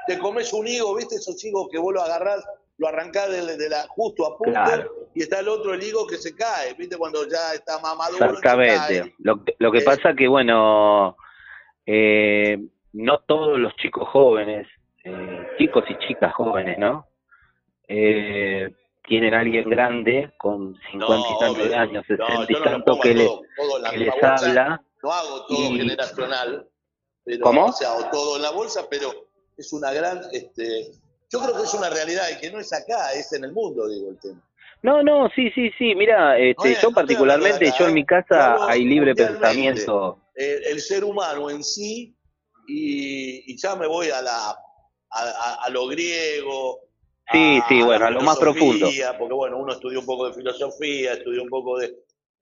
te, 0.06 0.18
comes 0.18 0.52
un 0.52 0.66
higo, 0.66 0.94
¿viste? 0.96 1.14
Esos 1.16 1.42
higos 1.44 1.68
que 1.70 1.78
vos 1.78 1.94
lo 1.94 2.02
agarrás, 2.02 2.44
lo 2.78 2.88
arrancás 2.88 3.30
de, 3.30 3.56
de 3.56 3.68
la, 3.68 3.86
justo 3.88 4.26
a 4.26 4.36
punto, 4.36 4.52
Claro. 4.52 4.92
y 5.14 5.22
está 5.22 5.40
el 5.40 5.48
otro, 5.48 5.72
el 5.74 5.82
higo 5.82 6.06
que 6.06 6.16
se 6.16 6.34
cae, 6.34 6.74
¿viste? 6.74 6.96
Cuando 6.98 7.26
ya 7.28 7.54
está 7.54 7.78
más 7.80 7.96
maduro. 7.96 8.18
se 8.18 8.24
Exactamente. 8.26 9.14
Lo, 9.18 9.42
que- 9.44 9.54
lo 9.58 9.70
que 9.72 9.78
Eh, 9.78 9.84
pasa 9.84 10.14
que, 10.14 10.26
bueno, 10.28 11.16
eh, 11.86 12.58
no 12.94 13.18
todos 13.20 13.58
los 13.58 13.74
chicos 13.76 14.08
jóvenes, 14.08 14.66
eh, 15.04 15.46
chicos 15.58 15.84
y 15.88 15.96
chicas 16.08 16.34
jóvenes, 16.34 16.78
¿no? 16.78 17.06
Eh, 17.88 18.70
tienen 19.10 19.34
a 19.34 19.40
alguien 19.40 19.68
grande 19.68 20.30
con 20.38 20.78
50 20.92 21.28
y 21.28 21.38
tantos 21.40 21.72
años, 21.74 22.04
No, 22.08 22.16
60 22.16 22.26
yo 22.36 22.44
y 22.48 22.52
no 22.52 22.58
lo 22.60 22.64
tanto 22.70 23.00
que, 23.00 23.10
a 23.10 23.14
le- 23.14 23.24
todo- 23.26 23.42
todo 23.56 23.76
en 23.76 23.82
la 23.82 23.90
que 23.90 23.98
les 23.98 24.10
bolsa. 24.12 24.34
habla. 24.36 24.82
No 25.02 25.12
hago 25.12 25.46
todo 25.46 25.58
y- 25.74 25.78
generacional, 25.78 26.68
pero, 27.24 27.40
¿Cómo? 27.42 27.64
o 27.66 27.72
sea, 27.72 28.10
todo 28.12 28.36
en 28.36 28.42
la 28.42 28.50
bolsa, 28.52 28.86
pero 28.88 29.12
es 29.58 29.72
una 29.72 29.92
gran, 29.92 30.20
este, 30.32 30.92
yo 31.28 31.40
creo 31.40 31.56
que 31.56 31.62
es 31.64 31.74
una 31.74 31.90
realidad 31.90 32.22
y 32.32 32.40
que 32.40 32.52
no 32.52 32.60
es 32.60 32.72
acá, 32.72 33.12
es 33.14 33.32
en 33.32 33.42
el 33.42 33.52
mundo, 33.52 33.88
digo 33.88 34.10
el 34.10 34.18
tema. 34.20 34.40
No, 34.82 35.02
no, 35.02 35.28
sí, 35.34 35.50
sí, 35.56 35.70
sí, 35.76 35.94
mira, 35.96 36.38
este, 36.38 36.72
es- 36.72 36.80
yo 36.80 36.92
particularmente, 36.92 37.68
acá, 37.68 37.78
yo 37.80 37.88
en 37.88 37.94
mi 37.94 38.02
¿eh? 38.02 38.06
Casa 38.06 38.64
hay 38.68 38.84
libre 38.84 39.14
pensamiento. 39.16 40.18
El, 40.36 40.64
el 40.66 40.80
ser 40.80 41.02
humano 41.02 41.50
en 41.50 41.64
sí, 41.64 42.14
y, 42.68 43.52
y 43.52 43.56
ya 43.58 43.74
me 43.74 43.88
voy 43.88 44.08
a 44.10 44.22
la 44.22 44.50
a, 45.12 45.22
a- 45.22 45.58
a 45.64 45.70
lo 45.70 45.88
griego. 45.88 46.78
Sí, 47.32 47.60
sí, 47.68 47.78
la 47.78 47.84
bueno, 47.86 48.06
a 48.06 48.10
lo 48.10 48.20
más 48.22 48.38
profundo. 48.38 48.74
filosofía, 48.74 49.16
Porque 49.18 49.34
bueno, 49.34 49.58
uno 49.58 49.72
estudió 49.72 50.00
un 50.00 50.06
poco 50.06 50.26
de 50.28 50.34
filosofía, 50.34 51.12
estudió 51.14 51.42
un 51.42 51.48
poco 51.48 51.78
de, 51.78 51.94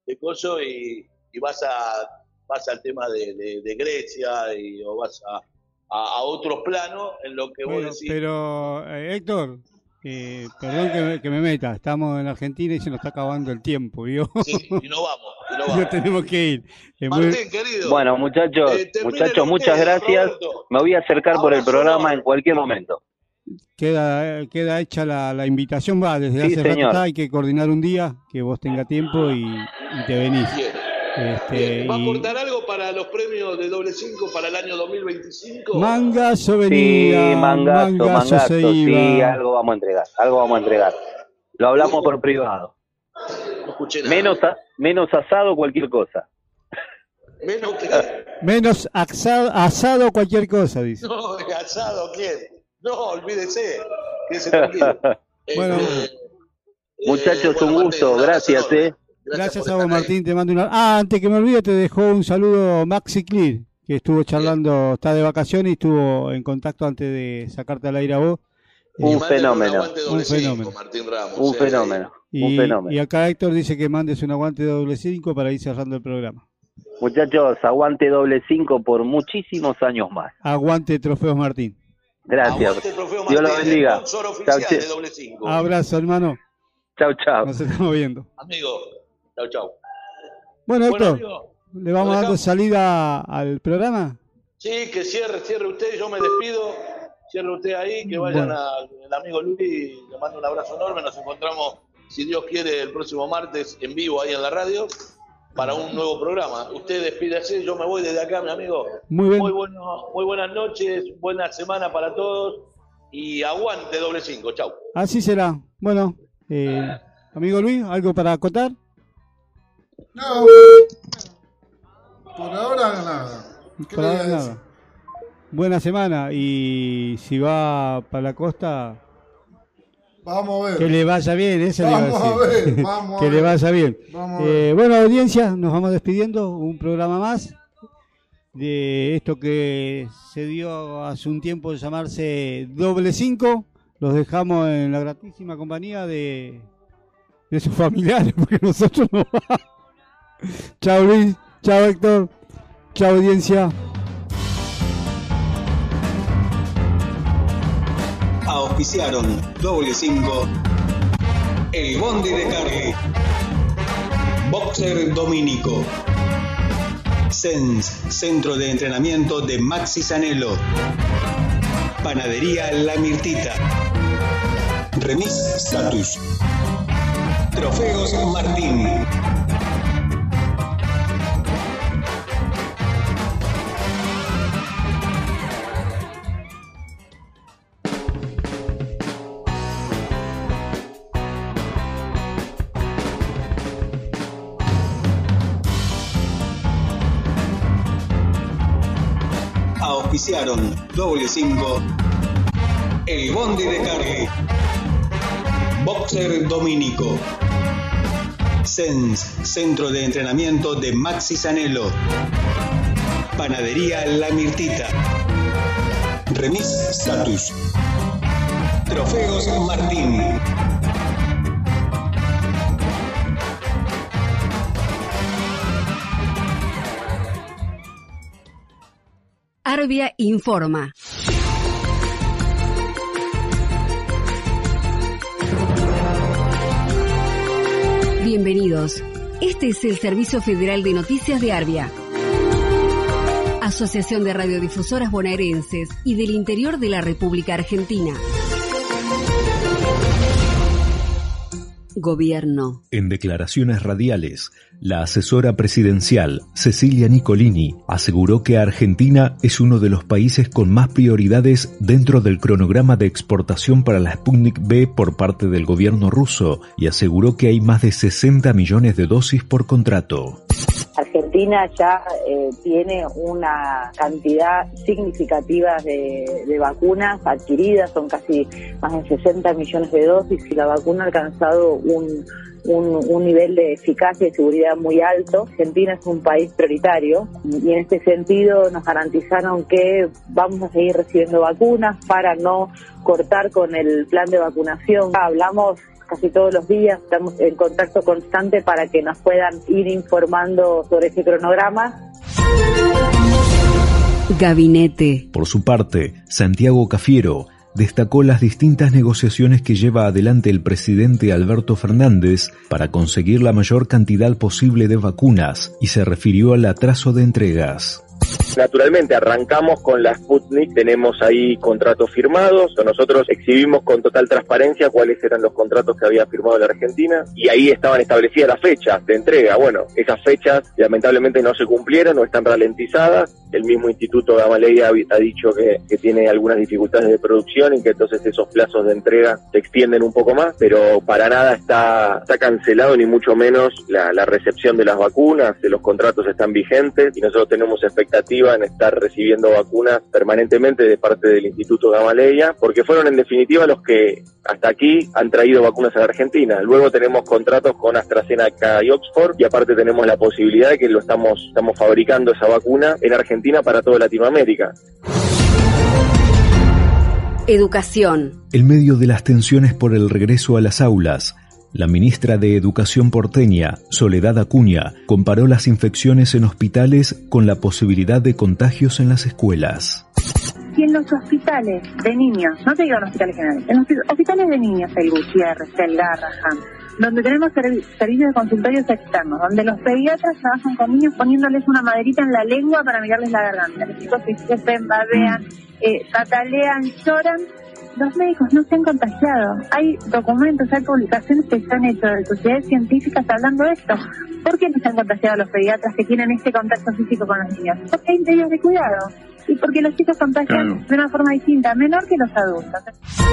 de 0.07 0.19
coso 0.19 0.63
y, 0.63 1.07
y 1.33 1.39
vas 1.41 1.63
a 1.63 2.09
vas 2.47 2.67
al 2.69 2.81
tema 2.81 3.07
de, 3.11 3.35
de- 3.35 3.61
de 3.63 3.75
Grecia 3.75 4.55
y, 4.59 4.83
o 4.83 4.97
vas 4.97 5.21
a, 5.29 5.37
a, 5.37 6.19
a 6.19 6.23
otros 6.23 6.61
planos 6.65 7.13
en 7.23 7.37
lo 7.37 7.53
que 7.53 7.65
Bueno, 7.67 7.89
vos 7.89 7.99
decís. 7.99 8.09
pero 8.11 8.85
eh, 8.89 9.17
Héctor, 9.17 9.59
eh, 10.03 10.49
perdón 10.59 10.91
que 10.91 11.01
me, 11.03 11.21
que 11.21 11.29
me 11.29 11.41
meta, 11.41 11.73
estamos 11.75 12.19
en 12.19 12.27
Argentina 12.27 12.73
y 12.75 12.81
se 12.81 12.89
nos 12.89 12.97
está 13.01 13.11
acabando 13.11 13.53
el 13.53 13.61
tiempo, 13.61 14.05
¿vio? 14.05 14.31
Sí, 14.47 14.53
y 14.81 14.89
no 14.89 15.03
vamos, 15.03 15.35
y 15.51 15.59
no 15.59 15.59
vamos. 15.69 15.77
ya 15.85 15.89
tenemos 15.91 16.25
que 16.25 16.43
ir. 16.47 16.65
Eh, 16.99 17.11
muy- 17.11 17.27
Martín, 17.27 17.51
querido. 17.51 17.91
Bueno, 17.91 18.17
muchachos, 18.17 18.77
Eh, 18.77 18.91
muchachos, 19.05 19.47
muchas 19.47 19.79
ustedes, 19.79 20.01
gracias. 20.01 20.25
Roberto. 20.27 20.67
Me 20.71 20.79
voy 20.79 20.95
a 20.95 21.01
acercar 21.01 21.37
por 21.37 21.53
el 21.53 21.63
programa 21.65 22.15
en 22.15 22.23
cualquier 22.23 22.55
momento. 22.55 23.03
Queda, 23.77 24.47
queda 24.47 24.81
hecha 24.81 25.05
la, 25.05 25.33
la 25.35 25.47
invitación, 25.47 26.03
va, 26.03 26.19
desde 26.19 26.41
Sí, 26.41 26.47
hace 26.53 26.57
rato 26.63 26.71
señor. 26.75 26.91
está, 26.91 27.03
hay 27.03 27.13
que 27.13 27.29
coordinar 27.31 27.69
un 27.71 27.81
día 27.81 28.15
que 28.31 28.43
vos 28.43 28.59
tenga 28.61 28.85
tiempo 28.85 29.31
y, 29.31 29.43
y 29.45 30.07
te 30.07 30.19
venís. 30.19 30.49
Bien. 30.57 30.73
Este. 31.17 31.87
¿Va 31.89 31.97
a 31.97 31.99
y 31.99 32.03
aportar 32.03 32.37
algo 32.37 32.65
para 32.65 32.93
los 32.93 33.09
premios 33.09 33.59
de 33.59 33.69
doble 33.69 33.93
5 33.93 34.31
para 34.33 34.49
el 34.49 34.55
año 34.57 34.77
2025? 34.77 35.75
Mangazo 35.79 36.53
Sí, 36.53 36.59
venía, 36.59 37.37
mangazo, 37.37 37.91
mangazo, 38.07 38.39
se 38.47 38.61
sí, 38.61 38.67
iba. 38.83 39.33
algo 39.33 39.53
vamos 39.55 39.73
a 39.73 39.75
entregar, 39.75 40.05
algo 40.19 40.37
vamos 40.37 40.57
a 40.57 40.59
entregar. 40.61 40.93
Lo 41.55 41.69
hablamos 41.69 42.05
por 42.05 42.21
privado. 42.21 42.77
No 43.65 43.71
escuché 43.73 44.03
nada. 44.05 44.15
Menos, 44.15 44.39
a- 44.45 44.57
menos 44.77 45.09
asado, 45.13 45.57
cualquier 45.57 45.89
cosa. 45.91 46.29
Menos 47.45 47.73
que. 47.75 47.89
Menos 48.43 48.89
asado, 48.93 49.51
asado 49.53 50.13
cualquier 50.13 50.47
cosa, 50.47 50.83
dice. 50.83 51.07
No, 51.07 51.35
asado, 51.61 52.13
¿quién? 52.15 52.58
No, 52.83 52.93
olvídese. 53.11 53.81
Quédese 54.29 54.51
tranquilo. 54.53 54.99
Bueno. 55.57 55.77
Este, 55.77 56.17
Muchachos, 57.07 57.55
bueno, 57.61 57.77
un 57.79 57.85
gusto, 57.85 58.17
gracias, 58.17 58.67
enorme. 58.73 58.87
eh. 58.89 58.95
Gracias 59.25 59.69
a 59.69 59.75
vos, 59.77 59.85
ahí. 59.85 59.91
Martín, 59.91 60.25
te 60.25 60.35
mando 60.35 60.53
una... 60.53 60.69
Ah, 60.71 60.99
antes 60.99 61.21
que 61.21 61.29
me 61.29 61.37
olvide, 61.37 61.63
te 61.63 61.71
dejó 61.73 62.03
un 62.03 62.25
saludo 62.25 62.85
Maxi 62.87 63.25
Clear, 63.25 63.61
que 63.87 63.97
estuvo 63.97 64.23
charlando, 64.25 64.95
está 64.95 65.15
de 65.15 65.23
vacaciones 65.23 65.71
y 65.71 65.73
estuvo 65.75 66.33
en 66.33 66.43
contacto 66.43 66.87
antes 66.87 67.07
de 67.09 67.47
sacarte 67.51 67.89
al 67.89 67.97
aire 67.97 68.15
a 68.15 68.19
vos. 68.19 68.41
Un 68.99 69.21
fenómeno. 69.21 69.85
Un 70.11 70.21
fenómeno. 70.25 70.73
Martín 70.73 71.05
Ramos. 71.09 71.39
Un 71.39 71.55
eh. 71.55 71.59
fenómeno, 71.59 72.13
un 72.33 72.39
Y, 72.51 72.57
fenómeno. 72.57 72.93
y 72.97 72.99
acá 72.99 73.29
Héctor 73.29 73.53
dice 73.53 73.77
que 73.77 73.89
mandes 73.89 74.23
un 74.23 74.33
aguante 74.33 74.65
de 74.65 74.71
doble 74.73 74.97
cinco 74.97 75.35
para 75.37 75.53
ir 75.53 75.61
cerrando 75.61 75.95
el 75.97 76.03
programa. 76.03 76.49
Muchachos, 77.01 77.59
aguante 77.63 78.09
doble 78.09 78.43
cinco 78.49 78.83
por 78.83 79.05
muchísimos 79.05 79.77
años 79.83 80.11
más. 80.11 80.33
Aguante 80.41 80.99
Trofeos 80.99 81.37
Martín. 81.37 81.77
Gracias. 82.29 82.69
Aguante 82.71 82.93
trofeo 82.93 83.25
Dios 83.29 83.43
lo 83.43 83.57
bendiga. 83.57 83.97
sponsor 83.97 84.23
Chau, 84.25 84.33
oficial 84.33 84.65
che. 84.67 84.79
de 84.79 84.87
doble 84.87 85.09
5. 85.09 85.49
Abrazo, 85.49 85.97
hermano. 85.97 86.39
Chau, 86.99 87.13
chau. 87.25 87.47
Nos 87.47 87.61
estamos 87.61 87.93
viendo. 87.95 88.27
Amigo, 88.37 88.81
chau, 89.35 89.49
chau. 89.49 89.73
Bueno, 90.67 90.87
Héctor, 90.87 91.19
¿le 91.73 91.93
vamos 91.93 92.15
dando 92.21 92.37
salida 92.37 93.21
al 93.23 93.61
programa? 93.61 94.17
Sí, 94.59 94.91
que 94.93 95.05
cierre, 95.05 95.41
cierre 95.41 95.67
usted, 95.69 95.99
yo 95.99 96.09
me 96.09 96.19
despido. 96.21 96.75
Cierre 97.31 97.55
usted 97.55 97.75
ahí, 97.75 98.07
que 98.09 98.19
vayan 98.19 98.47
Bueno. 98.49 98.59
al 98.59 99.15
amigo 99.15 99.43
Luis, 99.43 99.97
le 100.11 100.19
mando 100.19 100.39
un 100.39 100.45
abrazo 100.45 100.77
enorme. 100.77 101.01
Nos 101.03 101.17
encontramos, 101.17 101.79
si 102.11 102.25
Dios 102.25 102.45
quiere, 102.49 102.83
el 102.83 102.91
próximo 102.93 103.27
martes 103.29 103.77
en 103.81 103.95
vivo 103.95 104.21
ahí 104.23 104.33
en 104.35 104.43
la 104.43 104.51
radio 104.51 104.87
para 105.55 105.75
un 105.75 105.95
nuevo 105.95 106.21
programa. 106.21 106.71
Usted 106.73 107.03
despídase, 107.03 107.65
yo 107.65 107.77
me 107.77 107.85
voy 107.85 108.03
desde 108.03 108.23
acá, 108.23 108.43
mi 108.43 108.51
amigo. 108.51 108.87
Muy 109.09 109.31
bien. 109.31 109.41
Muy, 109.41 109.53
bueno, 109.53 110.07
muy 110.15 110.25
buenas 110.25 110.53
noches, 110.55 111.05
buena 111.21 111.51
semana 111.53 111.93
para 111.93 112.15
todos 112.15 112.61
y 113.11 113.43
aguante 113.43 113.99
doble 113.99 114.21
cinco. 114.21 114.53
Chau. 114.53 114.73
Así 114.95 115.21
será. 115.21 115.59
Bueno, 115.81 116.15
eh, 116.49 116.99
amigo 117.35 117.61
Luis, 117.61 117.85
¿algo 117.85 118.15
para 118.15 118.33
acotar? 118.33 118.73
No, 120.15 120.47
por 122.37 122.53
ahora 122.53 122.93
nada. 122.93 123.45
¿Qué 123.89 123.97
Por 123.97 124.05
ahora 124.05 124.27
nada. 124.27 124.63
Buena 125.51 125.81
semana 125.81 126.31
y 126.33 127.17
si 127.19 127.39
va 127.39 128.03
para 128.11 128.23
la 128.23 128.35
costa, 128.35 128.97
Vamos 130.29 130.67
a 130.67 130.69
ver. 130.71 130.79
que 130.79 130.89
le 130.89 131.05
vaya 131.05 131.35
bien, 131.35 131.61
eso 131.63 131.83
le 131.85 131.91
Vamos 131.91 132.21
a 132.23 132.29
a 132.29 132.47
decir. 132.47 132.75
ver, 132.75 132.83
vamos 132.85 133.17
a 133.17 133.21
que 133.25 133.31
le 133.31 133.37
ver. 133.37 133.45
vaya 133.45 133.71
bien. 133.71 133.99
Vamos 134.13 134.43
Eh, 134.45 134.73
bueno, 134.77 134.95
audiencia, 134.97 135.57
nos 135.57 135.73
vamos 135.73 135.91
despidiendo, 135.93 136.51
un 136.51 136.79
programa 136.79 137.19
más 137.19 137.55
de 138.55 139.17
esto 139.17 139.37
que 139.37 140.09
se 140.33 140.47
dio 140.47 141.05
hace 141.05 141.29
un 141.29 141.41
tiempo 141.41 141.73
de 141.73 141.79
llamarse 141.79 142.67
Doble 142.71 143.13
Cinco. 143.13 143.65
Los 144.01 144.15
dejamos 144.15 144.69
en 144.69 144.93
la 144.93 145.01
gratísima 145.01 145.57
compañía 145.57 146.07
de, 146.07 146.61
de 147.51 147.61
sus 147.61 147.75
familiares, 147.75 148.33
porque 148.37 148.59
nosotros 148.63 149.09
no 149.13 149.25
vamos. 149.33 149.61
Chao 150.81 151.03
Luis, 151.05 151.35
chao 151.63 151.85
Héctor, 151.85 152.29
chao 152.95 153.11
audiencia. 153.17 153.71
Auspiciaron 158.79 159.43
doble 159.61 159.93
cinco. 159.93 160.47
El 161.73 161.99
Bondi 161.99 162.31
de 162.31 162.49
Carly. 162.49 162.95
Boxer 164.53 165.13
Dominico. 165.13 165.85
Sens, 167.29 167.87
Centro 168.09 168.57
de 168.57 168.71
Entrenamiento 168.71 169.41
de 169.41 169.59
Maxi 169.59 170.01
Sanelo. 170.01 170.57
Panadería 172.05 172.71
La 172.71 172.95
Mirtita. 172.95 173.53
Remis 175.01 175.33
Status. 175.57 176.17
Trofeos 177.51 178.15
Martín. 178.33 178.87
Auspiciaron 200.29 200.89
doble 200.95 201.27
cinco. 201.27 201.81
El 203.07 203.33
Bondi 203.33 203.65
de 203.65 203.83
Carly. 203.83 204.29
Boxer 205.87 206.47
Dominico. 206.47 207.19
Sens, 208.63 209.21
Centro 209.43 209.91
de 209.91 210.05
Entrenamiento 210.05 210.75
de 210.75 210.93
Maxi 210.93 211.35
Sanelo. 211.35 211.91
Panadería 213.39 214.05
La 214.05 214.29
Mirtita. 214.29 214.89
Remis 216.35 216.67
Status. 216.91 217.51
Trofeos 218.85 219.49
Martín. 219.67 220.68
Arbia 229.71 230.15
informa. 230.17 230.95
Bienvenidos. 238.25 239.05
Este 239.43 239.69
es 239.69 239.85
el 239.85 239.99
Servicio 239.99 240.41
Federal 240.41 240.83
de 240.83 240.95
Noticias 240.95 241.43
de 241.43 241.53
Arbia. 241.53 241.93
Asociación 243.61 244.25
de 244.25 244.33
Radiodifusoras 244.33 245.11
Bonaerenses 245.11 245.91
y 246.03 246.15
del 246.15 246.31
Interior 246.31 246.79
de 246.79 246.89
la 246.89 247.03
República 247.03 247.53
Argentina. 247.53 248.15
Gobierno. 251.97 252.83
En 252.91 253.09
declaraciones 253.09 253.83
radiales, 253.83 254.51
la 254.81 255.03
asesora 255.03 255.57
presidencial, 255.57 256.43
Cecilia 256.55 257.09
Nicolini, 257.09 257.77
aseguró 257.89 258.43
que 258.43 258.59
Argentina 258.59 259.37
es 259.43 259.61
uno 259.61 259.79
de 259.79 259.91
los 259.91 260.05
países 260.05 260.49
con 260.49 260.71
más 260.71 260.89
prioridades 260.89 261.75
dentro 261.81 262.21
del 262.21 262.39
cronograma 262.39 262.97
de 262.97 263.07
exportación 263.07 263.83
para 263.83 264.01
la 264.01 264.13
Sputnik 264.13 264.61
B 264.61 264.87
por 264.87 265.17
parte 265.17 265.49
del 265.49 265.67
gobierno 265.67 266.11
ruso 266.11 266.61
y 266.77 266.87
aseguró 266.87 267.37
que 267.37 267.49
hay 267.49 267.61
más 267.61 267.83
de 267.83 267.93
60 267.93 268.53
millones 268.53 268.97
de 268.97 269.07
dosis 269.07 269.43
por 269.43 269.67
contrato. 269.67 270.45
Argentina 270.99 271.71
ya 271.79 272.03
eh, 272.27 272.51
tiene 272.65 273.07
una 273.15 273.93
cantidad 273.97 274.67
significativa 274.85 275.77
de, 275.85 276.59
vacunas 276.59 277.21
adquiridas, 277.25 277.91
son 277.93 278.09
casi 278.09 278.49
más 278.81 278.93
de 279.05 279.17
60 279.17 279.55
millones 279.55 279.93
de 279.93 280.07
dosis 280.07 280.45
y 280.51 280.55
la 280.57 280.67
vacuna 280.67 281.05
ha 281.05 281.07
alcanzado 281.07 281.75
un, 281.75 282.25
un 282.65 283.25
nivel 283.25 283.55
de 283.55 283.75
eficacia 283.75 284.27
y 284.27 284.33
seguridad 284.33 284.77
muy 284.77 285.01
alto. 285.01 285.47
Argentina 285.49 285.95
es 285.95 286.05
un 286.05 286.21
país 286.21 286.53
prioritario 286.55 287.29
y 287.45 287.73
en 287.73 287.79
este 287.79 288.03
sentido 288.03 288.69
nos 288.71 288.85
garantizaron 288.85 289.65
que 289.65 290.09
vamos 290.29 290.63
a 290.63 290.69
seguir 290.73 290.97
recibiendo 290.97 291.43
vacunas 291.43 292.05
para 292.07 292.35
no 292.35 292.73
cortar 293.05 293.53
con 293.53 293.77
el 293.77 294.07
plan 294.07 294.27
de 294.27 294.39
vacunación. 294.39 295.13
Hablamos 295.15 295.81
casi 296.09 296.31
todos 296.31 296.53
los 296.55 296.67
días, 296.67 296.99
estamos 297.03 297.39
en 297.39 297.55
contacto 297.55 298.03
constante 298.03 298.63
para 298.63 298.89
que 298.89 299.03
nos 299.03 299.19
puedan 299.19 299.61
ir 299.69 299.87
informando 299.87 300.85
sobre 300.89 301.09
ese 301.09 301.23
cronograma. 301.23 302.13
Gabinete. 304.39 305.29
Por 305.33 305.47
su 305.47 305.65
parte, 305.65 306.15
Santiago 306.29 306.89
Cafiero 306.89 307.47
destacó 307.75 308.23
las 308.23 308.41
distintas 308.41 308.93
negociaciones 308.93 309.63
que 309.63 309.77
lleva 309.77 310.07
adelante 310.07 310.51
el 310.51 310.63
presidente 310.63 311.33
Alberto 311.33 311.77
Fernández 311.77 312.51
para 312.69 312.91
conseguir 312.91 313.43
la 313.43 313.53
mayor 313.53 313.87
cantidad 313.87 314.37
posible 314.37 314.89
de 314.89 314.97
vacunas 314.97 315.73
y 315.81 315.89
se 315.89 316.05
refirió 316.05 316.55
al 316.55 316.65
atraso 316.65 317.13
de 317.13 317.23
entregas. 317.23 318.03
Naturalmente, 318.57 319.15
arrancamos 319.15 319.81
con 319.83 320.03
la 320.03 320.15
Sputnik, 320.15 320.75
tenemos 320.75 321.23
ahí 321.23 321.57
contratos 321.59 322.11
firmados, 322.11 322.75
nosotros 322.85 323.25
exhibimos 323.29 323.83
con 323.83 324.03
total 324.03 324.29
transparencia 324.29 324.91
cuáles 324.91 325.23
eran 325.23 325.43
los 325.43 325.53
contratos 325.53 325.97
que 325.97 326.07
había 326.07 326.27
firmado 326.27 326.59
la 326.59 326.65
Argentina 326.65 327.25
y 327.37 327.49
ahí 327.49 327.69
estaban 327.69 328.01
establecidas 328.01 328.49
las 328.49 328.61
fechas 328.61 329.05
de 329.07 329.15
entrega. 329.15 329.57
Bueno, 329.57 329.87
esas 329.95 330.21
fechas 330.25 330.73
lamentablemente 330.77 331.41
no 331.43 331.55
se 331.55 331.65
cumplieron 331.67 332.19
o 332.19 332.25
están 332.25 332.45
ralentizadas. 332.45 333.33
El 333.53 333.65
mismo 333.65 333.89
Instituto 333.89 334.35
Gamaleya 334.35 334.89
ha 334.89 335.19
dicho 335.19 335.53
que, 335.53 335.79
tiene 335.99 336.29
algunas 336.29 336.59
dificultades 336.59 337.09
de 337.09 337.19
producción 337.19 337.75
y 337.75 337.83
que 337.83 337.91
entonces 337.91 338.25
esos 338.25 338.49
plazos 338.49 338.87
de 338.87 338.93
entrega 338.93 339.39
se 339.53 339.59
extienden 339.59 340.03
un 340.03 340.13
poco 340.13 340.35
más, 340.35 340.55
pero 340.59 341.01
para 341.01 341.29
nada 341.29 341.55
está, 341.55 342.23
cancelado 342.39 342.97
ni 342.97 343.05
mucho 343.05 343.35
menos 343.35 343.85
la, 343.89 344.13
la 344.13 344.25
recepción 344.25 344.77
de 344.77 344.85
las 344.85 344.97
vacunas, 344.97 345.57
los 345.63 345.81
contratos 345.81 346.27
están 346.27 346.53
vigentes 346.53 347.17
y 347.17 347.21
nosotros 347.21 347.49
tenemos 347.49 347.83
expectativa 348.19 348.55
en 348.55 348.65
estar 348.65 348.95
recibiendo 348.95 349.51
vacunas 349.51 350.01
permanentemente 350.13 350.83
de 350.85 350.99
parte 350.99 351.29
del 351.29 351.47
Instituto 351.47 351.91
Gamaleya, 351.91 352.55
porque 352.59 352.85
fueron 352.85 353.07
en 353.07 353.17
definitiva 353.17 353.67
los 353.67 353.83
que 353.83 354.23
hasta 354.45 354.71
aquí 354.71 355.09
han 355.15 355.31
traído 355.31 355.63
vacunas 355.63 355.95
a 355.97 356.01
la 356.01 356.05
Argentina. 356.07 356.61
Luego 356.63 356.91
tenemos 356.91 357.23
contratos 357.25 357.75
con 357.77 357.97
AstraZeneca 357.97 358.83
y 358.83 358.91
Oxford 358.91 359.37
y 359.39 359.45
aparte 359.45 359.75
tenemos 359.75 360.07
la 360.07 360.17
posibilidad 360.17 360.71
de 360.71 360.79
que 360.79 360.89
lo 360.89 361.01
estamos, 361.01 361.45
estamos 361.49 361.79
fabricando 361.79 362.33
esa 362.33 362.47
vacuna 362.47 362.97
en 363.01 363.13
Argentina 363.13 363.63
para 363.63 363.83
toda 363.83 363.99
Latinoamérica. 363.99 364.73
Educación. 367.47 368.45
En 368.53 368.67
medio 368.67 368.97
de 368.97 369.07
las 369.07 369.25
tensiones 369.25 369.73
por 369.73 369.95
el 369.95 370.11
regreso 370.11 370.59
a 370.59 370.61
las 370.61 370.83
aulas, 370.83 371.35
la 371.73 371.87
ministra 371.87 372.39
de 372.39 372.57
Educación 372.57 373.11
porteña, 373.11 373.75
Soledad 373.91 374.39
Acuña, 374.39 374.95
comparó 375.07 375.47
las 375.47 375.67
infecciones 375.67 376.35
en 376.35 376.45
hospitales 376.45 377.25
con 377.29 377.47
la 377.47 377.57
posibilidad 377.57 378.23
de 378.23 378.35
contagios 378.37 379.01
en 379.01 379.09
las 379.09 379.27
escuelas. 379.27 380.07
Si 380.75 380.83
en 380.83 380.93
los 380.93 381.05
hospitales 381.13 381.83
de 382.05 382.17
niños, 382.17 382.55
no 382.65 382.75
te 382.75 382.85
digo 382.85 382.97
en 382.99 383.05
hospitales 383.05 383.37
generales, 383.37 383.65
en 383.69 383.77
los 383.77 383.87
hospitales 384.11 384.49
de 384.49 384.59
niños, 384.59 384.91
el 384.97 385.11
Gutiérrez, 385.11 385.69
el 385.79 385.97
Garrahan, 385.97 386.59
donde 387.01 387.23
tenemos 387.23 387.49
servi- 387.53 387.83
servicios 387.99 388.29
de 388.29 388.35
consultorios 388.35 388.89
externos, 388.89 389.41
donde 389.49 389.65
los 389.65 389.79
pediatras 389.81 390.37
trabajan 390.41 390.77
con 390.77 390.93
niños 390.97 391.15
poniéndoles 391.17 391.63
una 391.69 391.83
maderita 391.83 392.23
en 392.23 392.31
la 392.33 392.45
lengua 392.45 392.83
para 392.85 393.01
mirarles 393.01 393.31
la 393.31 393.43
garganta. 393.43 393.87
Los 393.87 393.99
chicos 393.99 394.23
se 394.25 394.79
babean, 394.87 395.45
eh, 395.81 396.01
patalean, 396.13 396.83
lloran. 397.05 397.39
Los 397.99 398.15
médicos 398.17 398.49
no 398.53 398.63
se 398.63 398.75
han 398.77 398.85
contagiado. 398.85 399.57
Hay 399.73 399.97
documentos, 400.07 400.69
hay 400.73 400.83
publicaciones 400.85 401.47
que 401.47 401.61
se 401.61 401.75
han 401.75 401.85
hecho 401.85 402.07
de 402.07 402.25
sociedades 402.25 402.67
científicas 402.67 403.25
hablando 403.29 403.65
de 403.65 403.73
esto. 403.73 403.95
¿Por 404.45 404.57
qué 404.57 404.69
no 404.69 404.79
se 404.81 404.89
han 404.89 404.95
contagiado 404.95 405.39
los 405.39 405.51
pediatras 405.51 405.95
que 405.97 406.05
tienen 406.05 406.31
este 406.31 406.53
contacto 406.53 406.93
físico 406.93 407.27
con 407.27 407.39
los 407.41 407.59
niños? 407.59 407.77
Porque 407.91 408.13
hay 408.13 408.19
medidas 408.21 408.51
de 408.51 408.61
cuidado. 408.61 409.09
Y 409.49 409.57
porque 409.57 409.83
los 409.83 409.97
chicos 409.97 410.17
contagian 410.17 410.87
de 410.87 410.95
una 410.95 411.09
forma 411.09 411.33
distinta, 411.33 411.75
menor 411.75 412.07
que 412.07 412.17
los 412.19 412.31
adultos. 412.37 413.29